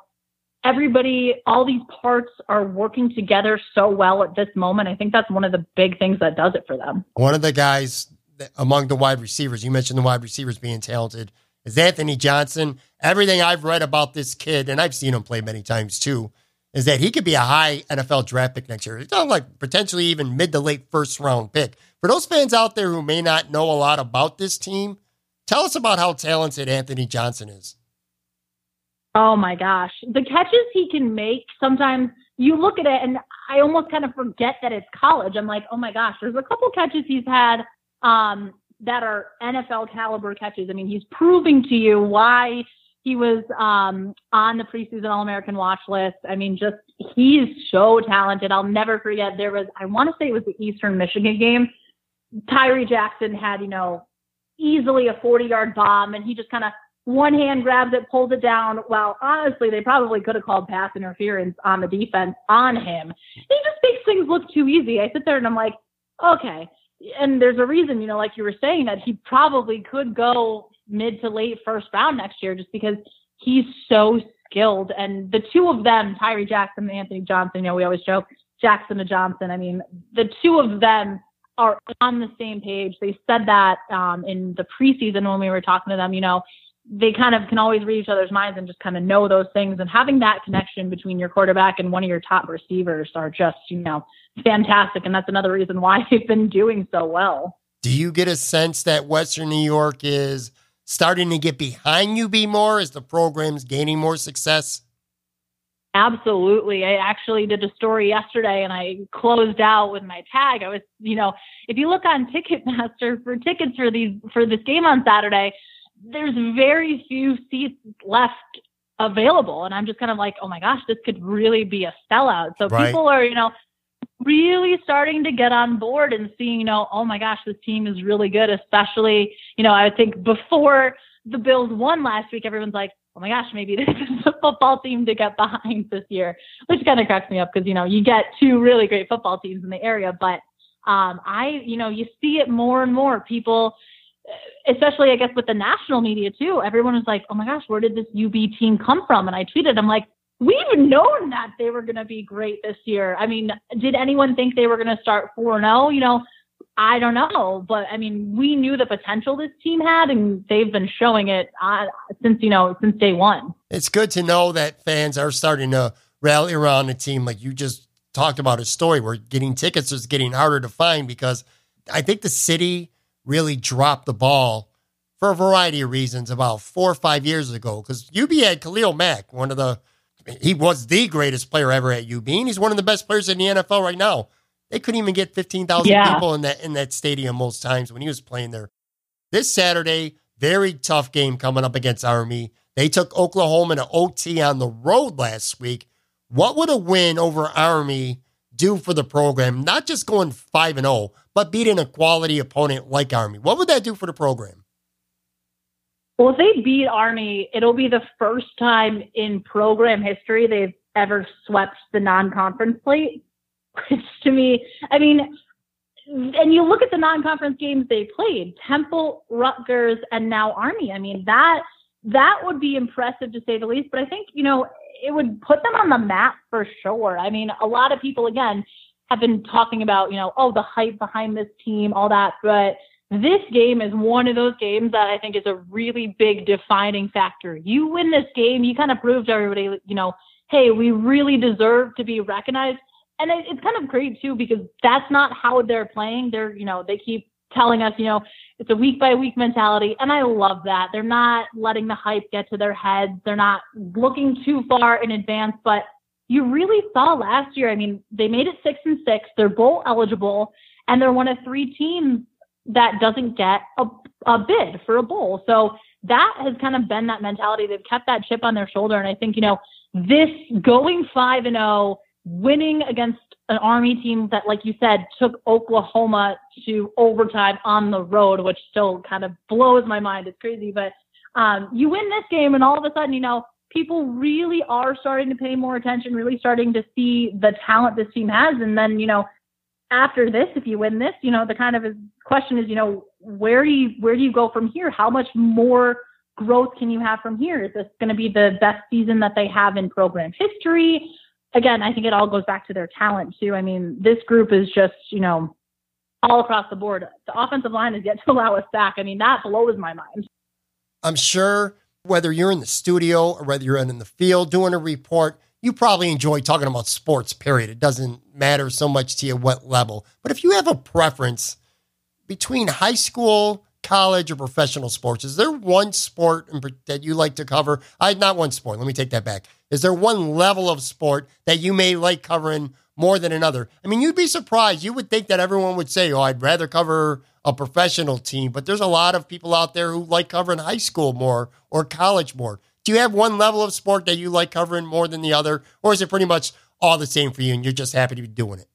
everybody, 0.65 1.35
all 1.47 1.65
these 1.65 1.83
parts 2.03 2.31
are 2.49 2.65
working 2.65 3.13
together 3.15 3.61
so 3.75 3.89
well 3.89 4.23
at 4.23 4.35
this 4.35 4.49
moment. 4.55 4.89
I 4.89 4.95
think 4.95 5.13
that's 5.13 5.31
one 5.31 5.45
of 5.45 5.53
the 5.53 5.65
big 5.77 5.99
things 5.99 6.19
that 6.21 6.37
does 6.37 6.55
it 6.55 6.65
for 6.67 6.77
them. 6.77 7.05
One 7.15 7.35
of 7.35 7.43
the 7.43 7.53
guys 7.53 8.09
among 8.57 8.89
the 8.89 8.97
wide 8.97 9.21
receivers, 9.21 9.65
you 9.65 9.71
mentioned 9.71 9.99
the 9.99 10.03
wide 10.03 10.23
receivers 10.23 10.59
being 10.59 10.81
talented, 10.81 11.33
is 11.65 11.77
Anthony 11.77 12.17
Johnson. 12.17 12.81
Everything 13.01 13.43
I've 13.43 13.65
read 13.65 13.83
about 13.83 14.15
this 14.15 14.35
kid, 14.35 14.69
and 14.69 14.81
I've 14.81 14.95
seen 14.95 15.15
him 15.15 15.23
play 15.23 15.41
many 15.41 15.63
times 15.63 15.99
too, 15.99 16.31
is 16.73 16.85
that 16.85 17.01
he 17.01 17.11
could 17.11 17.25
be 17.25 17.35
a 17.35 17.41
high 17.41 17.83
NFL 17.91 18.27
draft 18.27 18.55
pick 18.55 18.69
next 18.69 18.87
year. 18.87 18.99
It's 18.99 19.11
not 19.11 19.29
like 19.29 19.59
potentially 19.59 20.07
even 20.07 20.37
mid 20.37 20.53
to 20.53 20.61
late 20.61 20.87
first 20.91 21.21
round 21.21 21.53
pick. 21.53 21.77
For 22.01 22.09
those 22.09 22.27
fans 22.27 22.55
out 22.55 22.77
there 22.77 22.91
who 22.91 23.03
may 23.03 23.21
not 23.21 23.51
know 23.51 23.65
a 23.65 23.73
lot 23.73 23.99
about 23.99 24.39
this 24.39 24.57
team, 24.57 24.99
tell 25.47 25.63
us 25.63 25.75
about 25.75 25.99
how 25.99 26.13
talented 26.13 26.69
Anthony 26.69 27.07
Johnson 27.07 27.49
is. 27.49 27.77
Oh 29.15 29.37
my 29.37 29.55
gosh. 29.55 29.93
The 30.13 30.23
catches 30.23 30.67
he 30.73 30.89
can 30.89 31.15
make, 31.15 31.45
sometimes 31.59 32.11
you 32.37 32.57
look 32.57 32.79
at 32.79 32.87
it 32.87 33.03
and 33.03 33.19
I 33.49 33.61
almost 33.61 33.91
kind 33.91 34.05
of 34.05 34.15
forget 34.15 34.57
that 34.63 34.73
it's 34.73 34.87
college. 34.95 35.35
I'm 35.37 35.47
like, 35.47 35.65
oh 35.71 35.77
my 35.77 35.93
gosh, 35.93 36.17
there's 36.21 36.37
a 36.37 36.43
couple 36.43 36.71
catches 36.71 37.05
he's 37.07 37.27
had 37.27 37.63
um, 38.03 38.55
that 38.81 39.03
are 39.03 39.27
NFL 39.43 39.93
caliber 39.93 40.35
catches. 40.35 40.71
I 40.71 40.73
mean, 40.73 40.89
he's 40.89 41.05
proving 41.11 41.63
to 41.65 41.75
you 41.75 42.01
why 42.01 42.63
he 43.03 43.17
was 43.17 43.43
um, 43.59 44.15
on 44.33 44.59
the 44.59 44.65
preseason 44.65 45.11
All 45.11 45.23
American 45.23 45.57
watch 45.57 45.81
list. 45.89 46.17
I 46.29 46.37
mean, 46.37 46.57
just 46.57 46.77
he's 47.15 47.49
so 47.71 48.01
talented. 48.01 48.53
I'll 48.53 48.63
never 48.63 49.01
forget. 49.01 49.33
There 49.37 49.53
was, 49.53 49.67
I 49.79 49.87
want 49.87 50.09
to 50.09 50.15
say 50.19 50.29
it 50.29 50.33
was 50.33 50.45
the 50.45 50.55
Eastern 50.65 50.97
Michigan 50.97 51.39
game. 51.39 51.69
Tyree 52.49 52.87
Jackson 52.87 53.35
had, 53.35 53.61
you 53.61 53.69
know, 53.69 54.07
easily 54.59 55.09
a 55.09 55.19
40 55.21 55.47
yard 55.47 55.75
bomb, 55.75 56.15
and 56.15 56.25
he 56.25 56.35
just 56.35 56.51
kind 56.51 56.65
of 56.65 56.73
one 57.05 57.35
hand 57.35 57.63
grabs 57.63 57.93
it, 57.95 58.09
pulls 58.11 58.33
it 58.33 58.43
down. 58.43 58.81
Well, 58.89 59.17
honestly, 59.23 59.71
they 59.71 59.81
probably 59.81 60.21
could 60.21 60.35
have 60.35 60.45
called 60.45 60.69
pass 60.69 60.91
interference 60.95 61.57
on 61.65 61.81
the 61.81 61.89
defense 61.89 62.35
on 62.49 62.77
him. 62.77 63.13
He 63.35 63.57
just 63.65 63.79
makes 63.83 64.05
things 64.05 64.29
look 64.29 64.43
too 64.53 64.69
easy. 64.69 65.01
I 65.01 65.11
sit 65.13 65.25
there 65.25 65.37
and 65.37 65.47
I'm 65.47 65.55
like, 65.55 65.75
okay. 66.25 66.69
And 67.19 67.41
there's 67.41 67.59
a 67.59 67.67
reason, 67.67 68.01
you 68.01 68.07
know, 68.07 68.19
like 68.19 68.33
you 68.37 68.45
were 68.45 68.55
saying, 68.61 68.85
that 68.85 68.99
he 68.99 69.15
probably 69.25 69.83
could 69.91 70.15
go 70.15 70.69
mid 70.89 71.21
to 71.23 71.31
late 71.31 71.59
first 71.65 71.87
round 71.93 72.19
next 72.19 72.43
year 72.43 72.55
just 72.55 72.71
because 72.73 72.97
he's 73.39 73.65
so 73.89 74.21
skilled. 74.51 74.93
And 74.97 75.31
the 75.33 75.43
two 75.53 75.69
of 75.69 75.83
them, 75.83 76.17
Tyree 76.19 76.45
Jackson 76.45 76.89
and 76.89 76.99
Anthony 76.99 77.21
Johnson, 77.23 77.61
you 77.61 77.71
know, 77.71 77.75
we 77.75 77.85
always 77.85 78.03
joke 78.03 78.27
Jackson 78.61 78.99
to 78.99 79.05
Johnson. 79.05 79.51
I 79.51 79.57
mean, 79.57 79.81
the 80.13 80.29
two 80.43 80.59
of 80.59 80.81
them 80.81 81.21
are 81.57 81.79
on 82.01 82.21
the 82.21 82.29
same 82.39 82.61
page. 82.61 82.97
They 83.01 83.19
said 83.27 83.47
that 83.47 83.79
um, 83.91 84.25
in 84.27 84.55
the 84.57 84.67
preseason 84.79 85.29
when 85.31 85.41
we 85.41 85.51
were 85.51 85.61
talking 85.61 85.91
to 85.91 85.97
them, 85.97 86.13
you 86.13 86.21
know, 86.21 86.43
they 86.89 87.13
kind 87.13 87.35
of 87.35 87.49
can 87.49 87.59
always 87.59 87.85
read 87.85 88.03
each 88.03 88.09
other's 88.09 88.31
minds 88.31 88.59
and 88.59 88.67
just 88.67 88.81
kind 88.81 88.97
of 88.97 89.03
know 89.03 89.29
those 89.29 89.47
things. 89.53 89.79
And 89.81 89.89
having 89.89 90.19
that 90.21 90.43
connection 90.45 90.91
between 90.91 91.19
your 91.19 91.29
quarterback 91.29 91.79
and 91.79 91.93
one 91.93 92.03
of 92.03 92.09
your 92.09 92.21
top 92.21 92.49
receivers 92.49 93.11
are 93.15 93.31
just, 93.31 93.59
you 93.69 93.79
know, 93.79 94.05
fantastic. 94.43 95.05
And 95.05 95.15
that's 95.15 95.29
another 95.29 95.53
reason 95.53 95.81
why 95.81 96.01
they've 96.11 96.27
been 96.27 96.49
doing 96.49 96.89
so 96.91 97.05
well. 97.05 97.57
Do 97.83 97.91
you 97.91 98.13
get 98.13 98.29
a 98.29 98.37
sense 98.37 98.83
that 98.85 99.07
Western 99.07 99.49
New 99.49 99.65
York 99.65 100.03
is 100.03 100.53
starting 100.85 101.31
to 101.31 101.39
get 101.39 101.57
behind 101.57 102.19
UB 102.19 102.49
more 102.49 102.81
as 102.81 102.91
the 102.91 103.01
program's 103.01 103.65
gaining 103.65 103.99
more 103.99 104.17
success? 104.17 104.83
Absolutely. 105.95 106.85
I 106.85 106.95
actually 106.95 107.47
did 107.47 107.65
a 107.65 107.75
story 107.75 108.09
yesterday 108.09 108.63
and 108.63 108.73
I 108.73 108.99
closed 109.13 109.61
out 109.61 109.91
with 109.91 110.05
my 110.05 110.23
tag. 110.31 110.63
I 110.63 110.69
was, 110.69 110.83
you 111.01 111.17
know, 111.17 111.33
if 111.67 111.77
you 111.77 111.89
look 111.89 112.05
on 112.05 112.33
Ticketmaster 112.33 113.23
for 113.25 113.37
tickets 113.37 113.73
for 113.77 113.91
these 113.91 114.17
for 114.33 114.47
this 114.47 114.61
game 114.65 114.85
on 114.85 115.03
Saturday, 115.05 115.53
there's 116.03 116.35
very 116.57 117.05
few 117.09 117.37
seats 117.51 117.79
left 118.05 118.35
available. 118.99 119.65
And 119.65 119.75
I'm 119.75 119.87
just 119.87 119.99
kind 119.99 120.11
of 120.11 120.19
like, 120.19 120.37
oh 120.43 120.49
my 120.49 120.61
gosh, 120.61 120.81
this 120.87 120.99
could 121.05 121.23
really 121.23 121.65
be 121.65 121.85
a 121.85 121.95
sellout. 122.11 122.53
So 122.59 122.69
right. 122.69 122.87
people 122.87 123.09
are, 123.09 123.25
you 123.25 123.35
know, 123.35 123.51
really 124.25 124.79
starting 124.83 125.25
to 125.25 125.33
get 125.33 125.53
on 125.53 125.79
board 125.79 126.13
and 126.13 126.31
seeing, 126.37 126.61
you 126.61 126.67
know, 126.67 126.87
oh 126.93 127.05
my 127.05 127.19
gosh, 127.19 127.39
this 127.47 127.57
team 127.65 127.87
is 127.87 128.03
really 128.03 128.29
good, 128.29 128.51
especially, 128.51 129.35
you 129.57 129.65
know, 129.65 129.73
I 129.73 129.91
think 129.91 130.23
before 130.23 130.97
the 131.25 131.39
Bills 131.39 131.71
won 131.73 132.03
last 132.03 132.33
week, 132.33 132.45
everyone's 132.45 132.75
like, 132.75 132.93
oh 133.17 133.21
my 133.21 133.29
gosh, 133.29 133.47
maybe 133.55 133.77
this 133.77 133.89
is 133.89 134.27
a 134.27 134.33
football 134.41 134.81
team 134.81 135.07
to 135.07 135.15
get 135.15 135.37
behind 135.37 135.89
this 135.91 136.05
year, 136.11 136.37
which 136.67 136.85
kind 136.85 137.01
of 137.01 137.07
cracks 137.07 137.31
me 137.31 137.39
up 137.39 137.51
because, 137.53 137.67
you 137.67 137.75
know, 137.75 137.85
you 137.85 138.03
get 138.03 138.27
two 138.39 138.61
really 138.61 138.87
great 138.87 139.09
football 139.09 139.39
teams 139.39 139.65
in 139.65 139.71
the 139.71 139.83
area. 139.83 140.17
But 140.19 140.41
um, 140.87 141.21
I, 141.25 141.63
you 141.65 141.77
know, 141.77 141.89
you 141.89 142.07
see 142.21 142.39
it 142.39 142.49
more 142.49 142.83
and 142.83 142.93
more. 142.93 143.21
People, 143.21 143.75
especially 144.67 145.11
I 145.11 145.17
guess 145.17 145.31
with 145.35 145.47
the 145.47 145.55
national 145.55 146.01
media 146.01 146.31
too, 146.31 146.63
everyone 146.63 146.95
was 146.95 147.05
like, 147.07 147.25
"Oh 147.31 147.35
my 147.35 147.47
gosh, 147.47 147.65
where 147.69 147.81
did 147.81 147.95
this 147.95 148.07
UB 148.17 148.33
team 148.59 148.79
come 148.79 149.07
from?" 149.07 149.27
And 149.27 149.37
I 149.37 149.45
tweeted, 149.45 149.79
"I'm 149.79 149.89
like, 149.89 150.07
we've 150.41 150.79
known 150.79 151.31
that 151.31 151.53
they 151.59 151.71
were 151.71 151.83
going 151.83 151.97
to 151.97 152.05
be 152.05 152.23
great 152.23 152.63
this 152.63 152.77
year. 152.85 153.15
I 153.17 153.27
mean, 153.27 153.53
did 153.79 153.95
anyone 153.95 154.35
think 154.35 154.57
they 154.57 154.67
were 154.67 154.77
going 154.77 154.95
to 154.95 155.01
start 155.03 155.31
four 155.35 155.57
and 155.57 155.65
zero? 155.65 155.87
Oh? 155.87 155.89
You 155.91 156.01
know, 156.01 156.25
I 156.77 156.99
don't 156.99 157.15
know, 157.15 157.65
but 157.69 157.87
I 157.93 157.97
mean, 157.97 158.35
we 158.37 158.57
knew 158.57 158.77
the 158.77 158.87
potential 158.87 159.37
this 159.37 159.51
team 159.63 159.81
had, 159.81 160.09
and 160.09 160.45
they've 160.49 160.73
been 160.73 160.89
showing 160.99 161.29
it 161.29 161.51
uh, 161.63 161.87
since 162.23 162.43
you 162.43 162.51
know 162.51 162.77
since 162.81 162.97
day 162.97 163.13
one. 163.13 163.55
It's 163.71 163.89
good 163.89 164.11
to 164.13 164.23
know 164.23 164.53
that 164.53 164.83
fans 164.85 165.19
are 165.19 165.31
starting 165.31 165.73
to 165.73 165.95
rally 166.23 166.55
around 166.55 166.87
the 166.87 166.95
team, 166.95 167.25
like 167.25 167.43
you 167.43 167.53
just 167.53 167.87
talked 168.13 168.39
about 168.39 168.61
a 168.61 168.65
story 168.65 169.01
where 169.01 169.17
getting 169.17 169.55
tickets 169.55 169.93
is 169.93 170.07
getting 170.07 170.33
harder 170.33 170.61
to 170.61 170.69
find 170.69 171.07
because 171.07 171.45
I 171.93 172.03
think 172.03 172.23
the 172.23 172.29
city 172.29 172.91
really 173.25 173.57
dropped 173.57 174.07
the 174.07 174.15
ball 174.15 174.71
for 175.19 175.31
a 175.31 175.37
variety 175.37 175.83
of 175.83 175.91
reasons 175.91 176.31
about 176.31 176.61
four 176.61 176.91
or 176.91 176.95
five 176.95 177.27
years 177.27 177.53
ago. 177.53 177.83
Because 177.83 178.11
UB 178.17 178.33
had 178.33 178.61
Khalil 178.61 178.95
Mack, 178.95 179.33
one 179.33 179.51
of 179.51 179.57
the, 179.57 179.81
he 180.41 180.55
was 180.55 180.87
the 180.87 181.07
greatest 181.09 181.51
player 181.51 181.71
ever 181.71 181.93
at 181.93 182.11
UB, 182.11 182.29
and 182.29 182.49
he's 182.49 182.59
one 182.59 182.71
of 182.71 182.77
the 182.77 182.83
best 182.83 183.07
players 183.07 183.29
in 183.29 183.39
the 183.39 183.45
NFL 183.45 183.83
right 183.83 183.99
now. 183.99 184.29
They 184.71 184.79
couldn't 184.79 185.01
even 185.01 185.15
get 185.15 185.35
fifteen 185.35 185.67
thousand 185.67 185.91
yeah. 185.91 186.15
people 186.15 186.35
in 186.35 186.43
that 186.43 186.63
in 186.63 186.75
that 186.75 186.93
stadium 186.93 187.37
most 187.37 187.61
times 187.61 187.93
when 187.93 188.03
he 188.03 188.09
was 188.09 188.21
playing 188.21 188.53
there. 188.53 188.71
This 189.33 189.53
Saturday, 189.53 190.17
very 190.39 190.75
tough 190.75 191.11
game 191.11 191.37
coming 191.37 191.65
up 191.65 191.75
against 191.75 192.05
Army. 192.05 192.53
They 192.77 192.89
took 192.89 193.17
Oklahoma 193.17 193.77
to 193.77 193.89
OT 193.91 194.41
on 194.41 194.59
the 194.59 194.69
road 194.69 195.19
last 195.19 195.61
week. 195.61 195.89
What 196.29 196.57
would 196.57 196.71
a 196.71 196.77
win 196.77 197.19
over 197.19 197.47
Army 197.47 198.21
do 198.61 198.77
for 198.77 198.95
the 198.95 199.03
program? 199.03 199.63
Not 199.63 199.87
just 199.87 200.07
going 200.07 200.31
five 200.31 200.77
and 200.77 200.85
zero, 200.85 200.95
oh, 200.95 201.13
but 201.35 201.51
beating 201.51 201.79
a 201.79 201.87
quality 201.87 202.39
opponent 202.39 202.91
like 202.91 203.13
Army. 203.13 203.39
What 203.39 203.59
would 203.59 203.69
that 203.69 203.83
do 203.83 203.95
for 203.95 204.07
the 204.07 204.13
program? 204.13 204.65
Well, 206.19 206.31
if 206.31 206.37
they 206.37 206.61
beat 206.61 206.87
Army, 206.87 207.49
it'll 207.55 207.73
be 207.73 207.89
the 207.89 208.03
first 208.19 208.49
time 208.59 209.03
in 209.15 209.41
program 209.41 210.03
history 210.03 210.47
they've 210.47 210.75
ever 210.95 211.27
swept 211.47 211.77
the 211.93 212.01
non-conference 212.01 212.79
slate. 212.85 213.25
Which 213.89 214.01
to 214.25 214.31
me, 214.31 214.67
I 214.91 214.99
mean, 214.99 215.37
and 216.07 216.53
you 216.53 216.63
look 216.63 216.83
at 216.83 216.91
the 216.91 216.99
non-conference 216.99 217.57
games 217.59 217.87
they 217.89 218.09
played: 218.15 218.55
Temple, 218.69 219.25
Rutgers, 219.31 219.99
and 220.13 220.29
now 220.29 220.53
Army. 220.53 220.93
I 220.93 220.99
mean, 220.99 221.23
that 221.25 221.63
that 222.05 222.41
would 222.43 222.61
be 222.61 222.77
impressive 222.77 223.33
to 223.33 223.41
say 223.47 223.59
the 223.59 223.67
least. 223.67 223.91
But 223.91 224.01
I 224.01 224.07
think 224.07 224.29
you 224.35 224.43
know 224.43 224.67
it 225.03 225.13
would 225.13 225.41
put 225.43 225.63
them 225.63 225.75
on 225.75 225.89
the 225.89 225.99
map 225.99 226.37
for 226.51 226.67
sure. 226.83 227.19
I 227.19 227.31
mean, 227.31 227.51
a 227.61 227.67
lot 227.67 227.93
of 227.93 228.01
people 228.01 228.27
again 228.27 228.65
have 229.11 229.21
been 229.21 229.43
talking 229.45 229.83
about, 229.83 230.11
you 230.11 230.17
know, 230.17 230.33
oh, 230.37 230.53
the 230.53 230.63
hype 230.63 230.99
behind 230.99 231.37
this 231.37 231.49
team, 231.65 231.93
all 231.93 232.09
that. 232.09 232.35
But 232.43 232.77
this 233.11 233.41
game 233.53 233.83
is 233.83 233.93
one 233.93 234.29
of 234.29 234.37
those 234.37 234.55
games 234.61 234.93
that 234.93 235.09
I 235.09 235.19
think 235.19 235.35
is 235.35 235.47
a 235.47 235.57
really 235.69 236.15
big 236.19 236.47
defining 236.47 237.09
factor. 237.09 237.57
You 237.57 237.89
win 237.89 238.11
this 238.11 238.27
game, 238.37 238.63
you 238.63 238.75
kind 238.75 238.93
of 238.93 239.01
prove 239.01 239.27
to 239.27 239.33
everybody, 239.33 239.81
you 239.85 239.95
know, 239.95 240.13
hey, 240.49 240.71
we 240.71 240.91
really 240.91 241.37
deserve 241.37 241.95
to 241.97 242.05
be 242.05 242.21
recognized. 242.21 242.79
And 243.19 243.31
it's 243.31 243.61
kind 243.63 243.77
of 243.77 243.89
great 243.89 244.21
too 244.23 244.35
because 244.35 244.61
that's 244.83 245.11
not 245.11 245.37
how 245.37 245.61
they're 245.63 245.87
playing. 245.87 246.31
They're, 246.31 246.57
you 246.57 246.65
know, 246.65 246.85
they 246.87 246.97
keep 246.99 247.30
telling 247.53 247.83
us, 247.83 247.93
you 247.99 248.05
know, 248.05 248.21
it's 248.59 248.71
a 248.71 248.77
week 248.77 249.01
by 249.01 249.15
week 249.15 249.37
mentality. 249.37 249.97
And 250.01 250.13
I 250.13 250.23
love 250.23 250.59
that. 250.65 250.89
They're 250.93 251.03
not 251.03 251.49
letting 251.55 251.87
the 251.87 251.95
hype 251.95 252.31
get 252.31 252.49
to 252.51 252.57
their 252.57 252.75
heads. 252.75 253.13
They're 253.25 253.37
not 253.37 253.63
looking 253.75 254.43
too 254.45 254.65
far 254.69 255.03
in 255.03 255.13
advance, 255.13 255.55
but 255.65 255.85
you 256.29 256.51
really 256.51 256.85
saw 256.93 257.15
last 257.15 257.57
year. 257.57 257.71
I 257.71 257.77
mean, 257.77 258.03
they 258.13 258.29
made 258.29 258.47
it 258.47 258.57
six 258.63 258.79
and 258.85 258.99
six. 259.05 259.29
They're 259.37 259.49
bowl 259.49 259.83
eligible, 259.87 260.53
and 260.87 261.03
they're 261.03 261.13
one 261.13 261.27
of 261.27 261.39
three 261.43 261.75
teams 261.75 262.21
that 262.67 263.01
doesn't 263.01 263.37
get 263.37 263.63
a, 263.79 263.87
a 264.27 264.39
bid 264.39 264.81
for 264.87 264.99
a 264.99 265.03
bowl. 265.03 265.43
So 265.47 265.77
that 266.05 266.35
has 266.39 266.55
kind 266.61 266.77
of 266.77 266.89
been 266.89 267.07
that 267.09 267.21
mentality. 267.21 267.67
They've 267.67 267.81
kept 267.89 268.07
that 268.07 268.23
chip 268.25 268.45
on 268.45 268.55
their 268.55 268.69
shoulder, 268.69 268.99
and 268.99 269.09
I 269.09 269.15
think 269.15 269.35
you 269.35 269.43
know 269.43 269.59
this 269.93 270.29
going 270.63 271.09
five 271.13 271.47
and 271.47 271.57
oh, 271.57 271.99
winning 272.25 272.83
against 272.83 273.19
an 273.49 273.59
Army 273.59 273.97
team 273.97 274.29
that, 274.31 274.47
like 274.47 274.65
you 274.65 274.75
said, 274.79 275.07
took 275.19 275.41
Oklahoma 275.47 276.37
to 276.67 276.93
overtime 276.97 277.59
on 277.65 277.91
the 277.91 278.03
road, 278.03 278.41
which 278.41 278.59
still 278.71 279.03
kind 279.09 279.25
of 279.25 279.33
blows 279.49 279.85
my 279.87 279.99
mind. 280.01 280.29
It's 280.29 280.39
crazy, 280.41 280.71
but 280.71 280.93
um, 281.35 281.69
you 281.73 281.89
win 281.89 282.09
this 282.09 282.25
game, 282.31 282.55
and 282.55 282.63
all 282.63 282.79
of 282.79 282.85
a 282.85 282.93
sudden, 282.95 283.13
you 283.13 283.21
know, 283.21 283.45
people 283.71 284.07
really 284.07 284.63
are 284.69 284.97
starting 285.01 285.29
to 285.29 285.35
pay 285.35 285.57
more 285.57 285.77
attention, 285.77 286.15
really 286.15 286.39
starting 286.39 286.73
to 286.73 286.85
see 286.95 287.33
the 287.41 287.53
talent 287.65 287.97
this 287.97 288.13
team 288.13 288.29
has. 288.29 288.55
And 288.61 288.77
then, 288.77 288.99
you 288.99 289.07
know, 289.07 289.25
after 289.91 290.31
this, 290.31 290.49
if 290.57 290.67
you 290.67 290.79
win 290.79 290.99
this, 290.99 291.15
you 291.23 291.31
know, 291.31 291.45
the 291.47 291.55
kind 291.55 291.77
of 291.77 291.85
question 292.25 292.59
is, 292.59 292.69
you 292.69 292.77
know, 292.77 293.05
where 293.19 293.65
do 293.65 293.71
you 293.71 293.91
where 294.01 294.17
do 294.17 294.23
you 294.23 294.33
go 294.33 294.49
from 294.51 294.69
here? 294.69 294.91
How 294.91 295.11
much 295.11 295.29
more 295.35 295.99
growth 296.37 296.71
can 296.79 296.91
you 296.91 297.01
have 297.01 297.21
from 297.21 297.39
here? 297.39 297.63
Is 297.65 297.73
this 297.75 297.87
going 297.99 298.09
to 298.09 298.15
be 298.15 298.29
the 298.29 298.57
best 298.61 298.83
season 298.91 299.21
that 299.21 299.33
they 299.35 299.47
have 299.49 299.77
in 299.77 299.91
program 299.91 300.33
history? 300.39 301.11
Again, 301.55 301.83
I 301.83 301.93
think 301.93 302.07
it 302.07 302.13
all 302.13 302.27
goes 302.27 302.45
back 302.47 302.67
to 302.69 302.75
their 302.75 302.89
talent 302.97 303.35
too. 303.41 303.55
I 303.55 303.63
mean, 303.63 303.97
this 304.01 304.19
group 304.27 304.53
is 304.53 304.69
just, 304.73 304.95
you 305.11 305.21
know, 305.21 305.57
all 306.23 306.41
across 306.41 306.67
the 306.71 306.77
board. 306.77 307.07
The 307.27 307.39
offensive 307.39 307.73
line 307.73 307.95
is 307.95 308.05
yet 308.05 308.19
to 308.25 308.31
allow 308.33 308.55
us 308.55 308.65
back. 308.73 308.95
I 308.99 309.03
mean, 309.03 309.19
that 309.19 309.43
blows 309.43 309.77
my 309.77 309.93
mind. 309.93 310.27
I'm 311.03 311.17
sure 311.17 311.77
whether 312.03 312.31
you're 312.33 312.53
in 312.53 312.61
the 312.61 312.67
studio 312.67 313.33
or 313.33 313.45
whether 313.45 313.65
you're 313.65 313.77
in 313.77 313.99
the 313.99 314.05
field 314.05 314.51
doing 314.51 314.75
a 314.75 314.79
report, 314.79 315.41
you 315.63 315.73
probably 315.73 316.11
enjoy 316.11 316.41
talking 316.41 316.67
about 316.67 316.87
sports, 316.87 317.33
period. 317.33 317.69
It 317.69 317.79
doesn't 317.79 318.21
matter 318.35 318.71
so 318.71 318.89
much 318.89 319.17
to 319.17 319.27
you 319.27 319.37
what 319.37 319.67
level. 319.67 320.07
But 320.23 320.33
if 320.33 320.43
you 320.43 320.53
have 320.53 320.67
a 320.67 320.75
preference 320.75 321.57
between 322.27 322.69
high 322.69 322.95
school, 322.95 323.65
college, 323.91 324.31
or 324.31 324.37
professional 324.37 324.89
sports, 324.89 325.25
is 325.25 325.35
there 325.35 325.51
one 325.51 325.93
sport 325.93 326.49
that 326.87 327.03
you 327.03 327.13
like 327.13 327.35
to 327.35 327.45
cover? 327.45 327.81
I 327.99 328.15
not 328.15 328.37
one 328.37 328.53
sport. 328.53 328.79
Let 328.79 328.87
me 328.87 328.93
take 328.93 329.11
that 329.11 329.25
back. 329.25 329.47
Is 329.69 329.83
there 329.83 329.93
one 329.93 330.31
level 330.37 330.71
of 330.71 330.81
sport 330.81 331.29
that 331.45 331.59
you 331.59 331.73
may 331.73 331.97
like 331.97 332.23
covering 332.23 332.73
more 332.97 333.19
than 333.19 333.33
another? 333.33 333.69
I 333.85 333.89
mean, 333.89 334.01
you'd 334.01 334.15
be 334.15 334.29
surprised. 334.29 334.85
You 334.85 334.93
would 334.93 335.11
think 335.11 335.27
that 335.27 335.41
everyone 335.41 335.75
would 335.75 335.91
say, 335.91 336.13
"Oh, 336.13 336.21
I'd 336.21 336.41
rather 336.41 336.69
cover 336.69 337.23
a 337.45 337.53
professional 337.53 338.19
team," 338.19 338.53
but 338.53 338.65
there's 338.65 338.81
a 338.81 338.87
lot 338.87 339.17
of 339.17 339.27
people 339.27 339.57
out 339.57 339.75
there 339.75 339.91
who 339.91 340.05
like 340.05 340.29
covering 340.29 340.61
high 340.61 340.77
school 340.77 341.13
more 341.13 341.51
or 341.69 341.85
college 341.85 342.37
more. 342.37 342.61
Do 342.85 342.93
you 342.93 342.99
have 342.99 343.13
one 343.13 343.39
level 343.39 343.61
of 343.61 343.75
sport 343.75 344.07
that 344.07 344.19
you 344.19 344.31
like 344.31 344.53
covering 344.53 344.87
more 344.87 345.09
than 345.09 345.21
the 345.21 345.33
other, 345.33 345.65
or 345.83 345.93
is 345.93 346.01
it 346.01 346.09
pretty 346.09 346.27
much 346.27 346.53
all 346.81 346.97
the 346.97 347.09
same 347.09 347.33
for 347.33 347.43
you 347.43 347.55
and 347.55 347.65
you're 347.65 347.73
just 347.73 347.93
happy 347.93 348.15
to 348.15 348.23
be 348.23 348.29
doing 348.29 348.61
it? 348.61 348.69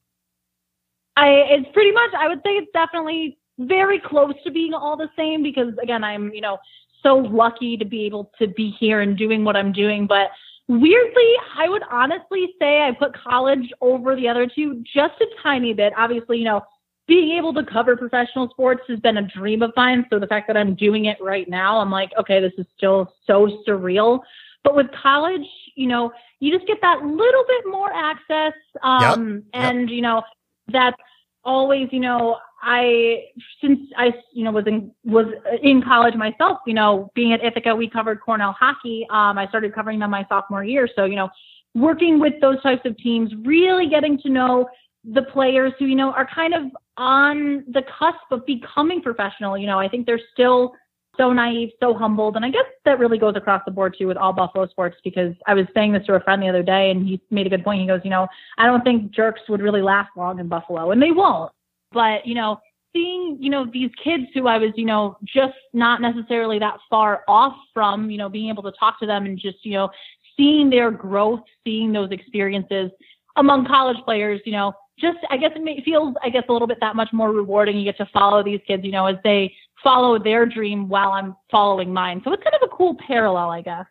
I 1.16 1.28
it's 1.56 1.72
pretty 1.72 1.94
much 1.94 2.12
I 2.20 2.28
would 2.28 2.40
say 2.40 2.52
it's 2.60 2.72
definitely 2.74 3.38
very 3.60 4.00
close 4.00 4.34
to 4.44 4.52
being 4.52 4.74
all 4.74 4.98
the 4.98 5.10
same 5.18 5.42
because 5.42 5.74
again 5.82 6.04
I'm 6.04 6.34
you 6.34 6.42
know 6.42 6.58
so 7.02 7.18
lucky 7.18 7.78
to 7.78 7.86
be 7.86 8.06
able 8.06 8.32
to 8.40 8.48
be 8.48 8.72
here 8.80 9.02
and 9.02 9.18
doing 9.18 9.46
what 9.46 9.56
I'm 9.56 9.72
doing 9.72 10.08
but 10.08 10.32
weirdly 10.68 11.34
I 11.58 11.70
would 11.70 11.84
honestly 11.90 12.48
say 12.60 12.82
I 12.82 12.92
put 12.92 13.16
college 13.16 13.72
over 13.82 14.16
the 14.16 14.28
other 14.28 14.48
two 14.48 14.84
just 14.94 15.14
a 15.22 15.26
tiny 15.42 15.74
bit 15.74 15.94
obviously 15.98 16.40
you 16.40 16.46
know 16.46 16.62
being 17.08 17.38
able 17.38 17.54
to 17.54 17.64
cover 17.64 17.96
professional 17.96 18.50
sports 18.50 18.82
has 18.88 19.00
been 19.00 19.18
a 19.18 19.28
dream 19.28 19.62
of 19.62 19.72
mine 19.76 20.06
so 20.10 20.20
the 20.20 20.28
fact 20.28 20.48
that 20.48 20.58
I'm 20.58 20.76
doing 20.76 21.06
it 21.06 21.18
right 21.22 21.48
now 21.48 21.80
I'm 21.80 21.92
like 21.92 22.12
okay 22.20 22.42
this 22.42 22.54
is 22.58 22.66
still 22.76 23.14
so 23.26 23.64
surreal 23.68 24.20
but 24.64 24.76
with 24.76 24.88
college 25.02 25.48
you 25.76 25.88
know 25.88 26.12
you 26.42 26.52
just 26.54 26.68
get 26.68 26.80
that 26.82 27.04
little 27.04 27.46
bit 27.48 27.64
more 27.68 27.94
access 27.94 28.54
um 28.84 29.36
yep. 29.36 29.44
and 29.54 29.82
yep. 29.82 29.96
you 29.96 30.02
know 30.02 30.24
that's 30.68 30.98
always 31.46 31.88
you 31.92 32.00
know 32.00 32.38
I 32.68 33.26
since 33.62 33.80
I 33.96 34.12
you 34.34 34.44
know 34.44 34.52
was 34.52 34.66
in 34.66 34.92
was 35.04 35.28
in 35.62 35.84
college 35.84 36.16
myself, 36.16 36.58
you 36.66 36.74
know, 36.74 37.12
being 37.14 37.32
at 37.32 37.44
Ithaca, 37.44 37.76
we 37.76 37.88
covered 37.88 38.20
Cornell 38.20 38.56
hockey. 38.60 39.06
Um, 39.12 39.38
I 39.38 39.48
started 39.48 39.74
covering 39.74 40.00
them 40.00 40.10
my 40.10 40.26
sophomore 40.28 40.64
year, 40.64 40.90
so 40.96 41.06
you 41.06 41.16
know, 41.16 41.30
working 41.76 42.20
with 42.20 42.34
those 42.42 42.60
types 42.64 42.82
of 42.86 42.98
teams, 42.98 43.32
really 43.44 43.88
getting 43.88 44.18
to 44.22 44.30
know 44.30 44.68
the 45.04 45.22
players 45.22 45.74
who 45.78 45.86
you 45.86 45.96
know 45.96 46.12
are 46.12 46.28
kind 46.34 46.56
of 46.56 46.64
on 46.98 47.64
the 47.68 47.84
cusp 48.00 48.32
of 48.32 48.44
becoming 48.48 49.00
professional. 49.00 49.56
You 49.60 49.68
know, 49.68 49.80
I 49.80 49.88
think 49.88 50.08
they're 50.08 50.20
still 50.34 50.74
so 51.18 51.32
naive, 51.32 51.70
so 51.80 51.94
humbled, 51.94 52.36
and 52.36 52.44
I 52.44 52.50
guess 52.50 52.66
that 52.86 52.98
really 52.98 53.20
goes 53.20 53.36
across 53.36 53.62
the 53.66 53.72
board 53.72 53.96
too 53.96 54.08
with 54.08 54.18
all 54.18 54.34
Buffalo 54.34 54.68
sports. 54.70 54.98
Because 55.04 55.36
I 55.46 55.54
was 55.54 55.68
saying 55.76 55.94
this 55.94 56.06
to 56.08 56.16
a 56.16 56.20
friend 56.20 56.42
the 56.42 56.50
other 56.50 56.64
day, 56.64 56.90
and 56.90 57.06
he 57.06 57.22
made 57.30 57.46
a 57.46 57.50
good 57.52 57.64
point. 57.64 57.82
He 57.82 57.88
goes, 57.88 58.02
you 58.04 58.10
know, 58.10 58.28
I 58.58 58.66
don't 58.66 58.84
think 58.84 59.12
jerks 59.12 59.42
would 59.50 59.62
really 59.62 59.84
last 59.84 60.10
long 60.18 60.40
in 60.40 60.48
Buffalo, 60.48 60.90
and 60.90 61.00
they 61.00 61.12
won't 61.12 61.52
but 61.96 62.28
you 62.28 62.36
know 62.36 62.60
seeing 62.94 63.38
you 63.40 63.50
know 63.50 63.66
these 63.74 63.90
kids 64.04 64.24
who 64.34 64.48
i 64.48 64.58
was 64.58 64.72
you 64.76 64.86
know 64.86 65.18
just 65.24 65.56
not 65.74 66.02
necessarily 66.02 66.60
that 66.60 66.78
far 66.90 67.24
off 67.28 67.56
from 67.74 68.12
you 68.12 68.18
know 68.18 68.30
being 68.30 68.50
able 68.50 68.62
to 68.62 68.72
talk 68.80 69.00
to 69.00 69.08
them 69.08 69.26
and 69.26 69.40
just 69.40 69.58
you 69.64 69.74
know 69.74 69.90
seeing 70.38 70.70
their 70.70 70.92
growth 70.92 71.42
seeing 71.64 71.92
those 71.92 72.12
experiences 72.12 72.92
among 73.38 73.66
college 73.66 73.98
players 74.06 74.40
you 74.46 74.52
know 74.52 74.72
just 75.00 75.18
i 75.30 75.38
guess 75.38 75.52
it 75.56 75.84
feels 75.84 76.16
i 76.24 76.30
guess 76.30 76.44
a 76.48 76.54
little 76.54 76.68
bit 76.68 76.78
that 76.80 76.96
much 76.96 77.10
more 77.12 77.32
rewarding. 77.32 77.78
You 77.78 77.86
get 77.86 77.98
to 77.98 78.10
follow 78.14 78.44
these 78.44 78.62
kids 78.68 78.84
you 78.86 78.92
know 78.92 79.08
as 79.08 79.18
they 79.24 79.54
follow 79.84 80.18
their 80.18 80.46
dream 80.46 80.88
while 80.88 81.12
i'm 81.12 81.36
following 81.50 81.92
mine. 81.92 82.22
So 82.24 82.32
it's 82.34 82.44
kind 82.44 82.56
of 82.56 82.70
a 82.72 82.76
cool 82.76 82.96
parallel 83.08 83.50
i 83.50 83.62
guess. 83.62 83.86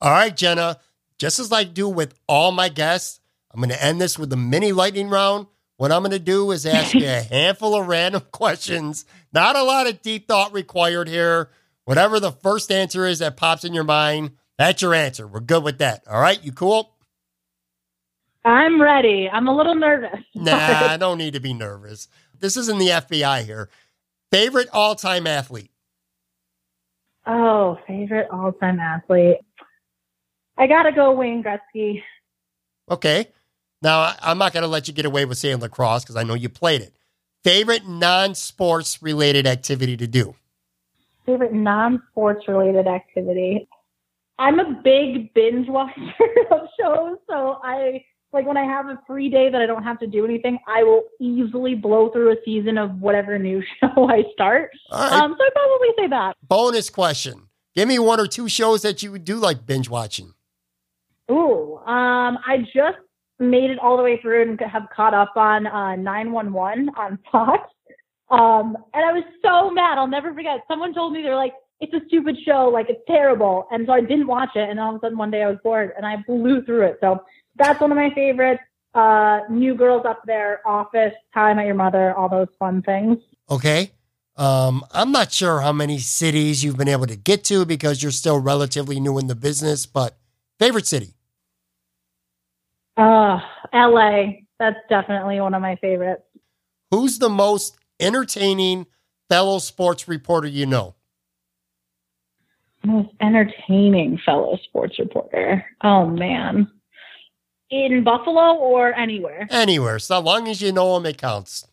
All 0.00 0.10
right 0.10 0.36
jenna 0.36 0.78
just 1.18 1.38
as 1.38 1.50
i 1.52 1.64
do 1.64 1.88
with 1.88 2.14
all 2.28 2.52
my 2.52 2.68
guests 2.68 3.20
i'm 3.52 3.60
going 3.60 3.70
to 3.70 3.82
end 3.82 4.00
this 4.00 4.18
with 4.18 4.32
a 4.32 4.36
mini 4.36 4.70
lightning 4.70 5.08
round 5.08 5.46
what 5.76 5.92
I'm 5.92 6.02
going 6.02 6.12
to 6.12 6.18
do 6.18 6.50
is 6.52 6.64
ask 6.64 6.94
you 6.94 7.06
a 7.06 7.22
handful 7.30 7.74
of 7.74 7.86
random 7.86 8.22
questions. 8.32 9.04
Not 9.32 9.56
a 9.56 9.62
lot 9.62 9.86
of 9.86 10.02
deep 10.02 10.26
thought 10.28 10.52
required 10.52 11.08
here. 11.08 11.50
Whatever 11.84 12.18
the 12.18 12.32
first 12.32 12.72
answer 12.72 13.06
is 13.06 13.18
that 13.20 13.36
pops 13.36 13.64
in 13.64 13.74
your 13.74 13.84
mind, 13.84 14.32
that's 14.58 14.82
your 14.82 14.94
answer. 14.94 15.26
We're 15.26 15.40
good 15.40 15.62
with 15.62 15.78
that. 15.78 16.02
All 16.08 16.20
right, 16.20 16.42
you 16.42 16.52
cool? 16.52 16.92
I'm 18.44 18.80
ready. 18.80 19.28
I'm 19.30 19.48
a 19.48 19.56
little 19.56 19.74
nervous. 19.74 20.20
nah, 20.34 20.56
I 20.56 20.96
don't 20.96 21.18
need 21.18 21.34
to 21.34 21.40
be 21.40 21.52
nervous. 21.52 22.08
This 22.38 22.56
isn't 22.56 22.78
the 22.78 22.88
FBI 22.88 23.44
here. 23.44 23.68
Favorite 24.30 24.68
all 24.72 24.94
time 24.94 25.26
athlete? 25.26 25.70
Oh, 27.26 27.78
favorite 27.86 28.28
all 28.30 28.52
time 28.52 28.78
athlete. 28.78 29.38
I 30.56 30.66
got 30.66 30.84
to 30.84 30.92
go 30.92 31.12
Wayne 31.12 31.42
Gretzky. 31.42 32.02
Okay. 32.90 33.28
Now, 33.82 34.14
I'm 34.22 34.38
not 34.38 34.52
going 34.52 34.62
to 34.62 34.68
let 34.68 34.88
you 34.88 34.94
get 34.94 35.06
away 35.06 35.24
with 35.24 35.38
saying 35.38 35.60
lacrosse 35.60 36.02
because 36.02 36.16
I 36.16 36.22
know 36.22 36.34
you 36.34 36.48
played 36.48 36.82
it. 36.82 36.96
Favorite 37.44 37.86
non 37.86 38.34
sports 38.34 39.02
related 39.02 39.46
activity 39.46 39.96
to 39.96 40.06
do? 40.06 40.34
Favorite 41.26 41.52
non 41.52 42.02
sports 42.10 42.48
related 42.48 42.86
activity? 42.86 43.68
I'm 44.38 44.58
a 44.58 44.80
big 44.82 45.32
binge 45.34 45.68
watcher 45.68 46.00
of 46.50 46.68
shows. 46.78 47.18
So 47.28 47.58
I, 47.62 48.04
like, 48.32 48.46
when 48.46 48.56
I 48.56 48.64
have 48.64 48.86
a 48.86 49.00
free 49.06 49.30
day 49.30 49.48
that 49.50 49.60
I 49.60 49.66
don't 49.66 49.82
have 49.82 49.98
to 50.00 50.06
do 50.06 50.24
anything, 50.24 50.58
I 50.66 50.82
will 50.82 51.04
easily 51.20 51.74
blow 51.74 52.10
through 52.10 52.32
a 52.32 52.36
season 52.44 52.78
of 52.78 53.00
whatever 53.00 53.38
new 53.38 53.62
show 53.80 54.10
I 54.10 54.24
start. 54.32 54.70
Right. 54.90 55.12
Um, 55.12 55.36
so 55.38 55.44
I'd 55.44 55.52
probably 55.54 55.88
say 55.98 56.08
that. 56.08 56.36
Bonus 56.42 56.90
question 56.90 57.48
Give 57.76 57.86
me 57.86 57.98
one 57.98 58.18
or 58.18 58.26
two 58.26 58.48
shows 58.48 58.80
that 58.82 59.02
you 59.02 59.18
do 59.18 59.36
like 59.36 59.66
binge 59.66 59.90
watching. 59.90 60.32
Ooh, 61.30 61.76
um, 61.84 62.38
I 62.46 62.64
just 62.74 62.96
made 63.38 63.70
it 63.70 63.78
all 63.78 63.96
the 63.96 64.02
way 64.02 64.18
through 64.20 64.42
and 64.42 64.60
have 64.60 64.88
caught 64.94 65.14
up 65.14 65.32
on 65.36 65.66
uh, 65.66 65.96
911 65.96 66.90
on 66.96 67.18
Fox. 67.30 67.70
Um, 68.30 68.76
and 68.92 69.04
I 69.04 69.12
was 69.12 69.24
so 69.42 69.70
mad. 69.70 69.98
I'll 69.98 70.06
never 70.06 70.34
forget. 70.34 70.60
Someone 70.68 70.94
told 70.94 71.12
me 71.12 71.22
they're 71.22 71.36
like, 71.36 71.54
it's 71.80 71.92
a 71.92 72.00
stupid 72.08 72.36
show, 72.44 72.70
like 72.72 72.86
it's 72.88 73.02
terrible. 73.06 73.66
And 73.70 73.86
so 73.86 73.92
I 73.92 74.00
didn't 74.00 74.26
watch 74.26 74.50
it. 74.54 74.68
And 74.68 74.80
all 74.80 74.94
of 74.94 74.96
a 74.96 75.00
sudden 75.00 75.18
one 75.18 75.30
day 75.30 75.42
I 75.42 75.48
was 75.48 75.58
bored 75.62 75.92
and 75.96 76.06
I 76.06 76.16
blew 76.26 76.64
through 76.64 76.86
it. 76.86 76.98
So 77.00 77.22
that's 77.56 77.80
one 77.80 77.92
of 77.92 77.96
my 77.96 78.10
favorites. 78.14 78.62
Uh, 78.94 79.40
New 79.50 79.74
Girls 79.74 80.06
Up 80.06 80.22
There, 80.26 80.66
Office, 80.66 81.12
Time 81.34 81.58
at 81.58 81.66
Your 81.66 81.74
Mother, 81.74 82.14
all 82.14 82.30
those 82.30 82.48
fun 82.58 82.80
things. 82.82 83.18
Okay. 83.50 83.92
Um, 84.36 84.84
I'm 84.90 85.12
not 85.12 85.32
sure 85.32 85.60
how 85.60 85.72
many 85.72 85.98
cities 85.98 86.64
you've 86.64 86.78
been 86.78 86.88
able 86.88 87.06
to 87.06 87.16
get 87.16 87.44
to 87.44 87.66
because 87.66 88.02
you're 88.02 88.12
still 88.12 88.38
relatively 88.38 88.98
new 88.98 89.18
in 89.18 89.26
the 89.26 89.34
business, 89.34 89.84
but 89.84 90.16
favorite 90.58 90.86
city? 90.86 91.15
Uh, 92.96 93.40
LA. 93.72 94.24
That's 94.58 94.78
definitely 94.88 95.40
one 95.40 95.54
of 95.54 95.60
my 95.60 95.76
favorites. 95.76 96.22
Who's 96.90 97.18
the 97.18 97.28
most 97.28 97.76
entertaining 98.00 98.86
fellow 99.28 99.58
sports 99.58 100.08
reporter 100.08 100.48
you 100.48 100.66
know? 100.66 100.94
Most 102.84 103.10
entertaining 103.20 104.18
fellow 104.24 104.58
sports 104.64 104.98
reporter. 104.98 105.64
Oh 105.82 106.06
man. 106.06 106.70
In 107.68 108.04
Buffalo 108.04 108.54
or 108.54 108.94
anywhere? 108.94 109.48
Anywhere. 109.50 109.98
So 109.98 110.20
long 110.20 110.46
as 110.48 110.62
you 110.62 110.70
know 110.70 110.96
him, 110.96 111.04
it 111.04 111.18
counts. 111.18 111.66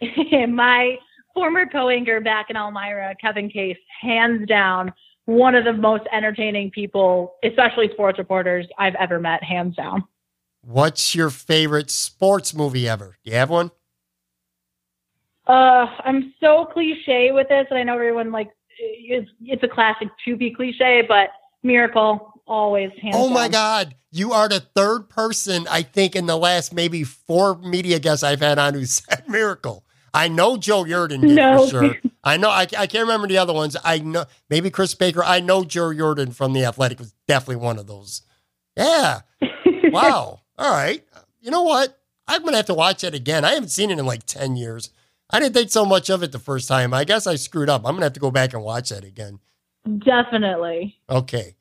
my 0.48 0.96
former 1.34 1.66
co-anchor 1.66 2.20
back 2.20 2.46
in 2.50 2.56
Elmira, 2.56 3.14
Kevin 3.20 3.48
Case, 3.48 3.76
hands 4.00 4.46
down, 4.48 4.92
one 5.26 5.54
of 5.54 5.64
the 5.64 5.72
most 5.72 6.04
entertaining 6.12 6.70
people, 6.70 7.34
especially 7.44 7.90
sports 7.92 8.18
reporters 8.18 8.66
I've 8.78 8.94
ever 8.94 9.20
met, 9.20 9.42
hands 9.42 9.76
down. 9.76 10.04
What's 10.62 11.14
your 11.14 11.30
favorite 11.30 11.90
sports 11.90 12.54
movie 12.54 12.88
ever? 12.88 13.16
Do 13.24 13.30
you 13.30 13.36
have 13.36 13.50
one? 13.50 13.70
Uh, 15.46 15.86
I'm 16.04 16.34
so 16.40 16.64
cliche 16.64 17.30
with 17.30 17.48
this, 17.48 17.66
and 17.70 17.78
I 17.78 17.84
know 17.84 17.94
everyone 17.94 18.32
like 18.32 18.50
it's 18.78 19.30
it's 19.42 19.62
a 19.62 19.68
classic 19.68 20.08
to 20.24 20.36
be 20.36 20.52
cliche, 20.52 21.04
but 21.06 21.30
Miracle 21.62 22.32
always 22.46 22.90
hands. 23.00 23.14
Oh 23.16 23.26
down. 23.26 23.32
my 23.34 23.48
God, 23.48 23.94
you 24.10 24.32
are 24.32 24.48
the 24.48 24.60
third 24.60 25.08
person 25.08 25.66
I 25.70 25.82
think 25.82 26.16
in 26.16 26.26
the 26.26 26.36
last 26.36 26.72
maybe 26.72 27.04
four 27.04 27.56
media 27.58 28.00
guests 28.00 28.24
I've 28.24 28.40
had 28.40 28.58
on 28.58 28.74
who 28.74 28.84
said 28.86 29.24
Miracle. 29.28 29.84
I 30.12 30.28
know 30.28 30.56
Joe 30.56 30.84
Yerdon 30.84 31.20
did 31.20 31.30
no. 31.30 31.64
for 31.64 31.70
sure. 31.70 31.96
I 32.26 32.36
know 32.36 32.50
I, 32.50 32.62
I 32.76 32.88
can't 32.88 33.04
remember 33.04 33.28
the 33.28 33.38
other 33.38 33.52
ones. 33.52 33.76
I 33.84 34.00
know 34.00 34.24
maybe 34.50 34.68
Chris 34.68 34.96
Baker. 34.96 35.22
I 35.22 35.38
know 35.38 35.62
Joe 35.62 35.90
Yerdon 35.90 36.34
from 36.34 36.52
the 36.54 36.64
Athletic 36.64 36.98
was 36.98 37.14
definitely 37.28 37.64
one 37.64 37.78
of 37.78 37.86
those. 37.86 38.22
Yeah. 38.76 39.20
wow. 39.84 40.40
All 40.58 40.72
right. 40.72 41.04
You 41.40 41.52
know 41.52 41.62
what? 41.62 41.96
I'm 42.26 42.42
gonna 42.42 42.56
have 42.56 42.66
to 42.66 42.74
watch 42.74 43.04
it 43.04 43.14
again. 43.14 43.44
I 43.44 43.52
haven't 43.52 43.68
seen 43.68 43.92
it 43.92 44.00
in 44.00 44.06
like 44.06 44.26
ten 44.26 44.56
years. 44.56 44.90
I 45.30 45.38
didn't 45.38 45.54
think 45.54 45.70
so 45.70 45.84
much 45.84 46.10
of 46.10 46.24
it 46.24 46.32
the 46.32 46.40
first 46.40 46.66
time. 46.66 46.92
I 46.92 47.04
guess 47.04 47.28
I 47.28 47.36
screwed 47.36 47.70
up. 47.70 47.82
I'm 47.84 47.94
gonna 47.94 48.06
have 48.06 48.12
to 48.14 48.20
go 48.20 48.32
back 48.32 48.52
and 48.54 48.64
watch 48.64 48.88
that 48.88 49.04
again. 49.04 49.38
Definitely. 49.98 50.96
Okay. 51.08 51.54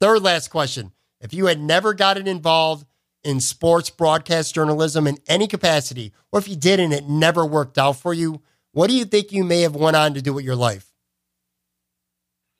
Third 0.00 0.22
last 0.22 0.48
question. 0.48 0.92
If 1.20 1.34
you 1.34 1.46
had 1.46 1.58
never 1.60 1.92
gotten 1.92 2.28
involved 2.28 2.86
in 3.24 3.40
sports 3.40 3.90
broadcast 3.90 4.54
journalism 4.54 5.08
in 5.08 5.18
any 5.26 5.48
capacity, 5.48 6.12
or 6.30 6.38
if 6.38 6.46
you 6.46 6.54
did 6.54 6.78
and 6.78 6.92
it 6.92 7.08
never 7.08 7.44
worked 7.44 7.78
out 7.78 7.96
for 7.96 8.14
you, 8.14 8.42
what 8.78 8.88
do 8.88 8.96
you 8.96 9.04
think 9.04 9.32
you 9.32 9.42
may 9.42 9.62
have 9.62 9.74
went 9.74 9.96
on 9.96 10.14
to 10.14 10.22
do 10.22 10.32
with 10.32 10.44
your 10.44 10.54
life? 10.54 10.92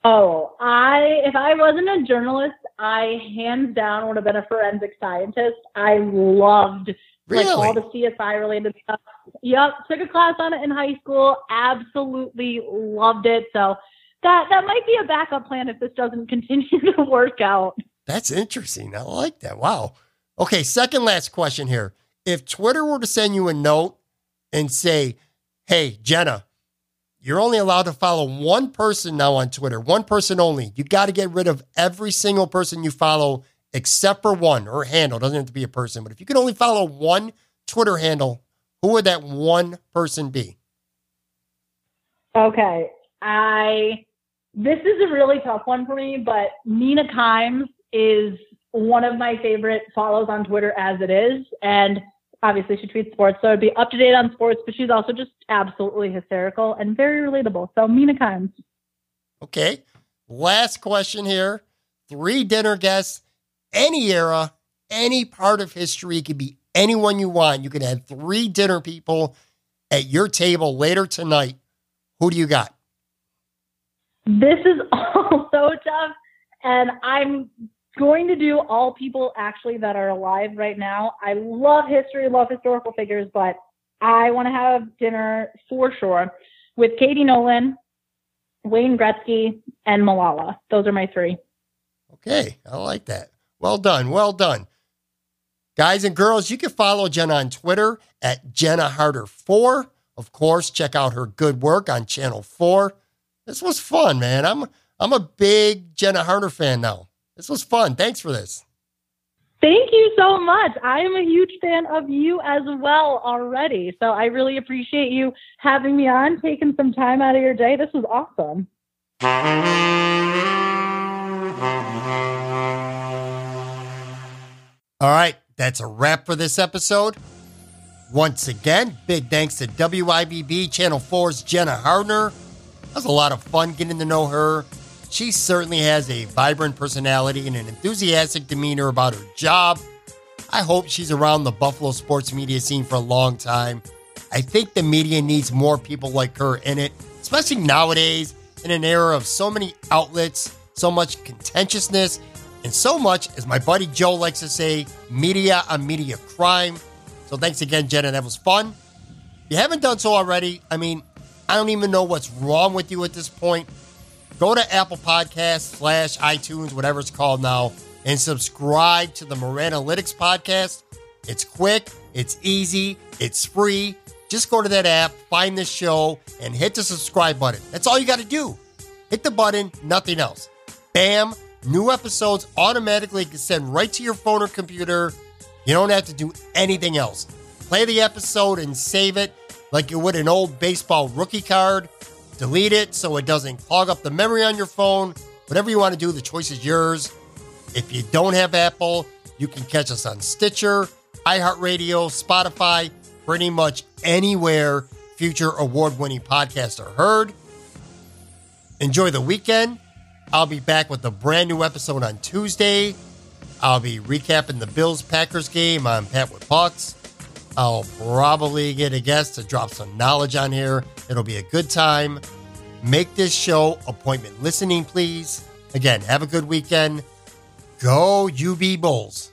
Oh, 0.02 0.56
I 0.58 1.20
if 1.24 1.36
I 1.36 1.54
wasn't 1.54 1.88
a 1.88 2.02
journalist, 2.04 2.56
I 2.76 3.20
hands 3.36 3.72
down 3.76 4.08
would 4.08 4.16
have 4.16 4.24
been 4.24 4.34
a 4.34 4.44
forensic 4.48 4.96
scientist. 4.98 5.58
I 5.76 5.98
loved 5.98 6.90
Really? 7.28 7.44
like 7.44 7.56
all 7.56 7.72
the 7.72 7.82
CSI 7.82 8.40
related 8.40 8.74
stuff. 8.82 8.98
Yep, 9.42 9.70
took 9.88 10.00
a 10.00 10.08
class 10.08 10.34
on 10.40 10.54
it 10.54 10.64
in 10.64 10.72
high 10.72 10.96
school. 11.00 11.36
Absolutely 11.50 12.62
loved 12.68 13.26
it. 13.26 13.44
So 13.52 13.76
that 14.24 14.46
that 14.50 14.64
might 14.64 14.84
be 14.86 14.98
a 15.00 15.06
backup 15.06 15.46
plan 15.46 15.68
if 15.68 15.78
this 15.78 15.92
doesn't 15.96 16.28
continue 16.28 16.80
to 16.96 17.02
work 17.04 17.40
out. 17.40 17.76
That's 18.08 18.32
interesting. 18.32 18.96
I 18.96 19.02
like 19.02 19.38
that. 19.40 19.56
Wow. 19.56 19.94
Okay, 20.36 20.64
second 20.64 21.04
last 21.04 21.30
question 21.30 21.68
here. 21.68 21.94
If 22.24 22.44
Twitter 22.44 22.84
were 22.84 22.98
to 22.98 23.06
send 23.06 23.36
you 23.36 23.46
a 23.46 23.54
note 23.54 23.98
and 24.52 24.72
say, 24.72 25.16
hey, 25.68 25.98
Jenna, 26.02 26.46
you're 27.20 27.40
only 27.40 27.58
allowed 27.58 27.82
to 27.82 27.92
follow 27.92 28.24
one 28.24 28.70
person 28.70 29.18
now 29.18 29.34
on 29.34 29.50
Twitter, 29.50 29.78
one 29.78 30.02
person 30.02 30.40
only. 30.40 30.72
You 30.74 30.82
got 30.82 31.06
to 31.06 31.12
get 31.12 31.30
rid 31.30 31.46
of 31.46 31.62
every 31.76 32.10
single 32.10 32.46
person 32.46 32.82
you 32.82 32.90
follow 32.90 33.44
except 33.74 34.22
for 34.22 34.32
one 34.32 34.66
or 34.66 34.84
handle. 34.84 35.18
Doesn't 35.18 35.36
have 35.36 35.46
to 35.46 35.52
be 35.52 35.62
a 35.62 35.68
person, 35.68 36.02
but 36.02 36.10
if 36.10 36.20
you 36.20 36.26
could 36.26 36.38
only 36.38 36.54
follow 36.54 36.84
one 36.84 37.34
Twitter 37.66 37.98
handle, 37.98 38.42
who 38.80 38.92
would 38.92 39.04
that 39.04 39.22
one 39.22 39.78
person 39.92 40.30
be? 40.30 40.56
Okay. 42.34 42.90
I 43.20 44.06
this 44.54 44.78
is 44.80 45.02
a 45.02 45.12
really 45.12 45.40
tough 45.44 45.62
one 45.66 45.84
for 45.84 45.94
me, 45.94 46.16
but 46.16 46.48
Mina 46.64 47.04
Kimes 47.14 47.68
is 47.92 48.38
one 48.70 49.04
of 49.04 49.18
my 49.18 49.36
favorite 49.42 49.82
follows 49.94 50.28
on 50.30 50.44
Twitter 50.44 50.72
as 50.78 51.00
it 51.02 51.10
is. 51.10 51.44
And 51.62 52.00
obviously 52.42 52.76
she 52.80 52.86
tweets 52.86 53.12
sports, 53.12 53.38
so 53.40 53.48
it'd 53.48 53.60
be 53.60 53.72
up 53.76 53.90
to 53.90 53.98
date 53.98 54.14
on 54.14 54.32
sports, 54.32 54.60
but 54.64 54.74
she's 54.74 54.90
also 54.90 55.12
just 55.12 55.30
absolutely 55.48 56.10
hysterical 56.12 56.74
and 56.74 56.96
very 56.96 57.20
relatable. 57.20 57.68
So 57.74 57.88
Mina 57.88 58.14
Kimes. 58.14 58.52
Okay. 59.42 59.82
Last 60.28 60.80
question 60.80 61.24
here. 61.24 61.62
Three 62.08 62.44
dinner 62.44 62.76
guests, 62.76 63.22
any 63.72 64.12
era, 64.12 64.52
any 64.90 65.24
part 65.24 65.60
of 65.60 65.72
history. 65.72 66.18
It 66.18 66.24
could 66.24 66.38
be 66.38 66.58
anyone 66.74 67.18
you 67.18 67.28
want. 67.28 67.62
You 67.62 67.70
can 67.70 67.82
have 67.82 68.06
three 68.06 68.48
dinner 68.48 68.80
people 68.80 69.36
at 69.90 70.06
your 70.06 70.28
table 70.28 70.76
later 70.76 71.06
tonight. 71.06 71.56
Who 72.20 72.30
do 72.30 72.36
you 72.36 72.46
got? 72.46 72.74
This 74.26 74.58
is 74.64 74.80
all 74.92 75.48
so 75.50 75.70
tough. 75.70 76.16
And 76.62 76.90
I'm 77.02 77.50
going 77.98 78.28
to 78.28 78.36
do 78.36 78.60
all 78.60 78.92
people 78.92 79.32
actually 79.36 79.76
that 79.78 79.96
are 79.96 80.10
alive 80.10 80.50
right 80.56 80.78
now. 80.78 81.12
I 81.22 81.34
love 81.34 81.84
history, 81.88 82.28
love 82.28 82.48
historical 82.50 82.92
figures, 82.92 83.28
but 83.34 83.56
I 84.00 84.30
want 84.30 84.46
to 84.46 84.52
have 84.52 84.96
dinner 84.98 85.50
for 85.68 85.92
sure 85.98 86.32
with 86.76 86.92
Katie 86.98 87.24
Nolan, 87.24 87.76
Wayne 88.64 88.96
Gretzky, 88.96 89.60
and 89.86 90.02
Malala. 90.02 90.56
Those 90.70 90.86
are 90.86 90.92
my 90.92 91.06
three. 91.06 91.36
Okay. 92.14 92.58
I 92.64 92.76
like 92.76 93.06
that. 93.06 93.30
Well 93.58 93.78
done. 93.78 94.10
Well 94.10 94.32
done. 94.32 94.66
Guys 95.76 96.04
and 96.04 96.16
girls, 96.16 96.50
you 96.50 96.58
can 96.58 96.70
follow 96.70 97.08
Jenna 97.08 97.34
on 97.34 97.50
Twitter 97.50 97.98
at 98.22 98.52
Jenna 98.52 98.88
Harner4. 98.96 99.88
Of 100.16 100.32
course, 100.32 100.70
check 100.70 100.96
out 100.96 101.12
her 101.12 101.26
good 101.26 101.62
work 101.62 101.88
on 101.88 102.06
Channel 102.06 102.42
4. 102.42 102.94
This 103.46 103.62
was 103.62 103.78
fun, 103.78 104.18
man. 104.18 104.44
I'm 104.44 104.66
I'm 105.00 105.12
a 105.12 105.20
big 105.20 105.94
Jenna 105.94 106.24
Harner 106.24 106.50
fan 106.50 106.80
now. 106.80 107.07
This 107.38 107.48
was 107.48 107.62
fun. 107.62 107.94
Thanks 107.94 108.18
for 108.18 108.32
this. 108.32 108.64
Thank 109.60 109.92
you 109.92 110.12
so 110.18 110.40
much. 110.40 110.72
I 110.82 111.00
am 111.00 111.14
a 111.14 111.22
huge 111.22 111.52
fan 111.60 111.86
of 111.86 112.10
you 112.10 112.40
as 112.44 112.62
well 112.64 113.22
already. 113.24 113.96
So 114.00 114.10
I 114.10 114.24
really 114.24 114.56
appreciate 114.56 115.12
you 115.12 115.32
having 115.58 115.96
me 115.96 116.08
on, 116.08 116.40
taking 116.40 116.74
some 116.76 116.92
time 116.92 117.22
out 117.22 117.36
of 117.36 117.42
your 117.42 117.54
day. 117.54 117.76
This 117.76 117.90
was 117.94 118.04
awesome. 118.10 118.66
All 125.00 125.08
right, 125.08 125.36
that's 125.56 125.78
a 125.78 125.86
wrap 125.86 126.26
for 126.26 126.34
this 126.34 126.58
episode. 126.58 127.16
Once 128.12 128.48
again, 128.48 128.98
big 129.06 129.30
thanks 129.30 129.54
to 129.58 129.68
WIVB 129.68 130.72
Channel 130.72 130.98
4's 130.98 131.42
Jenna 131.44 131.80
Harner. 131.84 132.32
That 132.80 132.94
was 132.96 133.04
a 133.04 133.12
lot 133.12 133.30
of 133.30 133.44
fun 133.44 133.74
getting 133.74 134.00
to 134.00 134.04
know 134.04 134.26
her. 134.26 134.64
She 135.10 135.32
certainly 135.32 135.78
has 135.78 136.10
a 136.10 136.26
vibrant 136.26 136.76
personality 136.76 137.46
and 137.46 137.56
an 137.56 137.66
enthusiastic 137.66 138.46
demeanor 138.46 138.88
about 138.88 139.14
her 139.14 139.24
job. 139.36 139.78
I 140.50 140.62
hope 140.62 140.88
she's 140.88 141.10
around 141.10 141.44
the 141.44 141.50
Buffalo 141.50 141.92
sports 141.92 142.32
media 142.32 142.60
scene 142.60 142.84
for 142.84 142.96
a 142.96 143.00
long 143.00 143.36
time. 143.36 143.82
I 144.32 144.40
think 144.40 144.74
the 144.74 144.82
media 144.82 145.22
needs 145.22 145.52
more 145.52 145.78
people 145.78 146.10
like 146.10 146.36
her 146.38 146.56
in 146.56 146.78
it, 146.78 146.92
especially 147.20 147.56
nowadays 147.56 148.34
in 148.64 148.70
an 148.70 148.84
era 148.84 149.16
of 149.16 149.26
so 149.26 149.50
many 149.50 149.74
outlets, 149.90 150.56
so 150.74 150.90
much 150.90 151.22
contentiousness, 151.24 152.20
and 152.64 152.72
so 152.72 152.98
much, 152.98 153.28
as 153.38 153.46
my 153.46 153.58
buddy 153.58 153.86
Joe 153.86 154.14
likes 154.14 154.40
to 154.40 154.48
say, 154.48 154.86
media 155.10 155.62
on 155.70 155.86
media 155.86 156.16
crime. 156.16 156.76
So 157.26 157.36
thanks 157.36 157.62
again, 157.62 157.88
Jenna. 157.88 158.10
That 158.10 158.24
was 158.24 158.36
fun. 158.36 158.74
If 159.46 159.50
you 159.50 159.56
haven't 159.56 159.80
done 159.80 159.98
so 159.98 160.12
already, 160.12 160.60
I 160.70 160.76
mean, 160.76 161.02
I 161.48 161.56
don't 161.56 161.70
even 161.70 161.90
know 161.90 162.04
what's 162.04 162.30
wrong 162.30 162.74
with 162.74 162.90
you 162.90 163.04
at 163.04 163.12
this 163.12 163.28
point. 163.28 163.68
Go 164.38 164.54
to 164.54 164.74
Apple 164.74 164.96
Podcasts 164.96 165.76
slash 165.76 166.16
iTunes, 166.18 166.72
whatever 166.72 167.00
it's 167.00 167.10
called 167.10 167.42
now, 167.42 167.72
and 168.04 168.18
subscribe 168.20 169.12
to 169.14 169.24
the 169.24 169.34
Moranalytics 169.34 170.14
podcast. 170.14 170.84
It's 171.26 171.42
quick, 171.44 171.90
it's 172.14 172.38
easy, 172.42 172.96
it's 173.18 173.44
free. 173.44 173.96
Just 174.28 174.48
go 174.48 174.62
to 174.62 174.68
that 174.68 174.86
app, 174.86 175.10
find 175.28 175.58
the 175.58 175.64
show, 175.64 176.20
and 176.40 176.54
hit 176.54 176.74
the 176.76 176.84
subscribe 176.84 177.40
button. 177.40 177.60
That's 177.72 177.88
all 177.88 177.98
you 177.98 178.06
got 178.06 178.20
to 178.20 178.24
do. 178.24 178.56
Hit 179.10 179.24
the 179.24 179.30
button, 179.30 179.72
nothing 179.82 180.20
else. 180.20 180.48
Bam, 180.92 181.34
new 181.66 181.90
episodes 181.90 182.46
automatically 182.56 183.24
get 183.24 183.40
sent 183.40 183.64
right 183.64 183.92
to 183.94 184.04
your 184.04 184.14
phone 184.14 184.42
or 184.42 184.48
computer. 184.48 185.12
You 185.64 185.74
don't 185.74 185.90
have 185.90 186.04
to 186.04 186.14
do 186.14 186.32
anything 186.54 186.96
else. 186.96 187.24
Play 187.68 187.86
the 187.86 188.00
episode 188.02 188.60
and 188.60 188.76
save 188.76 189.16
it 189.16 189.34
like 189.72 189.90
you 189.90 189.98
would 189.98 190.14
an 190.14 190.28
old 190.28 190.60
baseball 190.60 191.08
rookie 191.08 191.42
card. 191.42 191.88
Delete 192.38 192.72
it 192.72 192.94
so 192.94 193.16
it 193.16 193.26
doesn't 193.26 193.56
clog 193.58 193.88
up 193.90 194.02
the 194.02 194.10
memory 194.10 194.44
on 194.44 194.56
your 194.56 194.66
phone. 194.66 195.14
Whatever 195.46 195.70
you 195.70 195.78
want 195.78 195.92
to 195.92 195.98
do, 195.98 196.12
the 196.12 196.20
choice 196.20 196.50
is 196.50 196.64
yours. 196.64 197.12
If 197.74 197.92
you 197.92 198.02
don't 198.10 198.34
have 198.34 198.54
Apple, 198.54 199.06
you 199.38 199.48
can 199.48 199.64
catch 199.64 199.90
us 199.90 200.06
on 200.06 200.20
Stitcher, 200.20 200.88
iHeartRadio, 201.26 202.08
Spotify, 202.08 202.90
pretty 203.26 203.50
much 203.50 203.82
anywhere 204.04 204.86
future 205.16 205.50
award 205.50 205.98
winning 205.98 206.20
podcasts 206.20 206.78
are 206.78 206.90
heard. 206.90 207.32
Enjoy 208.80 209.10
the 209.10 209.20
weekend. 209.20 209.78
I'll 210.32 210.46
be 210.46 210.60
back 210.60 210.88
with 210.88 211.04
a 211.04 211.10
brand 211.10 211.48
new 211.48 211.64
episode 211.64 212.04
on 212.04 212.18
Tuesday. 212.18 212.94
I'll 213.60 213.80
be 213.80 213.98
recapping 213.98 214.60
the 214.60 214.68
Bills 214.68 215.02
Packers 215.02 215.48
game 215.48 215.86
on 215.86 216.06
Pat 216.06 216.32
with 216.32 216.48
Pucks. 216.48 216.94
I'll 217.58 217.84
probably 217.98 218.72
get 218.72 218.92
a 218.92 219.00
guest 219.00 219.34
to 219.34 219.42
drop 219.42 219.70
some 219.70 219.96
knowledge 219.96 220.36
on 220.36 220.52
here. 220.52 220.84
It'll 221.10 221.24
be 221.24 221.38
a 221.38 221.42
good 221.42 221.68
time. 221.68 222.20
Make 222.84 223.12
this 223.16 223.34
show 223.34 223.80
appointment 223.88 224.40
listening, 224.40 224.84
please. 224.84 225.44
Again, 225.74 226.00
have 226.02 226.22
a 226.22 226.26
good 226.26 226.44
weekend. 226.44 227.02
Go 227.80 228.28
UB 228.28 228.80
Bulls. 228.80 229.32